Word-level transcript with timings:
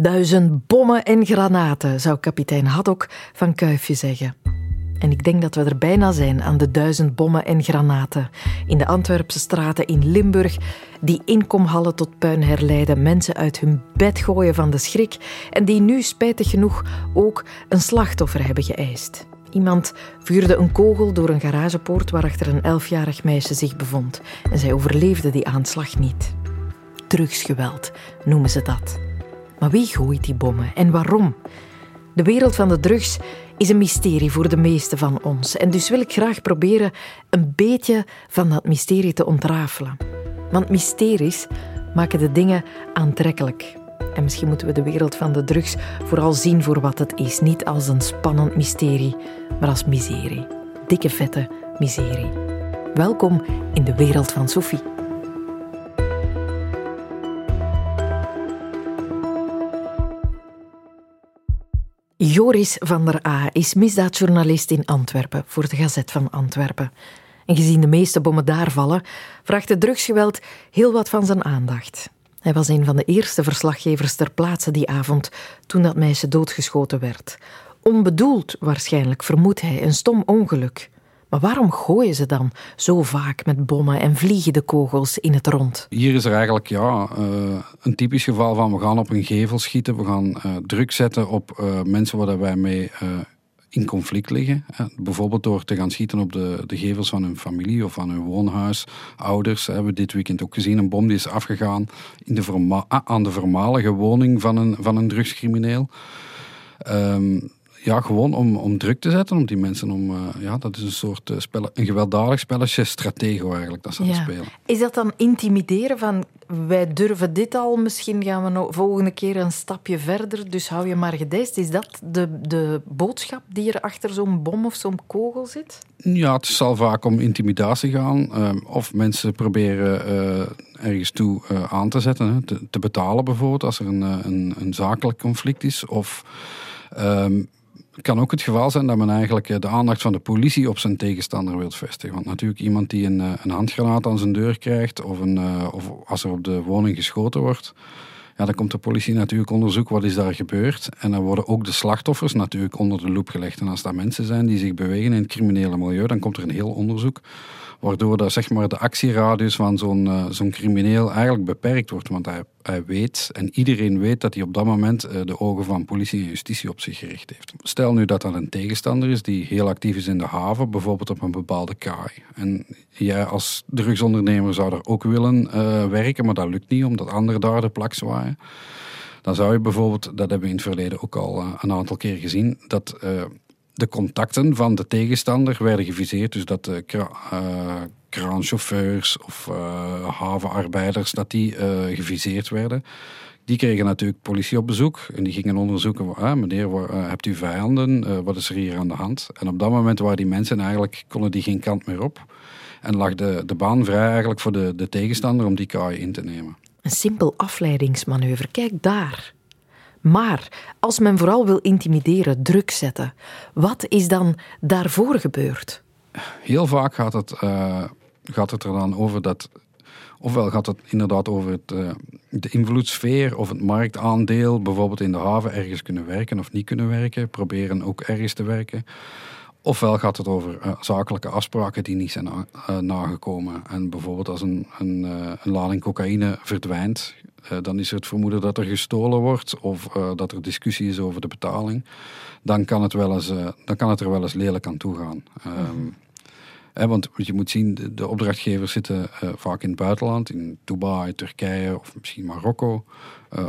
Duizend 0.00 0.66
bommen 0.66 1.02
en 1.02 1.26
granaten, 1.26 2.00
zou 2.00 2.18
kapitein 2.18 2.66
Haddock 2.66 3.08
van 3.32 3.54
Kuifje 3.54 3.94
zeggen. 3.94 4.34
En 4.98 5.10
ik 5.10 5.24
denk 5.24 5.42
dat 5.42 5.54
we 5.54 5.64
er 5.64 5.78
bijna 5.78 6.12
zijn 6.12 6.42
aan 6.42 6.56
de 6.56 6.70
duizend 6.70 7.14
bommen 7.14 7.44
en 7.44 7.62
granaten. 7.62 8.30
In 8.66 8.78
de 8.78 8.86
Antwerpse 8.86 9.38
straten 9.38 9.86
in 9.86 10.10
Limburg, 10.10 10.56
die 11.00 11.22
inkomhallen 11.24 11.94
tot 11.94 12.18
puin 12.18 12.42
herleiden, 12.42 13.02
mensen 13.02 13.34
uit 13.34 13.60
hun 13.60 13.82
bed 13.94 14.18
gooien 14.18 14.54
van 14.54 14.70
de 14.70 14.78
schrik 14.78 15.16
en 15.50 15.64
die 15.64 15.80
nu 15.80 16.02
spijtig 16.02 16.50
genoeg 16.50 16.84
ook 17.14 17.44
een 17.68 17.80
slachtoffer 17.80 18.46
hebben 18.46 18.64
geëist. 18.64 19.26
Iemand 19.50 19.92
vuurde 20.18 20.56
een 20.56 20.72
kogel 20.72 21.12
door 21.12 21.28
een 21.28 21.40
garagepoort 21.40 22.10
waarachter 22.10 22.48
een 22.48 22.62
elfjarig 22.62 23.24
meisje 23.24 23.54
zich 23.54 23.76
bevond. 23.76 24.20
En 24.50 24.58
zij 24.58 24.72
overleefde 24.72 25.30
die 25.30 25.46
aanslag 25.46 25.98
niet. 25.98 26.34
Drugsgeweld 27.06 27.92
noemen 28.24 28.50
ze 28.50 28.62
dat. 28.62 29.09
Maar 29.60 29.70
wie 29.70 29.86
gooit 29.86 30.24
die 30.24 30.34
bommen 30.34 30.72
en 30.74 30.90
waarom? 30.90 31.34
De 32.14 32.22
wereld 32.22 32.54
van 32.54 32.68
de 32.68 32.80
drugs 32.80 33.18
is 33.56 33.68
een 33.68 33.78
mysterie 33.78 34.32
voor 34.32 34.48
de 34.48 34.56
meesten 34.56 34.98
van 34.98 35.22
ons. 35.22 35.56
En 35.56 35.70
dus 35.70 35.88
wil 35.88 36.00
ik 36.00 36.12
graag 36.12 36.42
proberen 36.42 36.90
een 37.30 37.52
beetje 37.56 38.06
van 38.28 38.48
dat 38.48 38.64
mysterie 38.64 39.12
te 39.12 39.26
ontrafelen. 39.26 39.96
Want 40.50 40.68
mysteries 40.68 41.46
maken 41.94 42.18
de 42.18 42.32
dingen 42.32 42.64
aantrekkelijk. 42.94 43.78
En 44.14 44.22
misschien 44.22 44.48
moeten 44.48 44.66
we 44.66 44.72
de 44.72 44.82
wereld 44.82 45.14
van 45.14 45.32
de 45.32 45.44
drugs 45.44 45.76
vooral 46.04 46.32
zien 46.32 46.62
voor 46.62 46.80
wat 46.80 46.98
het 46.98 47.12
is. 47.14 47.40
Niet 47.40 47.64
als 47.64 47.88
een 47.88 48.00
spannend 48.00 48.56
mysterie, 48.56 49.16
maar 49.60 49.68
als 49.68 49.84
miserie. 49.84 50.46
Dikke 50.86 51.10
vette 51.10 51.48
miserie. 51.78 52.30
Welkom 52.94 53.44
in 53.74 53.84
de 53.84 53.94
wereld 53.94 54.32
van 54.32 54.48
Sophie. 54.48 54.99
Joris 62.22 62.76
van 62.78 63.04
der 63.04 63.26
A 63.26 63.48
is 63.52 63.74
misdaadjournalist 63.74 64.70
in 64.70 64.86
Antwerpen 64.86 65.44
voor 65.46 65.68
de 65.68 65.76
Gazet 65.76 66.10
van 66.10 66.30
Antwerpen. 66.30 66.92
En 67.46 67.56
gezien 67.56 67.80
de 67.80 67.86
meeste 67.86 68.20
bommen 68.20 68.44
daar 68.44 68.70
vallen, 68.70 69.02
vraagt 69.42 69.68
het 69.68 69.80
drugsgeweld 69.80 70.40
heel 70.70 70.92
wat 70.92 71.08
van 71.08 71.26
zijn 71.26 71.44
aandacht. 71.44 72.10
Hij 72.40 72.52
was 72.52 72.68
een 72.68 72.84
van 72.84 72.96
de 72.96 73.04
eerste 73.04 73.42
verslaggevers 73.42 74.14
ter 74.14 74.30
plaatse 74.30 74.70
die 74.70 74.88
avond 74.88 75.30
toen 75.66 75.82
dat 75.82 75.96
meisje 75.96 76.28
doodgeschoten 76.28 76.98
werd. 76.98 77.38
Onbedoeld 77.82 78.56
waarschijnlijk, 78.58 79.22
vermoedt 79.22 79.60
hij, 79.60 79.82
een 79.82 79.94
stom 79.94 80.22
ongeluk. 80.26 80.90
Maar 81.30 81.40
waarom 81.40 81.72
gooien 81.72 82.14
ze 82.14 82.26
dan 82.26 82.50
zo 82.76 83.02
vaak 83.02 83.46
met 83.46 83.66
bommen 83.66 84.00
en 84.00 84.16
vliegen 84.16 84.52
de 84.52 84.60
kogels 84.60 85.18
in 85.18 85.32
het 85.32 85.46
rond? 85.46 85.86
Hier 85.88 86.14
is 86.14 86.24
er 86.24 86.32
eigenlijk 86.32 86.68
ja, 86.68 87.08
uh, 87.18 87.58
een 87.82 87.94
typisch 87.94 88.24
geval 88.24 88.54
van 88.54 88.72
we 88.72 88.80
gaan 88.80 88.98
op 88.98 89.10
een 89.10 89.24
gevel 89.24 89.58
schieten, 89.58 89.96
we 89.96 90.04
gaan 90.04 90.28
uh, 90.28 90.56
druk 90.66 90.90
zetten 90.90 91.28
op 91.28 91.58
uh, 91.60 91.82
mensen 91.82 92.18
waar 92.18 92.38
wij 92.38 92.56
mee 92.56 92.90
in 93.68 93.86
conflict 93.86 94.30
liggen. 94.30 94.64
Bijvoorbeeld 94.96 95.42
door 95.42 95.64
te 95.64 95.76
gaan 95.76 95.90
schieten 95.90 96.18
op 96.18 96.32
de, 96.32 96.62
de 96.66 96.76
gevels 96.76 97.08
van 97.08 97.22
hun 97.22 97.38
familie 97.38 97.84
of 97.84 97.92
van 97.92 98.10
hun 98.10 98.20
woonhuis. 98.20 98.84
Ouders 99.16 99.66
hebben 99.66 99.84
we 99.84 99.92
dit 99.92 100.12
weekend 100.12 100.42
ook 100.42 100.54
gezien. 100.54 100.78
Een 100.78 100.88
bom 100.88 101.06
die 101.06 101.16
is 101.16 101.28
afgegaan 101.28 101.86
in 102.24 102.34
de 102.34 102.84
aan 103.04 103.22
de 103.22 103.30
voormalige 103.30 103.90
woning 103.90 104.40
van 104.40 104.56
een, 104.56 104.76
van 104.80 104.96
een 104.96 105.08
drugscrimineel. 105.08 105.88
Um, 106.88 107.50
ja, 107.82 108.00
gewoon 108.00 108.34
om, 108.34 108.56
om 108.56 108.78
druk 108.78 109.00
te 109.00 109.10
zetten 109.10 109.36
om 109.36 109.46
die 109.46 109.56
mensen. 109.56 109.90
Om, 109.90 110.10
uh, 110.10 110.18
ja, 110.40 110.58
dat 110.58 110.76
is 110.76 110.82
een 110.82 110.92
soort 110.92 111.30
uh, 111.30 111.38
spelle, 111.38 111.70
een 111.74 111.84
gewelddadig 111.84 112.38
spelletje, 112.38 112.84
stratego 112.84 113.52
eigenlijk, 113.52 113.82
dat 113.82 113.94
ze 113.94 114.04
ja. 114.04 114.14
spelen. 114.14 114.44
Is 114.66 114.78
dat 114.78 114.94
dan 114.94 115.12
intimideren 115.16 115.98
van 115.98 116.24
wij 116.66 116.92
durven 116.92 117.32
dit 117.32 117.54
al, 117.54 117.76
misschien 117.76 118.24
gaan 118.24 118.44
we 118.44 118.50
nou 118.50 118.74
volgende 118.74 119.10
keer 119.10 119.36
een 119.36 119.52
stapje 119.52 119.98
verder, 119.98 120.50
dus 120.50 120.68
hou 120.68 120.88
je 120.88 120.96
maar 120.96 121.12
gedijst. 121.12 121.58
Is 121.58 121.70
dat 121.70 122.00
de, 122.02 122.40
de 122.40 122.80
boodschap 122.84 123.42
die 123.46 123.72
er 123.72 123.80
achter 123.80 124.10
zo'n 124.10 124.42
bom 124.42 124.66
of 124.66 124.74
zo'n 124.74 124.98
kogel 125.06 125.46
zit? 125.46 125.78
Ja, 125.96 126.32
het 126.32 126.46
zal 126.46 126.76
vaak 126.76 127.04
om 127.04 127.18
intimidatie 127.20 127.90
gaan. 127.90 128.28
Uh, 128.34 128.50
of 128.66 128.94
mensen 128.94 129.32
proberen 129.32 130.06
ergens 130.80 131.10
toe 131.10 131.42
aan 131.70 131.88
te 131.88 132.00
zetten, 132.00 132.34
hè, 132.34 132.42
te, 132.42 132.60
te, 132.70 132.78
betalen 132.78 133.24
bijvoorbeeld, 133.24 133.64
als 133.64 133.78
er 133.78 133.86
een, 133.86 134.00
een, 134.00 134.54
een 134.58 134.74
zakelijk 134.74 135.18
conflict 135.18 135.64
is. 135.64 135.86
Of... 135.86 136.24
Um, 136.98 137.48
het 138.00 138.08
kan 138.08 138.20
ook 138.20 138.30
het 138.30 138.42
geval 138.42 138.70
zijn 138.70 138.86
dat 138.86 138.96
men 138.96 139.10
eigenlijk 139.10 139.48
eh, 139.48 139.58
de 139.58 139.68
aandacht 139.68 140.02
van 140.02 140.12
de 140.12 140.18
politie 140.18 140.68
op 140.68 140.78
zijn 140.78 140.96
tegenstander 140.96 141.58
wil 141.58 141.70
vestigen. 141.70 142.14
Want 142.14 142.26
natuurlijk 142.26 142.60
iemand 142.60 142.90
die 142.90 143.06
een, 143.06 143.20
eh, 143.20 143.32
een 143.42 143.50
handgranaat 143.50 144.06
aan 144.06 144.18
zijn 144.18 144.32
deur 144.32 144.58
krijgt 144.58 145.02
of, 145.02 145.20
een, 145.20 145.38
eh, 145.38 145.68
of 145.70 145.92
als 146.04 146.24
er 146.24 146.30
op 146.30 146.44
de 146.44 146.62
woning 146.62 146.96
geschoten 146.96 147.40
wordt, 147.40 147.74
ja, 148.36 148.44
dan 148.44 148.54
komt 148.54 148.70
de 148.70 148.78
politie 148.78 149.14
natuurlijk 149.14 149.50
onderzoeken 149.50 149.94
wat 149.94 150.04
is 150.04 150.14
daar 150.14 150.34
gebeurd. 150.34 150.88
En 150.98 151.10
dan 151.10 151.22
worden 151.22 151.46
ook 151.46 151.64
de 151.64 151.72
slachtoffers 151.72 152.32
natuurlijk 152.32 152.78
onder 152.78 153.00
de 153.00 153.10
loep 153.10 153.28
gelegd. 153.28 153.60
En 153.60 153.68
als 153.68 153.82
dat 153.82 153.94
mensen 153.94 154.24
zijn 154.24 154.46
die 154.46 154.58
zich 154.58 154.74
bewegen 154.74 155.12
in 155.12 155.22
het 155.22 155.26
criminele 155.26 155.76
milieu, 155.76 156.06
dan 156.06 156.18
komt 156.18 156.36
er 156.36 156.42
een 156.42 156.50
heel 156.50 156.70
onderzoek 156.70 157.20
Waardoor 157.80 158.16
dat, 158.16 158.32
zeg 158.32 158.50
maar, 158.50 158.68
de 158.68 158.78
actieradius 158.78 159.56
van 159.56 159.78
zo'n 159.78 160.26
zo'n 160.30 160.50
crimineel 160.50 161.12
eigenlijk 161.12 161.44
beperkt 161.44 161.90
wordt. 161.90 162.08
Want 162.08 162.26
hij, 162.62 162.84
weet, 162.84 163.30
en 163.32 163.50
iedereen 163.52 163.98
weet, 163.98 164.20
dat 164.20 164.34
hij 164.34 164.42
op 164.42 164.54
dat 164.54 164.64
moment 164.64 165.06
uh, 165.06 165.20
de 165.24 165.40
ogen 165.40 165.64
van 165.64 165.84
politie 165.84 166.22
en 166.22 166.28
justitie 166.28 166.70
op 166.70 166.80
zich 166.80 166.98
gericht 166.98 167.30
heeft. 167.30 167.52
Stel 167.58 167.92
nu 167.92 168.04
dat 168.04 168.22
dat 168.22 168.34
een 168.34 168.48
tegenstander 168.48 169.08
is 169.08 169.22
die 169.22 169.44
heel 169.44 169.68
actief 169.68 169.96
is 169.96 170.06
in 170.06 170.18
de 170.18 170.26
haven, 170.26 170.70
bijvoorbeeld 170.70 171.10
op 171.10 171.22
een 171.22 171.30
bepaalde 171.30 171.74
kaai. 171.74 172.10
En 172.34 172.66
jij 172.88 173.24
als 173.24 173.62
drugsondernemer 173.66 174.54
zou 174.54 174.70
daar 174.70 174.84
ook 174.84 175.02
willen 175.02 175.48
uh, 175.54 175.86
werken, 175.86 176.24
maar 176.24 176.34
dat 176.34 176.48
lukt 176.48 176.70
niet, 176.70 176.84
omdat 176.84 177.10
anderen 177.10 177.40
daar 177.40 177.60
de 177.60 177.68
plak 177.68 177.94
zwaaien. 177.94 178.38
Dan 179.22 179.34
zou 179.34 179.52
je 179.52 179.60
bijvoorbeeld, 179.60 180.04
dat 180.04 180.30
hebben 180.30 180.40
we 180.40 180.48
in 180.48 180.54
het 180.54 180.62
verleden 180.62 181.02
ook 181.02 181.16
al 181.16 181.44
een 181.60 181.72
aantal 181.72 181.96
keer 181.96 182.16
gezien, 182.16 182.58
dat 182.66 182.98
de 183.74 183.88
contacten 183.88 184.56
van 184.56 184.74
de 184.74 184.86
tegenstander 184.86 185.56
werden 185.58 185.84
geviseerd. 185.84 186.32
Dus 186.32 186.44
dat 186.44 186.64
de 186.64 186.82
kra 186.82 187.10
uh, 187.32 187.74
kraanchauffeurs 188.08 189.18
of 189.18 189.46
uh, 189.50 190.08
havenarbeiders, 190.08 191.12
dat 191.12 191.30
die 191.30 191.52
geviseerd 191.94 192.48
werden. 192.48 192.84
Die 193.44 193.56
kregen 193.56 193.84
natuurlijk 193.84 194.22
politie 194.22 194.58
op 194.58 194.66
bezoek 194.66 194.98
en 195.14 195.24
die 195.24 195.32
gingen 195.32 195.56
onderzoeken, 195.56 196.14
ah, 196.14 196.36
meneer, 196.36 196.94
hebt 196.94 197.26
u 197.26 197.34
vijanden? 197.34 198.24
wat 198.24 198.36
is 198.36 198.48
er 198.48 198.54
hier 198.54 198.76
aan 198.76 198.88
de 198.88 198.94
hand? 198.94 199.28
En 199.32 199.48
op 199.48 199.58
dat 199.58 199.70
moment 199.70 199.98
waren 199.98 200.16
die 200.16 200.26
mensen 200.26 200.60
eigenlijk, 200.60 201.04
konden 201.08 201.30
die 201.30 201.42
geen 201.42 201.60
kant 201.60 201.86
meer 201.86 202.02
op. 202.02 202.26
En 202.80 202.96
lag 202.96 203.14
de, 203.14 203.42
de 203.46 203.54
baan 203.54 203.84
vrij 203.84 204.08
eigenlijk 204.08 204.40
voor 204.40 204.52
de, 204.52 204.72
de 204.76 204.88
tegenstander 204.88 205.46
om 205.46 205.54
die 205.54 205.66
kaai 205.66 205.98
in 205.98 206.12
te 206.12 206.22
nemen. 206.22 206.56
Een 206.82 206.90
simpel 206.90 207.34
afleidingsmanoeuvre, 207.36 208.48
kijk 208.50 208.72
daar. 208.80 209.32
Maar 210.00 210.48
als 210.78 210.98
men 210.98 211.18
vooral 211.18 211.46
wil 211.46 211.58
intimideren, 211.58 212.42
druk 212.42 212.70
zetten, 212.70 213.14
wat 213.54 213.84
is 213.88 214.08
dan 214.08 214.38
daarvoor 214.60 215.18
gebeurd? 215.18 215.82
Heel 216.42 216.66
vaak 216.66 216.94
gaat 216.94 217.12
het, 217.12 217.34
uh, 217.44 217.84
gaat 218.24 218.50
het 218.50 218.64
er 218.64 218.72
dan 218.72 218.96
over 218.96 219.22
dat. 219.22 219.48
Ofwel 220.18 220.50
gaat 220.50 220.66
het 220.66 220.78
inderdaad 220.84 221.28
over 221.28 221.50
het, 221.50 221.72
uh, 221.72 221.90
de 222.28 222.48
invloedssfeer 222.48 223.36
of 223.36 223.48
het 223.48 223.62
marktaandeel, 223.62 224.62
bijvoorbeeld 224.62 225.00
in 225.00 225.12
de 225.12 225.18
haven 225.18 225.52
ergens 225.52 225.82
kunnen 225.82 226.06
werken 226.06 226.38
of 226.38 226.52
niet 226.52 226.64
kunnen 226.64 226.88
werken, 226.88 227.28
proberen 227.28 227.82
ook 227.82 228.00
ergens 228.00 228.32
te 228.32 228.42
werken. 228.42 228.84
Ofwel 229.62 229.98
gaat 229.98 230.16
het 230.16 230.28
over 230.28 230.58
uh, 230.66 230.72
zakelijke 230.80 231.28
afspraken 231.28 231.84
die 231.84 231.96
niet 231.96 232.10
zijn 232.10 232.28
nagekomen. 232.80 233.62
En 233.70 233.90
bijvoorbeeld 233.90 234.28
als 234.28 234.42
een, 234.42 234.66
een, 234.78 235.02
een 235.42 235.52
lading 235.52 235.80
cocaïne 235.80 236.38
verdwijnt, 236.42 237.14
dan 237.62 237.78
is 237.78 237.90
er 237.90 237.96
het 237.96 238.06
vermoeden 238.06 238.40
dat 238.40 238.58
er 238.58 238.64
gestolen 238.64 239.18
wordt 239.18 239.60
of 239.60 239.86
dat 240.16 240.32
er 240.32 240.42
discussie 240.42 240.88
is 240.88 240.98
over 240.98 241.20
de 241.20 241.28
betaling. 241.28 241.84
Dan 242.42 242.64
kan 242.64 242.82
het, 242.82 242.92
wel 242.92 243.12
eens, 243.12 243.32
dan 243.64 243.76
kan 243.76 243.90
het 243.90 244.00
er 244.00 244.10
wel 244.10 244.22
eens 244.22 244.32
lelijk 244.32 244.66
aan 244.66 244.76
toe 244.76 244.96
gaan. 244.96 245.22
Um, 245.46 245.94
hè, 246.72 246.88
want 246.88 247.08
je 247.16 247.32
moet 247.32 247.50
zien, 247.50 247.74
de, 247.74 247.94
de 247.94 248.08
opdrachtgevers 248.08 248.72
zitten 248.72 249.08
vaak 249.36 249.62
in 249.62 249.68
het 249.68 249.78
buitenland, 249.78 250.30
in 250.30 250.58
Dubai, 250.64 251.14
Turkije 251.14 251.78
of 251.78 251.94
misschien 252.00 252.24
Marokko. 252.24 252.84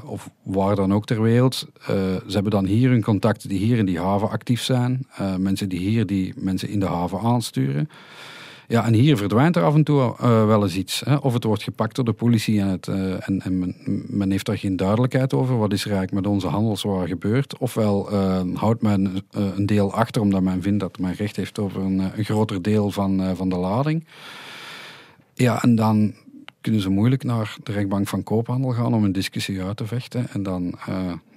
Of 0.06 0.30
waar 0.44 0.76
dan 0.76 0.94
ook 0.94 1.06
ter 1.06 1.22
wereld. 1.22 1.68
ze 1.86 2.32
hebben 2.34 2.52
dan 2.52 2.66
hier 2.66 2.90
hun 2.90 3.04
contacten 3.04 3.50
die 3.50 3.60
hier 3.60 3.78
in 3.78 3.86
die 3.86 4.00
haven 4.00 4.30
actief 4.30 4.62
zijn. 4.62 5.08
mensen 5.38 5.70
die 5.70 5.80
hier 5.80 6.06
die 6.06 6.34
mensen 6.38 6.70
in 6.70 6.80
de 6.80 6.86
haven 6.86 7.20
aansturen. 7.20 7.90
Ja, 8.68 8.86
en 8.86 8.94
hier 8.94 9.18
verdwijnt 9.18 9.56
er 9.56 9.64
af 9.64 9.76
en 9.76 9.84
toe 9.84 10.16
wel 10.22 10.64
eens 10.64 10.76
iets. 10.76 11.02
Hè? 11.06 11.16
Of 11.16 11.34
het 11.34 11.44
wordt 11.44 11.64
gepakt 11.64 11.96
door 11.96 12.06
de 12.06 12.14
politie 12.14 12.60
en, 12.60 12.68
het, 12.68 12.88
en, 12.88 13.42
en 13.42 13.60
men, 13.60 13.76
men, 14.08 14.32
heeft 14.32 14.46
daar 14.46 14.58
geen 14.58 14.76
duidelijkheid 14.76 15.34
over. 15.34 15.58
Wat 15.58 15.74
is 15.74 15.86
er 15.86 15.92
eigenlijk 15.92 16.24
met 16.24 16.34
onze 16.34 16.48
handelswaar 16.48 17.08
gebeurd? 17.08 17.58
Ofwel 17.58 18.16
houdt 18.54 18.82
men 18.82 19.24
een 19.32 19.66
deel 19.66 19.94
achter 19.94 20.22
omdat 20.22 20.42
men 20.42 20.62
vindt 20.62 20.80
dat 20.80 21.00
men 21.00 21.14
recht 21.14 21.36
heeft 21.36 21.60
over 21.60 21.82
een, 21.82 22.00
een 22.00 22.26
groter 22.26 22.62
deel 22.62 22.92
van, 22.92 23.36
van 23.36 23.50
de 23.50 23.58
lading. 23.58 24.06
Ja, 25.34 25.64
en 25.64 25.76
dan 25.76 26.14
kunnen 26.62 26.82
ze 26.82 26.90
moeilijk 26.90 27.24
naar 27.24 27.56
de 27.64 27.72
rechtbank 27.72 28.08
van 28.08 28.24
koophandel 28.24 28.72
gaan 28.72 28.94
om 28.94 29.04
een 29.04 29.12
discussie 29.12 29.62
uit 29.62 29.78
te 29.78 29.86
vechten. 29.86 30.28
En 30.30 30.44
dan, 30.44 30.80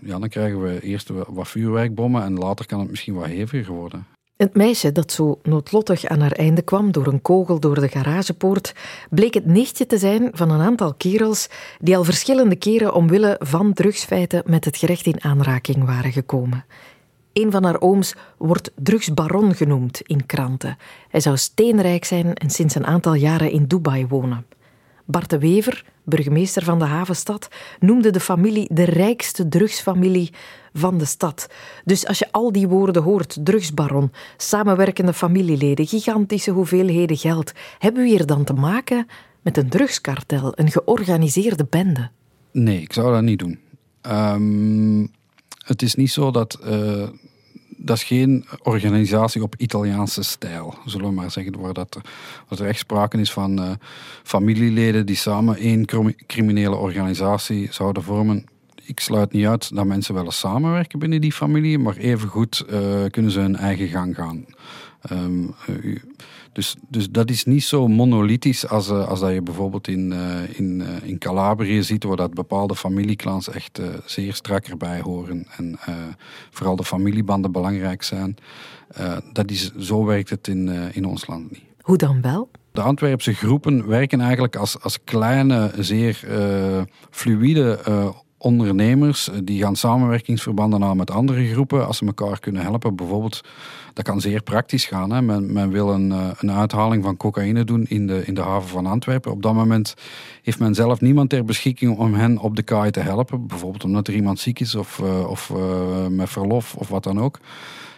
ja, 0.01 0.19
dan 0.19 0.29
krijgen 0.29 0.63
we 0.63 0.81
eerst 0.81 1.11
wat 1.29 1.49
vuurwerkbommen 1.49 2.23
en 2.23 2.39
later 2.39 2.67
kan 2.67 2.81
het 2.81 2.91
misschien 2.91 3.15
wat 3.15 3.27
heviger 3.27 3.75
worden. 3.75 4.07
Het 4.37 4.55
meisje 4.55 4.93
dat 4.93 5.13
zo 5.13 5.39
noodlottig 5.43 6.05
aan 6.05 6.21
haar 6.21 6.33
einde 6.33 6.63
kwam 6.63 6.93
door 6.93 7.07
een 7.07 7.23
kogel 7.23 7.61
door 7.61 7.81
de 7.81 7.89
garagepoort, 7.89 8.75
bleek 9.11 9.35
het 9.35 9.47
nichtje 9.47 9.87
te 9.87 9.99
zijn 9.99 10.31
van 10.33 10.51
een 10.51 10.61
aantal 10.61 10.95
kerels 10.95 11.49
die 11.81 11.97
al 11.97 12.05
verschillende 12.05 12.57
keren 12.57 12.95
omwille 12.95 13.37
van 13.39 13.73
drugsfeiten 13.73 14.43
met 14.47 14.65
het 14.65 14.77
gerecht 14.77 15.07
in 15.07 15.25
aanraking 15.25 15.85
waren 15.85 16.13
gekomen. 16.13 16.65
Een 17.33 17.51
van 17.51 17.65
haar 17.65 17.81
ooms 17.81 18.15
wordt 18.39 18.71
drugsbaron 18.75 19.55
genoemd 19.55 20.01
in 20.01 20.27
kranten. 20.27 20.77
Hij 21.09 21.21
zou 21.21 21.37
steenrijk 21.37 22.05
zijn 22.05 22.35
en 22.35 22.51
sinds 22.51 22.75
een 22.75 22.87
aantal 22.87 23.15
jaren 23.15 23.51
in 23.51 23.65
Dubai 23.65 24.07
wonen. 24.07 24.47
Bart 25.05 25.31
de 25.31 25.39
Wever, 25.39 25.85
burgemeester 26.05 26.63
van 26.63 26.79
de 26.79 26.85
havenstad, 26.85 27.49
noemde 27.81 28.11
de 28.11 28.21
familie 28.21 28.69
de 28.73 28.85
rijkste 28.85 29.49
drugsfamilie 29.49 30.33
van 30.73 30.99
de 30.99 31.05
stad. 31.05 31.49
Dus 31.85 32.07
als 32.07 32.19
je 32.19 32.33
al 32.33 32.53
die 32.53 32.69
woorden 32.69 33.03
hoort, 33.03 33.37
drugsbaron, 33.43 34.13
samenwerkende 34.37 35.13
familieleden, 35.13 35.87
gigantische 35.87 36.51
hoeveelheden 36.51 37.17
geld, 37.17 37.53
hebben 37.79 38.03
we 38.03 38.09
hier 38.09 38.27
dan 38.27 38.45
te 38.45 38.53
maken 38.53 39.07
met 39.43 39.57
een 39.57 39.69
drugskartel, 39.69 40.53
een 40.55 40.71
georganiseerde 40.71 41.67
bende? 41.71 42.11
Nee, 42.51 42.81
ik 42.81 42.93
zou 42.93 43.13
dat 43.13 43.23
niet 43.23 43.39
doen. 43.39 43.59
Um, 44.03 45.11
het 45.65 45.83
is 45.83 45.95
niet 45.95 46.11
zo 46.11 46.31
dat. 46.31 46.59
Uh, 46.65 47.09
dat 47.85 47.97
is 47.97 48.03
geen 48.03 48.45
organisatie 48.63 49.43
op 49.43 49.55
Italiaanse 49.57 50.23
stijl, 50.23 50.75
zullen 50.85 51.07
we 51.07 51.15
maar 51.15 51.31
zeggen. 51.31 51.61
Waar 51.61 51.73
dat, 51.73 51.99
dat 52.49 52.59
er 52.59 52.67
echt 52.67 52.79
sprake 52.79 53.19
is 53.19 53.33
van 53.33 53.61
uh, 53.61 53.71
familieleden 54.23 55.07
die 55.07 55.17
samen 55.17 55.57
één 55.57 55.87
criminele 56.27 56.77
organisatie 56.77 57.69
zouden 57.71 58.03
vormen 58.03 58.45
ik 58.87 59.01
sluit 59.01 59.33
niet 59.33 59.47
uit 59.47 59.75
dat 59.75 59.85
mensen 59.85 60.15
wel 60.15 60.25
eens 60.25 60.39
samenwerken 60.39 60.99
binnen 60.99 61.21
die 61.21 61.33
familie, 61.33 61.79
maar 61.79 61.97
evengoed 61.97 62.65
uh, 62.71 63.05
kunnen 63.11 63.31
ze 63.31 63.41
hun 63.41 63.57
eigen 63.57 63.89
gang 63.89 64.15
gaan. 64.15 64.45
Um, 65.13 65.55
dus, 66.55 66.77
dus 66.89 67.11
dat 67.11 67.31
is 67.31 67.45
niet 67.45 67.65
zo 67.65 67.89
monolithisch 67.89 68.69
als, 68.69 68.91
uh, 68.91 69.09
als 69.09 69.21
dat 69.21 69.33
je 69.33 69.43
bijvoorbeeld 69.43 69.89
in, 69.89 70.13
uh, 70.13 70.59
in, 70.59 70.83
in 71.03 71.19
Calabrië 71.19 71.83
ziet, 71.83 72.05
waar 72.05 72.17
dat 72.17 72.35
bepaalde 72.35 72.77
familieclans 72.77 73.49
echt 73.49 73.81
zeer 74.05 74.35
strak 74.35 74.67
erbij 74.67 75.01
horen 75.01 75.47
en 75.57 75.79
vooral 76.51 76.77
de 76.77 76.85
familiebanden 76.85 77.53
belangrijk 77.53 78.03
zijn. 78.03 78.37
dat 79.33 79.51
is, 79.51 79.75
zo 79.75 80.05
werkt 80.05 80.31
het 80.31 80.49
in, 80.49 80.69
in 80.93 81.05
ons 81.05 81.27
land 81.27 81.51
niet. 81.51 81.63
Hoe 81.81 81.97
dan 81.97 82.21
wel? 82.21 82.51
De 82.73 82.81
Antwerpse 82.81 83.35
groepen 83.35 83.87
werken 83.87 84.21
eigenlijk 84.21 84.57
als, 84.57 84.81
als 84.81 84.99
kleine, 85.05 85.71
zeer 85.79 86.21
fluïde 87.11 87.79
ondernemers 88.45 89.31
eh, 89.31 89.39
die 89.45 89.63
gaan 89.63 89.77
samenwerkingsverbanden 89.77 90.85
aan 90.85 90.97
met 90.97 91.11
andere 91.11 91.47
groepen 91.47 91.87
als 91.87 91.97
ze 91.97 92.07
elkaar 92.07 92.41
kunnen 92.41 92.63
helpen. 92.63 92.97
Bijvoorbeeld, 92.97 93.41
dat 93.93 94.05
kan 94.05 94.21
zeer 94.21 94.43
praktisch 94.43 94.85
gaan. 94.85 95.11
Hè. 95.11 95.23
Men, 95.23 95.71
wil 95.71 95.91
een, 95.91 96.13
eh, 96.13 96.29
een 96.39 96.51
uithaling 96.51 97.05
van 97.05 97.17
cocaïne 97.17 97.65
doen 97.65 97.85
in 97.89 98.07
de, 98.07 98.23
in 98.27 98.35
de 98.35 98.41
haven 98.41 98.69
van 98.69 98.87
Antwerpen. 98.87 99.33
Op 99.33 99.43
dat 99.43 99.55
moment 99.55 99.95
heeft 100.43 100.59
men 100.59 100.75
zelf 100.75 101.01
niemand 101.01 101.31
ter 101.31 101.45
beschikking 101.45 101.99
om 101.99 102.15
hen 102.15 102.39
op 102.39 102.57
de 102.57 102.63
kaai 102.63 102.91
te 102.91 103.01
helpen. 103.01 103.47
Bijvoorbeeld 103.47 103.85
omdat 103.85 104.09
er 104.09 104.15
iemand 104.15 104.39
ziek 104.39 104.61
is 104.61 104.75
of, 104.75 104.99
uh, 105.03 105.29
of 105.29 105.53
met 106.09 106.31
verlof 106.31 106.75
of 106.75 106.89
wat 106.89 107.03
dan 107.03 107.21
ook. 107.21 107.39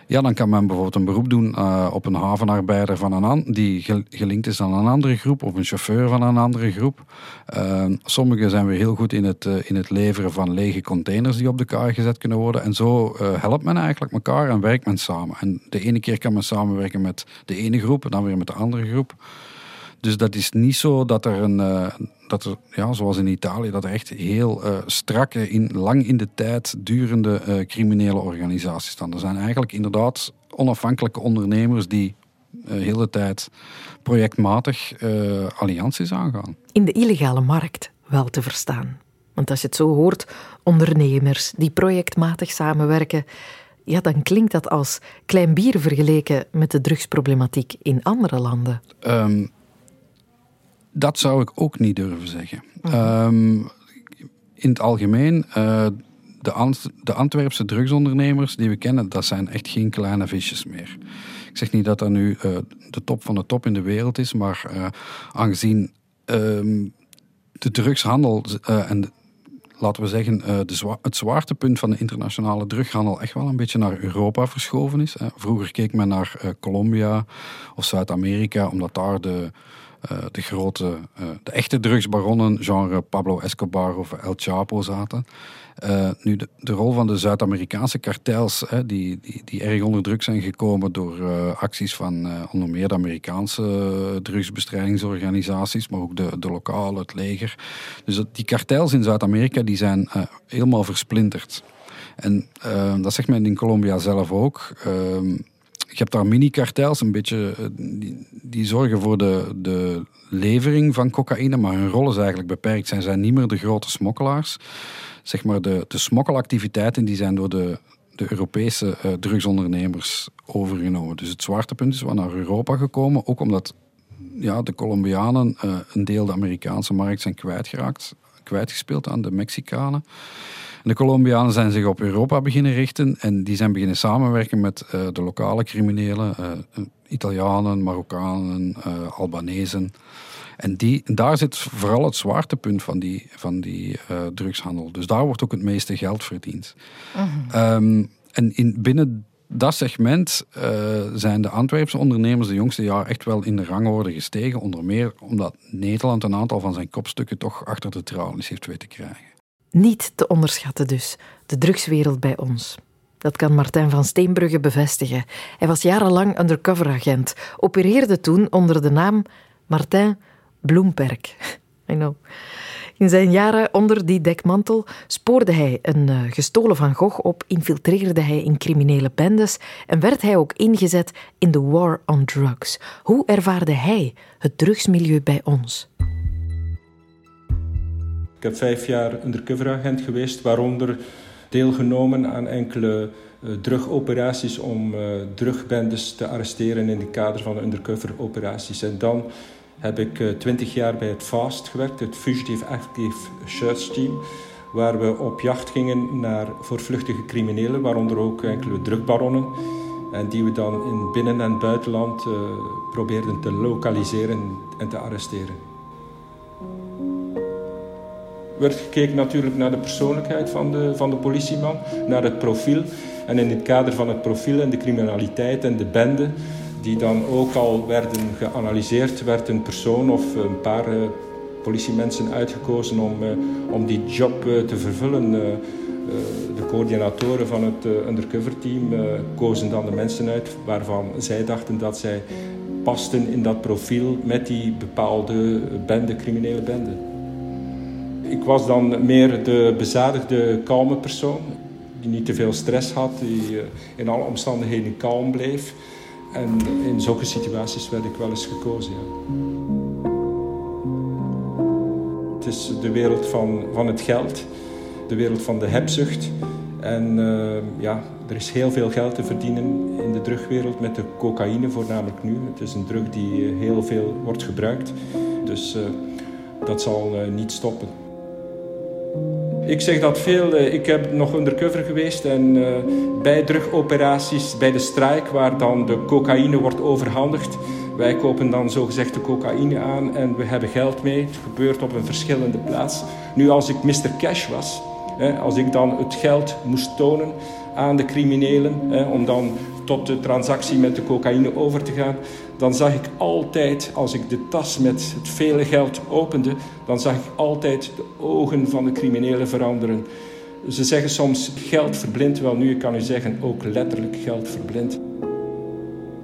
Ja, 0.09 0.21
dan 0.21 0.35
kan 0.35 0.49
men 0.49 0.67
bijvoorbeeld 0.67 0.95
een 0.95 1.05
beroep 1.05 1.31
doen 1.31 1.55
uh, 1.59 1.91
op 1.93 2.07
een 2.07 2.15
havenarbeider 2.15 2.97
van 2.97 3.13
een 3.13 3.45
die 3.53 3.85
gelinkt 4.09 4.47
is 4.47 4.61
aan 4.61 4.73
een 4.73 4.87
andere 4.87 5.17
groep 5.17 5.43
of 5.43 5.55
een 5.55 5.65
chauffeur 5.65 6.09
van 6.09 6.23
een 6.23 6.37
andere 6.37 6.73
groep. 6.73 7.05
Uh, 7.57 7.85
sommigen 8.03 8.51
zijn 8.51 8.67
weer 8.67 8.79
heel 8.79 8.95
goed 8.95 9.13
in 9.13 9.25
het, 9.25 9.45
uh, 9.45 9.55
in 9.65 9.77
het 9.77 9.91
leveren 9.91 10.33
van 10.33 10.53
lege 10.53 10.81
containers 10.81 11.37
die 11.37 11.49
op 11.49 11.59
de 11.59 11.93
gezet 11.93 12.19
kunnen 12.19 12.39
worden. 12.39 12.63
En 12.63 12.73
zo 12.73 13.17
helpt 13.19 13.65
men 13.65 13.77
eigenlijk 13.77 14.13
elkaar 14.13 14.49
en 14.49 14.61
werkt 14.61 14.87
men 14.87 14.99
samen. 14.99 15.37
En 15.41 15.63
de 15.69 15.81
ene 15.81 16.01
keer 16.01 16.19
kan 16.19 16.33
men 16.33 16.45
samenwerken 16.45 17.01
met 17.01 17.27
de 17.45 17.57
ene 17.57 17.79
groep 17.79 18.05
en 18.05 18.11
dan 18.11 18.25
weer 18.25 18.37
met 18.37 18.47
de 18.47 18.53
andere 18.53 18.87
groep. 18.87 19.15
Dus 20.01 20.17
dat 20.17 20.35
is 20.35 20.51
niet 20.51 20.77
zo 20.77 21.05
dat 21.05 21.25
er 21.25 21.33
een, 21.33 21.59
uh, 21.59 21.87
dat 22.29 22.45
er, 22.45 22.57
ja, 22.71 22.93
zoals 22.93 23.17
in 23.17 23.27
Italië, 23.27 23.71
dat 23.71 23.85
er 23.85 23.91
echt 23.91 24.09
heel 24.09 24.67
uh, 24.67 24.79
strakke, 24.87 25.51
in, 25.51 25.71
lang 25.73 26.07
in 26.07 26.17
de 26.17 26.29
tijd 26.35 26.75
durende 26.79 27.41
uh, 27.49 27.67
criminele 27.67 28.19
organisaties 28.19 28.91
staan. 28.91 29.13
Er 29.13 29.19
zijn 29.19 29.37
eigenlijk 29.37 29.73
inderdaad 29.73 30.33
onafhankelijke 30.51 31.21
ondernemers 31.21 31.89
die 31.89 32.15
heel 32.67 32.97
de 32.97 33.11
tijd 33.11 33.51
projectmatig 34.03 34.93
allianties 35.59 36.13
aangaan. 36.13 36.57
In 36.73 36.85
de 36.85 36.93
illegale 36.93 37.41
markt 37.41 37.91
wel 38.07 38.25
te 38.25 38.43
verstaan. 38.43 38.99
Want 39.35 39.51
als 39.51 39.61
je 39.61 39.67
het 39.67 39.77
zo 39.77 39.95
hoort, 39.95 40.27
ondernemers 40.63 41.53
die 41.57 41.71
projectmatig 41.71 42.51
samenwerken, 42.51 43.25
ja, 43.85 44.01
dan 44.01 44.23
klinkt 44.23 44.53
dat 44.53 44.71
als 44.71 44.99
klein 45.27 45.55
bier 45.55 45.81
vergeleken 45.81 46.45
met 46.53 46.71
de 46.71 46.81
drugsproblematiek 46.81 47.75
in 47.83 48.03
andere 48.03 48.39
landen. 48.41 48.83
Um, 49.07 49.51
dat 50.99 51.19
zou 51.19 51.41
ik 51.41 51.51
ook 51.55 51.79
niet 51.79 51.97
durven 51.97 52.29
zeggen. 52.29 52.63
Um, 52.95 53.71
in 54.55 54.69
het 54.69 54.81
algemeen, 54.81 55.45
uh, 55.49 55.87
de, 56.41 56.53
Ant 56.53 56.91
de 57.03 57.13
Antwerpse 57.13 57.65
drugsondernemers 57.65 58.57
die 58.57 58.69
we 58.69 58.77
kennen, 58.77 59.09
dat 59.09 59.25
zijn 59.25 59.49
echt 59.49 59.69
geen 59.69 59.91
kleine 59.91 60.27
visjes 60.27 60.65
meer. 60.65 60.97
Ik 61.51 61.57
zeg 61.57 61.73
niet 61.73 61.85
dat 61.85 61.99
dat 61.99 62.09
nu 62.09 62.31
uh, 62.31 62.59
de 62.91 63.05
top 63.05 63.25
van 63.25 63.35
de 63.35 63.47
top 63.47 63.67
in 63.67 63.75
de 63.75 63.81
wereld 63.81 64.19
is, 64.19 64.33
maar 64.33 64.71
uh, 64.75 64.87
aangezien 65.33 65.93
um, 66.25 66.93
de 67.53 67.71
drugshandel 67.71 68.45
en 68.67 69.13
laten 69.79 70.03
we 70.03 70.09
zeggen, 70.09 70.67
de 70.67 70.75
zwa 70.75 70.99
het 71.03 71.17
zwaartepunt 71.17 71.79
van 71.79 71.91
de 71.91 71.99
internationale 71.99 72.67
drughandel 72.67 73.21
echt 73.21 73.35
wel 73.35 73.49
een 73.49 73.57
beetje 73.57 73.79
naar 73.79 73.99
Europa 73.99 74.47
verschoven 74.47 75.01
is. 75.01 75.17
Vroeger 75.37 75.71
keek 75.71 75.93
men 75.93 76.09
naar 76.09 76.55
Colombia 76.61 77.25
of 77.75 77.85
Zuid-Amerika, 77.85 78.69
omdat 78.69 78.95
daar 78.95 79.21
de, 79.21 79.51
de 80.31 80.43
grote, 80.43 80.99
uh, 81.21 81.27
de 81.43 81.51
echte 81.51 81.81
drugsbaronnen, 81.81 82.65
genre 82.65 83.01
Pablo 83.01 83.39
Escobar 83.39 83.97
of 83.97 84.13
El 84.13 84.33
Chapo 84.37 84.83
zaten. 84.83 85.25
Uh, 85.85 86.11
nu, 86.23 86.37
de, 86.37 86.49
de, 86.59 86.73
rol 86.73 86.93
van 86.93 87.07
de 87.07 87.17
Zuid-Amerikaanse 87.19 87.99
kartels, 87.99 88.65
die, 88.87 89.19
die, 89.21 89.43
die, 89.45 89.63
erg 89.63 89.83
onder 89.83 90.03
druk 90.03 90.23
zijn 90.23 90.41
gekomen 90.41 90.93
door 90.93 91.23
acties 91.55 91.95
van 91.95 92.29
onder 92.53 92.69
meer 92.69 92.89
de 92.89 92.95
Amerikaanse 92.95 94.21
drugsbestrijdingsorganisaties, 94.23 95.89
maar 95.89 96.01
ook 96.01 96.17
de, 96.17 96.39
de 96.39 96.49
lokale, 96.51 96.99
het 96.99 97.15
leger. 97.15 97.59
Dus 98.05 98.23
die 98.33 98.45
kartels 98.45 98.93
in 98.93 99.03
Zuid-Amerika 99.03 99.63
die 99.63 99.77
zijn 99.77 100.09
helemaal 100.47 100.85
versplinterd. 100.85 101.63
En 102.17 102.49
dat 103.03 103.13
zegt 103.13 103.29
men 103.29 103.47
in 103.47 103.55
Colombia 103.55 103.99
zelf 103.99 104.33
ook. 104.33 104.73
Je 105.89 106.03
hebt 106.03 106.13
daar 106.13 106.27
mini-kartels, 106.27 107.01
een 107.01 107.13
beetje, 107.13 107.55
eh, 107.59 107.65
die, 108.31 108.67
zorgen 108.67 109.01
voor 109.01 109.19
de, 109.19 109.53
de 109.57 110.03
levering 110.31 110.95
van 110.95 111.11
cocaïne, 111.11 111.57
maar 111.57 111.73
hun 111.73 111.89
rol 111.89 112.11
is 112.11 112.17
eigenlijk 112.17 112.49
beperkt. 112.49 112.89
Zij 112.89 113.01
zijn 113.01 113.21
niet 113.21 113.35
meer 113.35 113.47
de 113.47 113.57
grote 113.57 113.91
smokkelaars. 113.91 114.57
Zeg 115.23 115.45
maar 115.45 115.61
de, 115.61 115.85
de 115.89 115.99
smokkelactiviteiten 115.99 117.05
die 117.05 117.17
zijn 117.17 117.35
door 117.35 117.49
de, 117.49 117.79
de 118.15 118.27
Europese 118.29 118.97
uh, 119.07 119.13
drugsondernemers 119.13 120.29
overgenomen. 120.47 121.17
Dus 121.17 121.29
het 121.29 121.43
zwaartepunt 121.43 121.95
is 121.95 122.03
wel 122.03 122.15
naar 122.15 122.33
Europa 122.33 122.77
gekomen, 122.77 123.27
ook 123.27 123.41
omdat 123.41 123.75
ja, 124.41 124.63
de 124.63 124.75
Colombianen 124.75 125.57
uh, 125.65 125.79
een 125.93 126.05
deel 126.05 126.27
de 126.27 126.33
Amerikaanse 126.33 126.93
markt 126.93 127.21
zijn 127.21 127.35
kwijtgeraakt, 127.35 128.15
kwijtgespeeld 128.47 129.09
aan 129.09 129.23
de 129.23 129.31
Mexicanen 129.31 130.05
de 130.89 130.95
Colombianen 130.95 131.53
zijn 131.53 131.71
zich 131.71 131.85
op 131.85 132.01
Europa 132.01 132.41
beginnen 132.41 132.73
richten 132.73 133.17
en 133.19 133.45
die 133.45 133.57
zijn 133.57 133.73
beginnen 133.73 133.97
samenwerken 133.97 134.61
met 134.61 134.85
uh, 134.95 135.07
de 135.13 135.23
lokale 135.23 135.65
criminelen, 135.65 136.35
uh, 136.41 136.85
Italianen, 137.09 137.83
Marokkanen, 137.83 138.77
uh, 138.87 139.19
Albanezen. 139.19 139.93
En 140.57 140.77
die, 140.77 141.03
daar 141.05 141.39
zit 141.39 141.57
vooral 141.57 142.05
het 142.05 142.17
zwaartepunt 142.17 142.83
van 142.83 142.99
die, 142.99 143.27
van 143.31 143.61
die 143.61 143.99
drugshandel. 144.35 144.93
Dus 144.93 145.07
daar 145.07 145.25
wordt 145.25 145.43
ook 145.43 145.53
het 145.53 145.63
meeste 145.63 145.97
geld 145.97 146.25
verdiend. 146.25 146.75
Mhm. 147.15 147.59
Um, 147.59 148.11
en 148.33 148.57
in, 148.57 148.77
binnen 148.79 149.27
dat 149.49 149.75
segment 149.75 150.45
zijn 151.15 151.41
de 151.41 151.49
Antwerpse 151.49 151.99
ondernemers 151.99 152.49
de 152.49 152.55
jongste 152.55 152.83
jaren 152.83 153.07
echt 153.07 153.25
wel 153.25 153.45
in 153.45 153.57
de 153.57 153.65
rangorde 153.65 154.13
gestegen. 154.13 154.61
Onder 154.61 154.85
meer 154.85 155.15
omdat 155.21 155.57
Nederland 155.71 156.25
een 156.25 156.35
aantal 156.35 156.61
van 156.61 156.75
zijn 156.75 156.91
kopstukken 156.91 157.39
toch 157.39 157.65
achter 157.65 157.91
de 157.91 158.03
tralies 158.03 158.49
heeft 158.49 158.67
weten 158.67 158.89
krijgen. 158.89 159.25
Niet 159.71 160.13
te 160.15 160.27
onderschatten 160.27 160.87
dus, 160.87 161.17
de 161.47 161.59
drugswereld 161.59 162.21
bij 162.21 162.37
ons. 162.37 162.77
Dat 163.19 163.37
kan 163.37 163.55
Martijn 163.55 163.91
van 163.91 164.05
Steenbrugge 164.05 164.61
bevestigen. 164.61 165.25
Hij 165.59 165.69
was 165.69 165.83
jarenlang 165.83 166.39
undercover-agent, 166.39 167.35
opereerde 167.57 168.21
toen 168.21 168.53
onder 168.53 168.83
de 168.83 168.91
naam 168.91 169.25
Martijn 169.67 170.19
Bloemperk. 170.61 171.37
I 171.91 171.95
know. 171.95 172.15
In 172.99 173.09
zijn 173.09 173.31
jaren 173.31 173.75
onder 173.75 174.07
die 174.07 174.21
dekmantel 174.21 174.87
spoorde 175.07 175.53
hij 175.53 175.79
een 175.83 176.09
uh, 176.09 176.21
gestolen 176.29 176.77
Van 176.77 176.95
Gogh 176.95 177.25
op, 177.25 177.45
infiltreerde 177.47 178.21
hij 178.21 178.43
in 178.43 178.59
criminele 178.59 179.11
bendes 179.15 179.59
en 179.87 180.01
werd 180.01 180.23
hij 180.23 180.37
ook 180.37 180.53
ingezet 180.53 181.13
in 181.39 181.51
de 181.51 181.61
war 181.61 182.01
on 182.07 182.25
drugs. 182.25 182.81
Hoe 183.03 183.27
ervaarde 183.27 183.73
hij 183.73 184.15
het 184.39 184.59
drugsmilieu 184.59 185.21
bij 185.23 185.41
ons? 185.45 185.89
Ik 188.37 188.43
heb 188.43 188.57
vijf 188.57 188.87
jaar 188.87 189.25
undercover 189.25 189.73
agent 189.73 190.01
geweest, 190.01 190.43
waaronder 190.43 190.99
deelgenomen 191.49 192.27
aan 192.27 192.49
enkele 192.49 193.11
uh, 193.41 193.51
drugoperaties 193.61 194.59
om 194.59 194.95
uh, 194.95 195.01
drugbendes 195.35 196.15
te 196.15 196.27
arresteren 196.27 196.89
in 196.89 196.99
het 196.99 197.11
kader 197.11 197.43
van 197.43 197.59
undercover 197.59 198.11
operaties. 198.17 198.83
En 198.83 198.99
dan 198.99 199.25
heb 199.79 199.99
ik 199.99 200.19
uh, 200.19 200.31
twintig 200.31 200.75
jaar 200.75 200.97
bij 200.97 201.09
het 201.09 201.23
FAST 201.23 201.69
gewerkt, 201.69 202.01
het 202.01 202.17
Fugitive 202.17 202.65
Active 202.65 203.17
Search 203.45 203.93
Team, 203.93 204.19
waar 204.73 204.99
we 204.99 205.19
op 205.19 205.41
jacht 205.41 205.71
gingen 205.71 206.21
naar 206.21 206.47
voorvluchtige 206.61 207.25
criminelen, 207.25 207.81
waaronder 207.81 208.19
ook 208.19 208.43
enkele 208.43 208.83
drugbaronnen. 208.83 209.45
En 210.13 210.29
die 210.29 210.45
we 210.45 210.53
dan 210.53 210.85
in 210.85 211.13
binnen- 211.13 211.41
en 211.41 211.59
buitenland 211.59 212.27
probeerden 212.93 213.41
te 213.41 213.53
lokaliseren 213.53 214.59
en 214.79 214.89
te 214.89 214.99
arresteren 214.99 215.75
werd 218.59 218.75
gekeken 218.75 219.15
natuurlijk 219.15 219.57
naar 219.57 219.71
de 219.71 219.77
persoonlijkheid 219.77 220.51
van 220.51 220.73
de, 220.73 220.93
van 220.97 221.11
de 221.11 221.17
politieman, 221.17 221.77
naar 222.09 222.23
het 222.23 222.39
profiel. 222.39 222.83
En 223.27 223.39
in 223.39 223.51
het 223.51 223.63
kader 223.63 223.93
van 223.93 224.09
het 224.09 224.23
profiel 224.23 224.61
en 224.61 224.71
de 224.71 224.77
criminaliteit 224.77 225.65
en 225.65 225.77
de 225.77 225.85
bende, 225.85 226.31
die 226.87 226.97
dan 226.97 227.25
ook 227.27 227.55
al 227.55 227.87
werden 227.87 228.21
geanalyseerd, 228.39 229.25
werd 229.25 229.49
een 229.49 229.63
persoon 229.63 230.11
of 230.11 230.35
een 230.35 230.61
paar 230.61 230.97
uh, 230.97 231.03
politiemensen 231.63 232.33
uitgekozen 232.33 232.99
om, 232.99 233.23
uh, 233.23 233.29
om 233.71 233.87
die 233.87 234.05
job 234.05 234.45
uh, 234.45 234.61
te 234.61 234.77
vervullen. 234.77 235.31
de 236.57 236.67
coördinatoren 236.69 237.47
van 237.47 237.65
het 237.65 237.85
undercover 238.09 238.59
team 238.59 238.83
kozen 239.35 239.71
dan 239.71 239.85
de 239.85 239.91
mensen 239.91 240.29
uit 240.29 240.57
waarvan 240.65 241.05
zij 241.19 241.45
dachten 241.45 241.79
dat 241.79 241.99
zij 241.99 242.23
pasten 242.83 243.29
in 243.29 243.43
dat 243.43 243.61
profiel 243.61 244.19
met 244.23 244.47
die 244.47 244.73
bepaalde 244.79 245.61
bende, 245.87 246.17
criminele 246.17 246.61
bende. 246.61 246.91
Ik 248.29 248.45
was 248.45 248.67
dan 248.67 249.05
meer 249.05 249.45
de 249.45 249.75
bezadigde, 249.79 250.61
kalme 250.65 250.97
persoon. 250.97 251.41
Die 252.01 252.11
niet 252.11 252.27
te 252.27 252.35
veel 252.35 252.53
stress 252.53 252.93
had, 252.93 253.11
die 253.21 253.59
eh, 253.59 253.65
in 253.97 254.09
alle 254.09 254.25
omstandigheden 254.25 254.97
kalm 254.97 255.31
bleef. 255.31 255.75
En 256.37 256.59
in 256.85 257.01
zulke 257.01 257.25
situaties 257.25 257.91
werd 257.91 258.05
ik 258.05 258.17
wel 258.17 258.29
eens 258.29 258.47
gekozen. 258.47 258.93
Het 262.37 262.47
is 262.47 262.73
de 262.81 262.91
wereld 262.91 263.27
van, 263.27 263.65
van 263.73 263.87
het 263.87 264.01
geld, 264.01 264.47
de 265.09 265.15
wereld 265.15 265.43
van 265.43 265.59
de 265.59 265.67
hebzucht. 265.67 266.31
En 266.81 267.19
uh, 267.19 267.57
ja, 267.79 268.03
er 268.29 268.37
is 268.37 268.51
heel 268.51 268.71
veel 268.71 268.91
geld 268.91 269.15
te 269.15 269.25
verdienen 269.25 269.65
in 270.03 270.13
de 270.13 270.21
drugwereld 270.21 270.81
met 270.81 270.95
de 270.95 271.03
cocaïne 271.19 271.71
voornamelijk 271.71 272.23
nu. 272.23 272.39
Het 272.53 272.61
is 272.61 272.75
een 272.75 272.87
drug 272.87 273.11
die 273.11 273.49
eh, 273.49 273.59
heel 273.59 273.83
veel 273.83 274.17
wordt 274.25 274.43
gebruikt. 274.43 274.93
Dus 275.45 275.77
uh, 275.77 275.83
dat 276.65 276.83
zal 276.83 277.11
uh, 277.15 277.35
niet 277.35 277.53
stoppen. 277.53 277.89
Ik 279.67 279.81
zeg 279.81 280.01
dat 280.01 280.19
veel. 280.19 280.55
Eh, 280.55 280.75
ik 280.75 280.87
heb 280.87 281.13
nog 281.13 281.35
undercover 281.35 281.85
geweest 281.85 282.25
en 282.25 282.55
uh, 282.55 282.67
bij 283.23 283.43
drugoperaties, 283.43 284.57
bij 284.59 284.73
de 284.73 284.79
strijk, 284.79 285.29
waar 285.29 285.59
dan 285.59 285.87
de 285.87 286.05
cocaïne 286.05 286.61
wordt 286.61 286.81
overhandigd. 286.81 287.59
Wij 287.97 288.17
kopen 288.17 288.51
dan 288.51 288.71
zogezegd 288.71 289.15
de 289.15 289.21
cocaïne 289.21 289.79
aan 289.79 290.17
en 290.17 290.37
we 290.37 290.45
hebben 290.45 290.69
geld 290.69 291.03
mee. 291.03 291.21
Het 291.21 291.37
gebeurt 291.43 291.83
op 291.83 291.95
een 291.95 292.05
verschillende 292.05 292.59
plaats. 292.59 293.03
Nu, 293.35 293.49
als 293.49 293.69
ik 293.69 293.83
Mr. 293.83 294.11
Cash 294.19 294.49
was, 294.49 294.83
als 295.43 295.57
ik 295.57 295.73
dan 295.73 295.97
het 295.99 296.15
geld 296.15 296.57
moest 296.65 296.97
tonen 296.97 297.33
aan 297.75 297.97
de 297.97 298.05
criminelen, 298.05 298.75
om 299.13 299.25
dan 299.25 299.59
tot 299.85 300.07
de 300.07 300.21
transactie 300.21 300.79
met 300.79 300.97
de 300.97 301.05
cocaïne 301.05 301.57
over 301.57 301.83
te 301.83 301.93
gaan, 301.93 302.17
dan 302.57 302.75
zag 302.75 302.95
ik 302.95 303.09
altijd, 303.17 303.91
als 303.95 304.15
ik 304.15 304.29
de 304.29 304.39
tas 304.49 304.79
met 304.79 305.15
het 305.19 305.29
vele 305.29 305.65
geld 305.65 306.01
opende, 306.09 306.53
dan 306.87 307.01
zag 307.01 307.15
ik 307.15 307.31
altijd 307.37 307.91
de 307.97 308.25
ogen 308.25 308.69
van 308.69 308.85
de 308.85 308.93
criminelen 308.93 309.49
veranderen. 309.49 310.07
Ze 310.69 310.85
zeggen 310.85 311.11
soms 311.11 311.53
geld 311.57 311.97
verblindt, 311.97 312.41
wel 312.41 312.55
nu, 312.55 312.77
kan 312.77 312.95
u 312.95 313.01
zeggen 313.01 313.39
ook 313.41 313.65
letterlijk 313.65 314.17
geld 314.25 314.49
verblindt. 314.49 314.99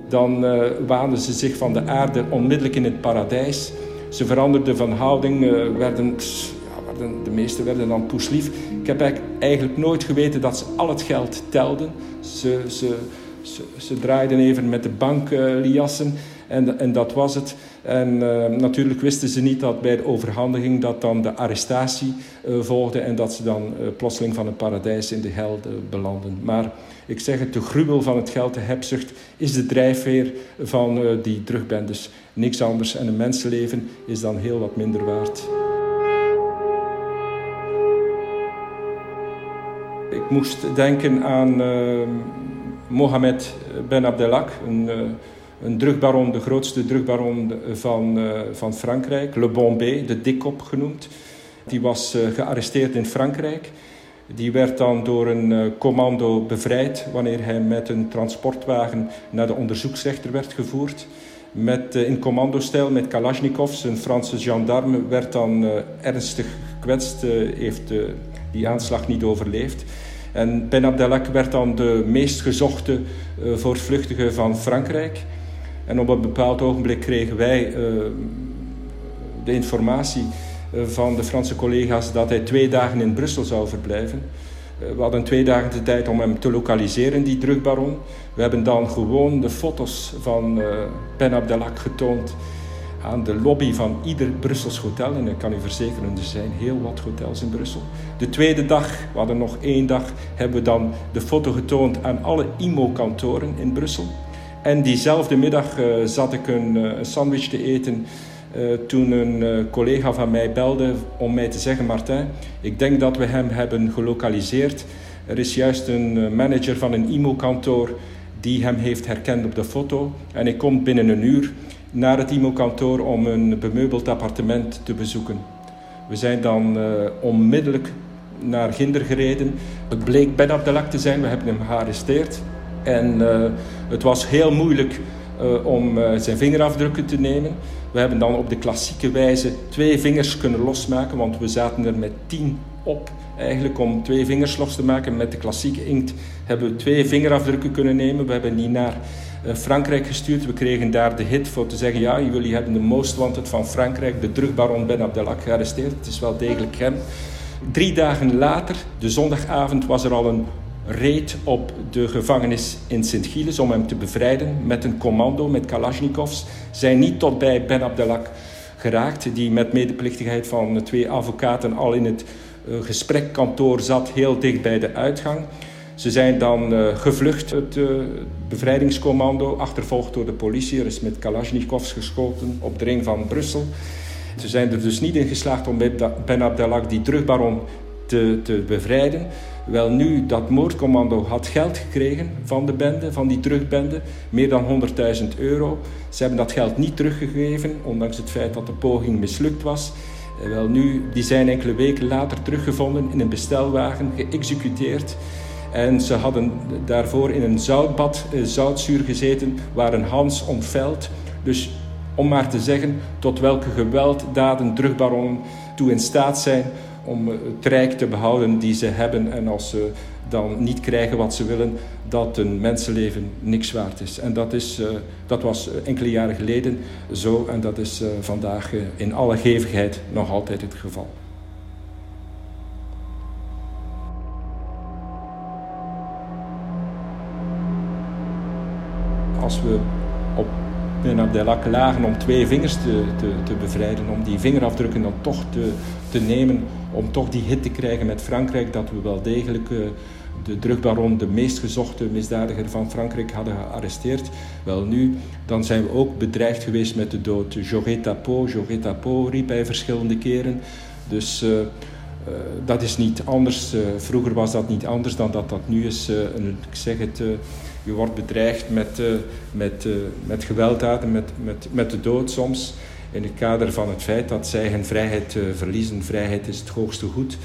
Dan 0.09 0.45
uh, 0.45 0.63
waanden 0.87 1.19
ze 1.19 1.33
zich 1.33 1.57
van 1.57 1.73
de 1.73 1.87
aarde 1.87 2.25
onmiddellijk 2.31 2.77
in 2.77 2.85
het 2.85 3.01
paradijs. 3.01 3.73
Ze 4.09 4.27
veranderden 4.27 4.77
van 4.77 4.93
houding, 4.93 5.43
uh, 5.43 5.77
werden, 5.77 6.07
ja, 6.07 6.93
werden, 6.93 7.25
de 7.25 7.31
meesten 7.31 7.65
werden 7.65 7.89
dan 7.89 8.07
poeslief. 8.07 8.51
Ik 8.81 8.87
heb 8.87 9.13
eigenlijk 9.39 9.77
nooit 9.77 10.05
geweten 10.05 10.41
dat 10.41 10.59
ze 10.59 10.65
al 10.77 10.89
het 10.89 11.03
geld 11.03 11.43
telden. 11.49 11.91
Ze, 12.21 12.63
ze, 12.69 12.97
ze, 13.43 13.63
ze, 13.77 13.99
draaiden 13.99 14.39
even 14.39 14.69
met 14.69 14.83
de 14.83 14.89
bankliassen 14.89 16.15
en, 16.53 16.79
en 16.79 16.93
dat 16.93 17.13
was 17.13 17.35
het. 17.35 17.55
En 17.83 18.09
uh, 18.09 18.47
natuurlijk 18.47 19.01
wisten 19.01 19.29
ze 19.29 19.43
niet 19.43 19.61
dat 19.61 19.81
bij 19.81 19.97
de 19.97 20.07
overhandiging 20.07 20.81
dat 20.81 21.01
dan 21.01 21.23
de 21.23 21.35
arrestatie 21.35 22.15
uh, 22.49 22.61
volgde 22.61 23.01
en 23.01 23.15
dat 23.15 23.33
ze 23.33 23.43
dan 23.43 23.63
uh, 23.63 23.87
plotseling 23.97 24.35
van 24.35 24.47
het 24.47 24.57
paradijs 24.57 25.13
in 25.13 25.21
de 25.21 25.29
hel 25.29 25.61
belanden. 25.91 26.39
Maar 26.43 26.73
ik 27.07 27.21
zeg 27.21 27.39
het, 27.39 27.53
de 27.53 27.61
gruwel 27.61 28.03
van 28.03 28.17
het 28.17 28.31
geld, 28.31 28.55
de 28.55 28.61
hebzucht, 28.61 29.13
is 29.37 29.53
de 29.53 29.67
drijfveer 29.67 30.33
van 30.63 31.19
die 31.23 31.45
drugbendes. 31.45 32.11
Niks 32.33 32.63
anders. 32.63 32.97
En 32.97 33.07
een 33.07 33.17
mensenleven 33.17 33.89
is 34.07 34.21
dan 34.21 34.37
heel 34.37 34.59
wat 34.59 34.77
minder 34.77 35.05
waard. 35.05 35.43
Ik 40.11 40.31
moest 40.31 40.59
denken 40.75 41.23
aan 41.23 41.61
Mohammed 42.93 43.55
Ben 43.89 44.07
Abdelak, 44.07 44.51
een, 44.67 44.89
eh, 44.89 44.97
een 45.63 45.79
drugbaron, 45.79 46.33
de 46.33 46.41
grootste 46.41 46.87
drugbaron 46.87 47.53
van, 47.73 48.19
eh, 48.19 48.41
van 48.53 48.75
Frankrijk, 48.75 49.37
Le 49.37 49.49
Bombay, 49.49 50.05
de 50.07 50.21
dikkop 50.21 50.63
genoemd. 50.63 51.09
Die 51.67 51.81
was 51.81 52.15
eh, 52.15 52.21
gearresteerd 52.35 52.95
in 52.95 53.07
Frankrijk. 53.07 53.71
Die 54.35 54.53
werd 54.53 54.79
dan 54.79 55.05
door 55.05 55.27
een 55.27 55.73
commando 55.79 56.41
bevrijd 56.47 57.07
wanneer 57.13 57.45
hij 57.45 57.61
met 57.61 57.89
een 57.89 58.09
transportwagen 58.09 59.09
naar 59.31 59.47
de 59.47 59.55
onderzoeksrechter 59.55 60.33
werd 60.33 60.53
gevoerd. 60.53 61.07
Met, 61.53 61.95
in 61.95 62.19
commandostijl 62.19 62.91
met 62.91 63.09
Kalashnikovs, 63.09 63.85
een 63.85 63.97
Franse 63.97 64.39
gendarme, 64.39 65.07
werd 65.09 65.33
dan 65.33 65.67
ernstig 66.01 66.47
gekwetst, 66.75 67.23
heeft 67.57 67.93
die 68.51 68.69
aanslag 68.69 69.09
niet 69.09 69.23
overleefd. 69.23 69.85
En 70.33 70.69
Ben 70.69 70.85
Abdelak 70.85 71.27
werd 71.27 71.53
dan 71.53 71.75
de 71.75 72.05
meest 72.07 72.41
gezochte 72.41 73.01
uh, 73.43 73.57
voortvluchtige 73.57 74.33
van 74.33 74.57
Frankrijk. 74.57 75.25
En 75.85 76.01
op 76.01 76.09
een 76.09 76.21
bepaald 76.21 76.63
ogenblik 76.63 77.01
kregen 77.01 77.37
wij 77.37 77.69
uh, 77.69 77.75
de 79.45 79.53
informatie 79.53 80.25
uh, 80.75 80.83
van 80.83 81.17
de 81.17 81.25
Franse 81.25 81.57
collega's 81.57 82.13
dat 82.13 82.29
hij 82.29 82.41
twee 82.41 82.69
dagen 82.69 83.01
in 83.01 83.15
Brussel 83.15 83.45
zou 83.45 83.69
verblijven. 83.69 84.23
we 84.79 85.03
hadden 85.03 85.25
twee 85.25 85.45
dagen 85.45 85.71
de 85.71 85.83
tijd 85.83 86.09
om 86.09 86.21
hem 86.21 86.39
te 86.39 86.51
lokaliseren, 86.51 87.25
die 87.25 87.39
drugbaron. 87.39 87.97
We 88.35 88.43
hebben 88.43 88.63
dan 88.63 88.91
gewoon 88.91 89.41
de 89.41 89.51
foto's 89.51 90.15
van 90.21 90.63
Ben 91.17 91.35
Abdelak 91.35 91.79
getoond 91.79 92.35
aan 93.05 93.25
de 93.25 93.35
lobby 93.35 93.73
van 93.73 93.97
ieder 94.05 94.29
Brussels 94.29 94.79
hotel. 94.79 95.15
En 95.15 95.29
ik 95.29 95.39
kan 95.39 95.53
u 95.53 95.61
verzekeren, 95.61 96.17
er 96.17 96.25
zijn 96.25 96.51
heel 96.59 96.81
wat 96.83 97.01
hotels 97.01 97.43
in 97.43 97.51
Brussel. 97.51 97.83
De 98.19 98.29
tweede 98.29 98.67
dag, 98.67 98.89
we 99.13 99.19
hadden 99.19 99.39
nog 99.39 99.57
één 99.61 99.87
dag, 99.87 100.03
hebben 100.35 100.57
we 100.57 100.63
dan 100.63 100.93
de 101.13 101.21
foto 101.21 101.53
getoond 101.53 102.05
aan 102.05 102.23
alle 102.23 102.47
IMO-kantoren 102.57 103.55
in 103.59 103.73
Brussel. 103.73 104.05
En 104.63 104.83
diezelfde 104.83 105.37
middag 105.37 105.79
uh, 105.79 106.05
zat 106.05 106.33
ik 106.33 106.47
een, 106.47 106.77
uh, 106.77 106.93
sandwich 107.01 107.49
te 107.49 107.65
eten 107.65 108.07
uh, 108.57 108.73
toen 108.87 109.11
een 109.11 109.71
collega 109.71 110.13
van 110.13 110.31
mij 110.31 110.53
belde 110.53 110.95
om 111.19 111.35
mij 111.35 111.49
te 111.49 111.59
zeggen: 111.59 111.87
Martin, 111.87 112.27
ik 112.61 112.79
denk 112.79 113.01
dat 113.01 113.17
we 113.17 113.25
hem 113.25 113.49
hebben 113.49 113.93
gelokaliseerd. 113.93 114.85
Er 115.27 115.39
is 115.39 115.55
juist 115.55 115.89
een 115.89 116.35
manager 116.35 116.77
van 116.77 116.93
een 116.93 117.09
IMO-kantoor 117.09 117.91
die 118.41 118.65
hem 118.65 118.77
heeft 118.77 119.07
herkend 119.07 119.45
op 119.45 119.55
de 119.55 119.65
foto. 119.65 120.13
En 120.33 120.47
ik 120.47 120.59
kom 120.59 120.85
binnen 120.85 121.09
een 121.09 121.25
uur 121.25 121.53
naar 121.93 122.19
het 122.19 122.31
IMO-kantoor 122.31 122.99
om 122.99 123.27
een 123.27 123.59
bemeubeld 123.59 124.09
appartement 124.09 124.81
te 124.83 124.95
bezoeken. 124.95 125.39
We 126.09 126.17
zijn 126.17 126.41
dan 126.41 126.79
uh, 126.79 126.85
onmiddellijk 127.21 127.93
naar 128.41 128.73
Ginder 128.73 129.01
gereden. 129.01 129.55
Het 129.89 130.05
bleek 130.05 130.37
Ben 130.37 130.51
Abdelak 130.51 130.91
te 130.91 130.99
zijn, 130.99 131.21
we 131.21 131.27
hebben 131.27 131.47
hem 131.47 131.67
gearresteerd. 131.67 132.43
En 132.83 133.15
uh, 133.21 133.45
het 133.89 134.03
was 134.03 134.29
heel 134.29 134.53
moeilijk 134.53 135.01
uh, 135.41 135.67
om 135.67 135.99
zijn 136.17 136.37
vingerafdrukken 136.37 137.07
te 137.07 137.21
nemen. 137.21 137.51
We 137.91 137.99
hebben 137.99 138.19
dan 138.19 138.35
op 138.35 138.49
de 138.49 138.57
klassieke 138.57 139.11
wijze 139.11 139.53
twee 139.69 140.01
vingers 140.01 140.39
kunnen 140.39 140.61
losmaken, 140.61 141.19
want 141.19 141.39
we 141.39 141.49
zaten 141.49 141.87
er 141.87 141.95
met 141.95 142.13
tien 142.27 142.59
op. 142.83 143.11
Eigenlijk 143.39 143.79
om 143.79 144.03
twee 144.03 144.27
vingers 144.27 144.57
los 144.57 144.75
te 144.75 144.85
maken 144.85 145.17
met 145.17 145.31
de 145.31 145.37
klassieke 145.39 145.87
inkt 145.87 146.15
hebben 146.45 146.69
we 146.69 146.77
twee 146.77 147.07
vingerafdrukken 147.07 147.71
kunnen 147.71 147.97
nemen. 147.97 148.27
We 148.27 148.33
hebben 148.33 148.57
die 148.57 148.69
naar 148.69 148.97
Frankrijk 149.55 150.07
gestuurd. 150.07 150.47
We 150.47 150.53
kregen 150.53 150.91
daar 150.91 151.17
de 151.17 151.23
hit 151.23 151.49
voor 151.49 151.67
te 151.67 151.77
zeggen: 151.77 152.01
ja, 152.01 152.21
jullie 152.21 152.55
hebben 152.55 152.73
de 152.73 152.79
most 152.79 153.17
wanted 153.17 153.49
van 153.49 153.67
Frankrijk, 153.67 154.21
de 154.21 154.33
drugbaron 154.33 154.87
Ben 154.87 155.03
Abdelak, 155.03 155.43
gearresteerd. 155.43 155.93
Het 155.99 156.07
is 156.07 156.21
wel 156.21 156.37
degelijk 156.37 156.77
hem. 156.77 156.95
Drie 157.73 157.93
dagen 157.93 158.39
later, 158.39 158.77
de 158.99 159.11
zondagavond, 159.11 159.87
was 159.87 160.05
er 160.05 160.13
al 160.13 160.27
een 160.27 160.47
reed 160.87 161.37
op 161.45 161.73
de 161.91 162.09
gevangenis 162.09 162.77
in 162.87 163.05
Sint-Gilles 163.05 163.59
om 163.59 163.71
hem 163.71 163.87
te 163.87 163.95
bevrijden 163.95 164.57
met 164.67 164.85
een 164.85 164.99
commando, 164.99 165.49
met 165.49 165.65
Kalashnikovs. 165.65 166.47
Zijn 166.71 166.99
niet 166.99 167.19
tot 167.19 167.39
bij 167.39 167.65
Ben 167.65 167.83
Abdelak 167.83 168.31
geraakt, 168.77 169.35
die 169.35 169.51
met 169.51 169.73
medeplichtigheid 169.73 170.47
van 170.47 170.83
twee 170.83 171.11
advocaten 171.11 171.77
al 171.77 171.93
in 171.93 172.05
het 172.05 172.25
gesprekkantoor 172.81 173.81
zat 173.81 174.11
heel 174.11 174.39
dicht 174.39 174.63
bij 174.63 174.79
de 174.79 174.95
uitgang. 174.95 175.41
Ze 176.03 176.11
zijn 176.11 176.39
dan 176.39 176.73
uh, 176.73 176.97
gevlucht, 176.97 177.51
het 177.51 177.77
uh, 177.77 177.89
bevrijdingscommando, 178.49 179.57
achtervolgd 179.57 180.15
door 180.15 180.25
de 180.25 180.33
politie. 180.33 180.81
Er 180.81 180.87
is 180.87 181.01
met 181.01 181.19
Kalashnikovs 181.19 181.93
geschoten 181.93 182.59
op 182.61 182.79
de 182.79 182.85
ring 182.85 183.05
van 183.05 183.27
Brussel. 183.27 183.65
Ze 184.37 184.49
zijn 184.49 184.71
er 184.71 184.81
dus 184.81 185.01
niet 185.01 185.17
in 185.17 185.27
geslaagd 185.27 185.67
om 185.69 185.79
Ben 186.25 186.43
Abdelak, 186.43 186.91
die 186.91 187.03
terugbaron, 187.03 187.61
te, 188.07 188.41
te 188.43 188.65
bevrijden. 188.67 189.27
Wel 189.67 189.91
nu, 189.91 190.27
dat 190.27 190.51
moordcommando 190.51 191.25
had 191.25 191.47
geld 191.47 191.79
gekregen 191.79 192.31
van 192.45 192.67
de 192.67 192.73
bende, 192.73 193.13
van 193.13 193.29
die 193.29 193.41
terugbende, 193.41 194.01
meer 194.31 194.49
dan 194.49 194.83
100.000 195.23 195.39
euro. 195.39 195.79
Ze 196.09 196.23
hebben 196.23 196.39
dat 196.39 196.53
geld 196.53 196.77
niet 196.77 196.97
teruggegeven, 196.97 197.77
ondanks 197.83 198.17
het 198.17 198.31
feit 198.31 198.55
dat 198.55 198.67
de 198.67 198.73
poging 198.73 199.21
mislukt 199.21 199.63
was. 199.63 199.93
Eh, 200.43 200.49
wel 200.49 200.69
nu, 200.69 201.03
die 201.13 201.23
zijn 201.23 201.49
enkele 201.49 201.75
weken 201.75 202.07
later 202.07 202.43
teruggevonden 202.43 203.09
in 203.13 203.21
een 203.21 203.29
bestelwagen, 203.29 204.13
geëxecuteerd. 204.17 205.17
En 205.73 206.01
ze 206.01 206.15
hadden 206.15 206.53
daarvoor 206.85 207.31
in 207.31 207.43
een 207.43 207.59
zoutbad 207.59 208.25
eh, 208.33 208.43
zoutzuur 208.43 209.05
gezeten, 209.05 209.59
waren 209.73 210.05
Hans 210.05 210.47
ontveld. 210.47 211.09
Dus 211.43 211.71
om 212.15 212.29
maar 212.29 212.49
te 212.49 212.61
zeggen 212.61 213.01
tot 213.19 213.41
welke 213.41 213.71
gewelddaden 213.71 214.75
drugbaronnen 214.75 215.39
toe 215.77 215.91
in 215.91 216.01
staat 216.01 216.39
zijn 216.39 216.65
om 217.05 217.29
eh, 217.29 217.35
het 217.57 217.67
rijk 217.67 217.93
te 217.93 218.07
behouden 218.07 218.59
die 218.59 218.75
ze 218.75 218.87
hebben. 218.87 219.33
En 219.33 219.49
als 219.49 219.71
ze 219.71 219.91
dan 220.29 220.63
niet 220.63 220.81
krijgen 220.81 221.17
wat 221.17 221.35
ze 221.35 221.45
willen, 221.45 221.77
dat 222.09 222.39
een 222.39 222.61
mensenleven 222.61 223.31
niks 223.41 223.73
waard 223.73 224.01
is. 224.01 224.19
En 224.19 224.33
dat, 224.33 224.53
is, 224.53 224.81
uh, 224.81 224.87
dat 225.27 225.43
was 225.43 225.69
enkele 225.85 226.11
jaren 226.11 226.35
geleden 226.35 226.79
zo 227.13 227.47
en 227.51 227.61
dat 227.61 227.79
is 227.79 228.03
vandaag 228.21 228.73
in 228.97 229.15
alle 229.15 229.37
gevigheid 229.37 230.01
nog 230.13 230.31
altijd 230.31 230.61
het 230.61 230.75
geval. 230.75 231.07
Als 239.53 239.63
we 239.63 239.79
op 240.37 240.47
Ben 241.03 241.21
Abdelak 241.21 241.67
lagen 241.67 242.05
om 242.05 242.19
twee 242.19 242.47
vingers 242.47 242.73
te, 242.73 243.05
te, 243.19 243.33
te, 243.45 243.55
bevrijden, 243.55 244.09
om 244.09 244.23
die 244.23 244.39
vingerafdrukken 244.39 245.03
dan 245.03 245.13
toch 245.21 245.45
te, 245.51 245.73
te 246.11 246.21
nemen, 246.21 246.65
om 246.93 247.13
toch 247.13 247.29
die 247.29 247.43
hit 247.43 247.63
te 247.63 247.71
krijgen 247.71 248.07
met 248.07 248.21
Frankrijk, 248.21 248.73
dat 248.73 248.91
we 248.91 249.01
wel 249.03 249.23
degelijk 249.23 249.71
uh, 249.71 249.79
de 250.45 250.59
drugbaron, 250.59 251.19
de 251.19 251.27
meest 251.27 251.59
gezochte 251.59 252.05
misdadiger 252.05 252.71
van 252.71 252.91
Frankrijk, 252.91 253.33
hadden 253.33 253.55
gearresteerd. 253.55 254.31
Wel 254.65 254.85
nu, 254.85 255.17
dan 255.47 255.65
zijn 255.65 255.83
we 255.83 255.93
ook 255.93 256.19
bedreigd 256.19 256.65
geweest 256.65 256.97
met 256.97 257.11
de 257.11 257.21
dood. 257.21 257.55
J'aurais 257.55 258.03
tapo, 258.03 258.47
j'aurais 258.47 258.81
tapo, 258.81 259.25
riep 259.25 259.49
hij 259.49 259.67
verschillende 259.67 260.19
keren. 260.19 260.61
Dus 261.09 261.43
uh, 261.43 261.51
uh, 261.51 261.65
dat 262.65 262.83
is 262.83 262.97
niet 262.97 263.23
anders. 263.25 263.75
vroeger 263.97 264.35
was 264.35 264.53
dat 264.53 264.69
niet 264.69 264.87
anders 264.87 265.17
dan 265.17 265.31
dat 265.31 265.49
dat 265.49 265.69
nu 265.69 265.87
is. 265.87 266.09
Een, 266.09 266.57
ik 266.71 266.77
zeg 266.77 266.99
het 266.99 267.23
je 267.83 267.93
wordt 267.93 268.15
bedreigd 268.15 268.71
met, 268.71 268.99
uh, 269.01 269.07
met, 269.53 269.85
uh, 269.85 269.95
met 270.27 270.45
gewelddaden, 270.45 271.13
met, 271.13 271.31
met, 271.45 271.67
met 271.71 271.91
de 271.91 272.01
dood 272.01 272.31
soms. 272.31 272.75
In 273.11 273.23
het 273.23 273.35
kader 273.35 273.73
van 273.73 273.89
het 273.89 274.03
feit 274.03 274.29
dat 274.29 274.47
zij 274.47 274.69
hun 274.69 274.85
vrijheid 274.85 275.35
uh, 275.35 275.43
verliezen. 275.55 276.03
Vrijheid 276.03 276.49
is 276.49 276.59
het 276.59 276.69
hoogste 276.69 277.07
goed. 277.07 277.39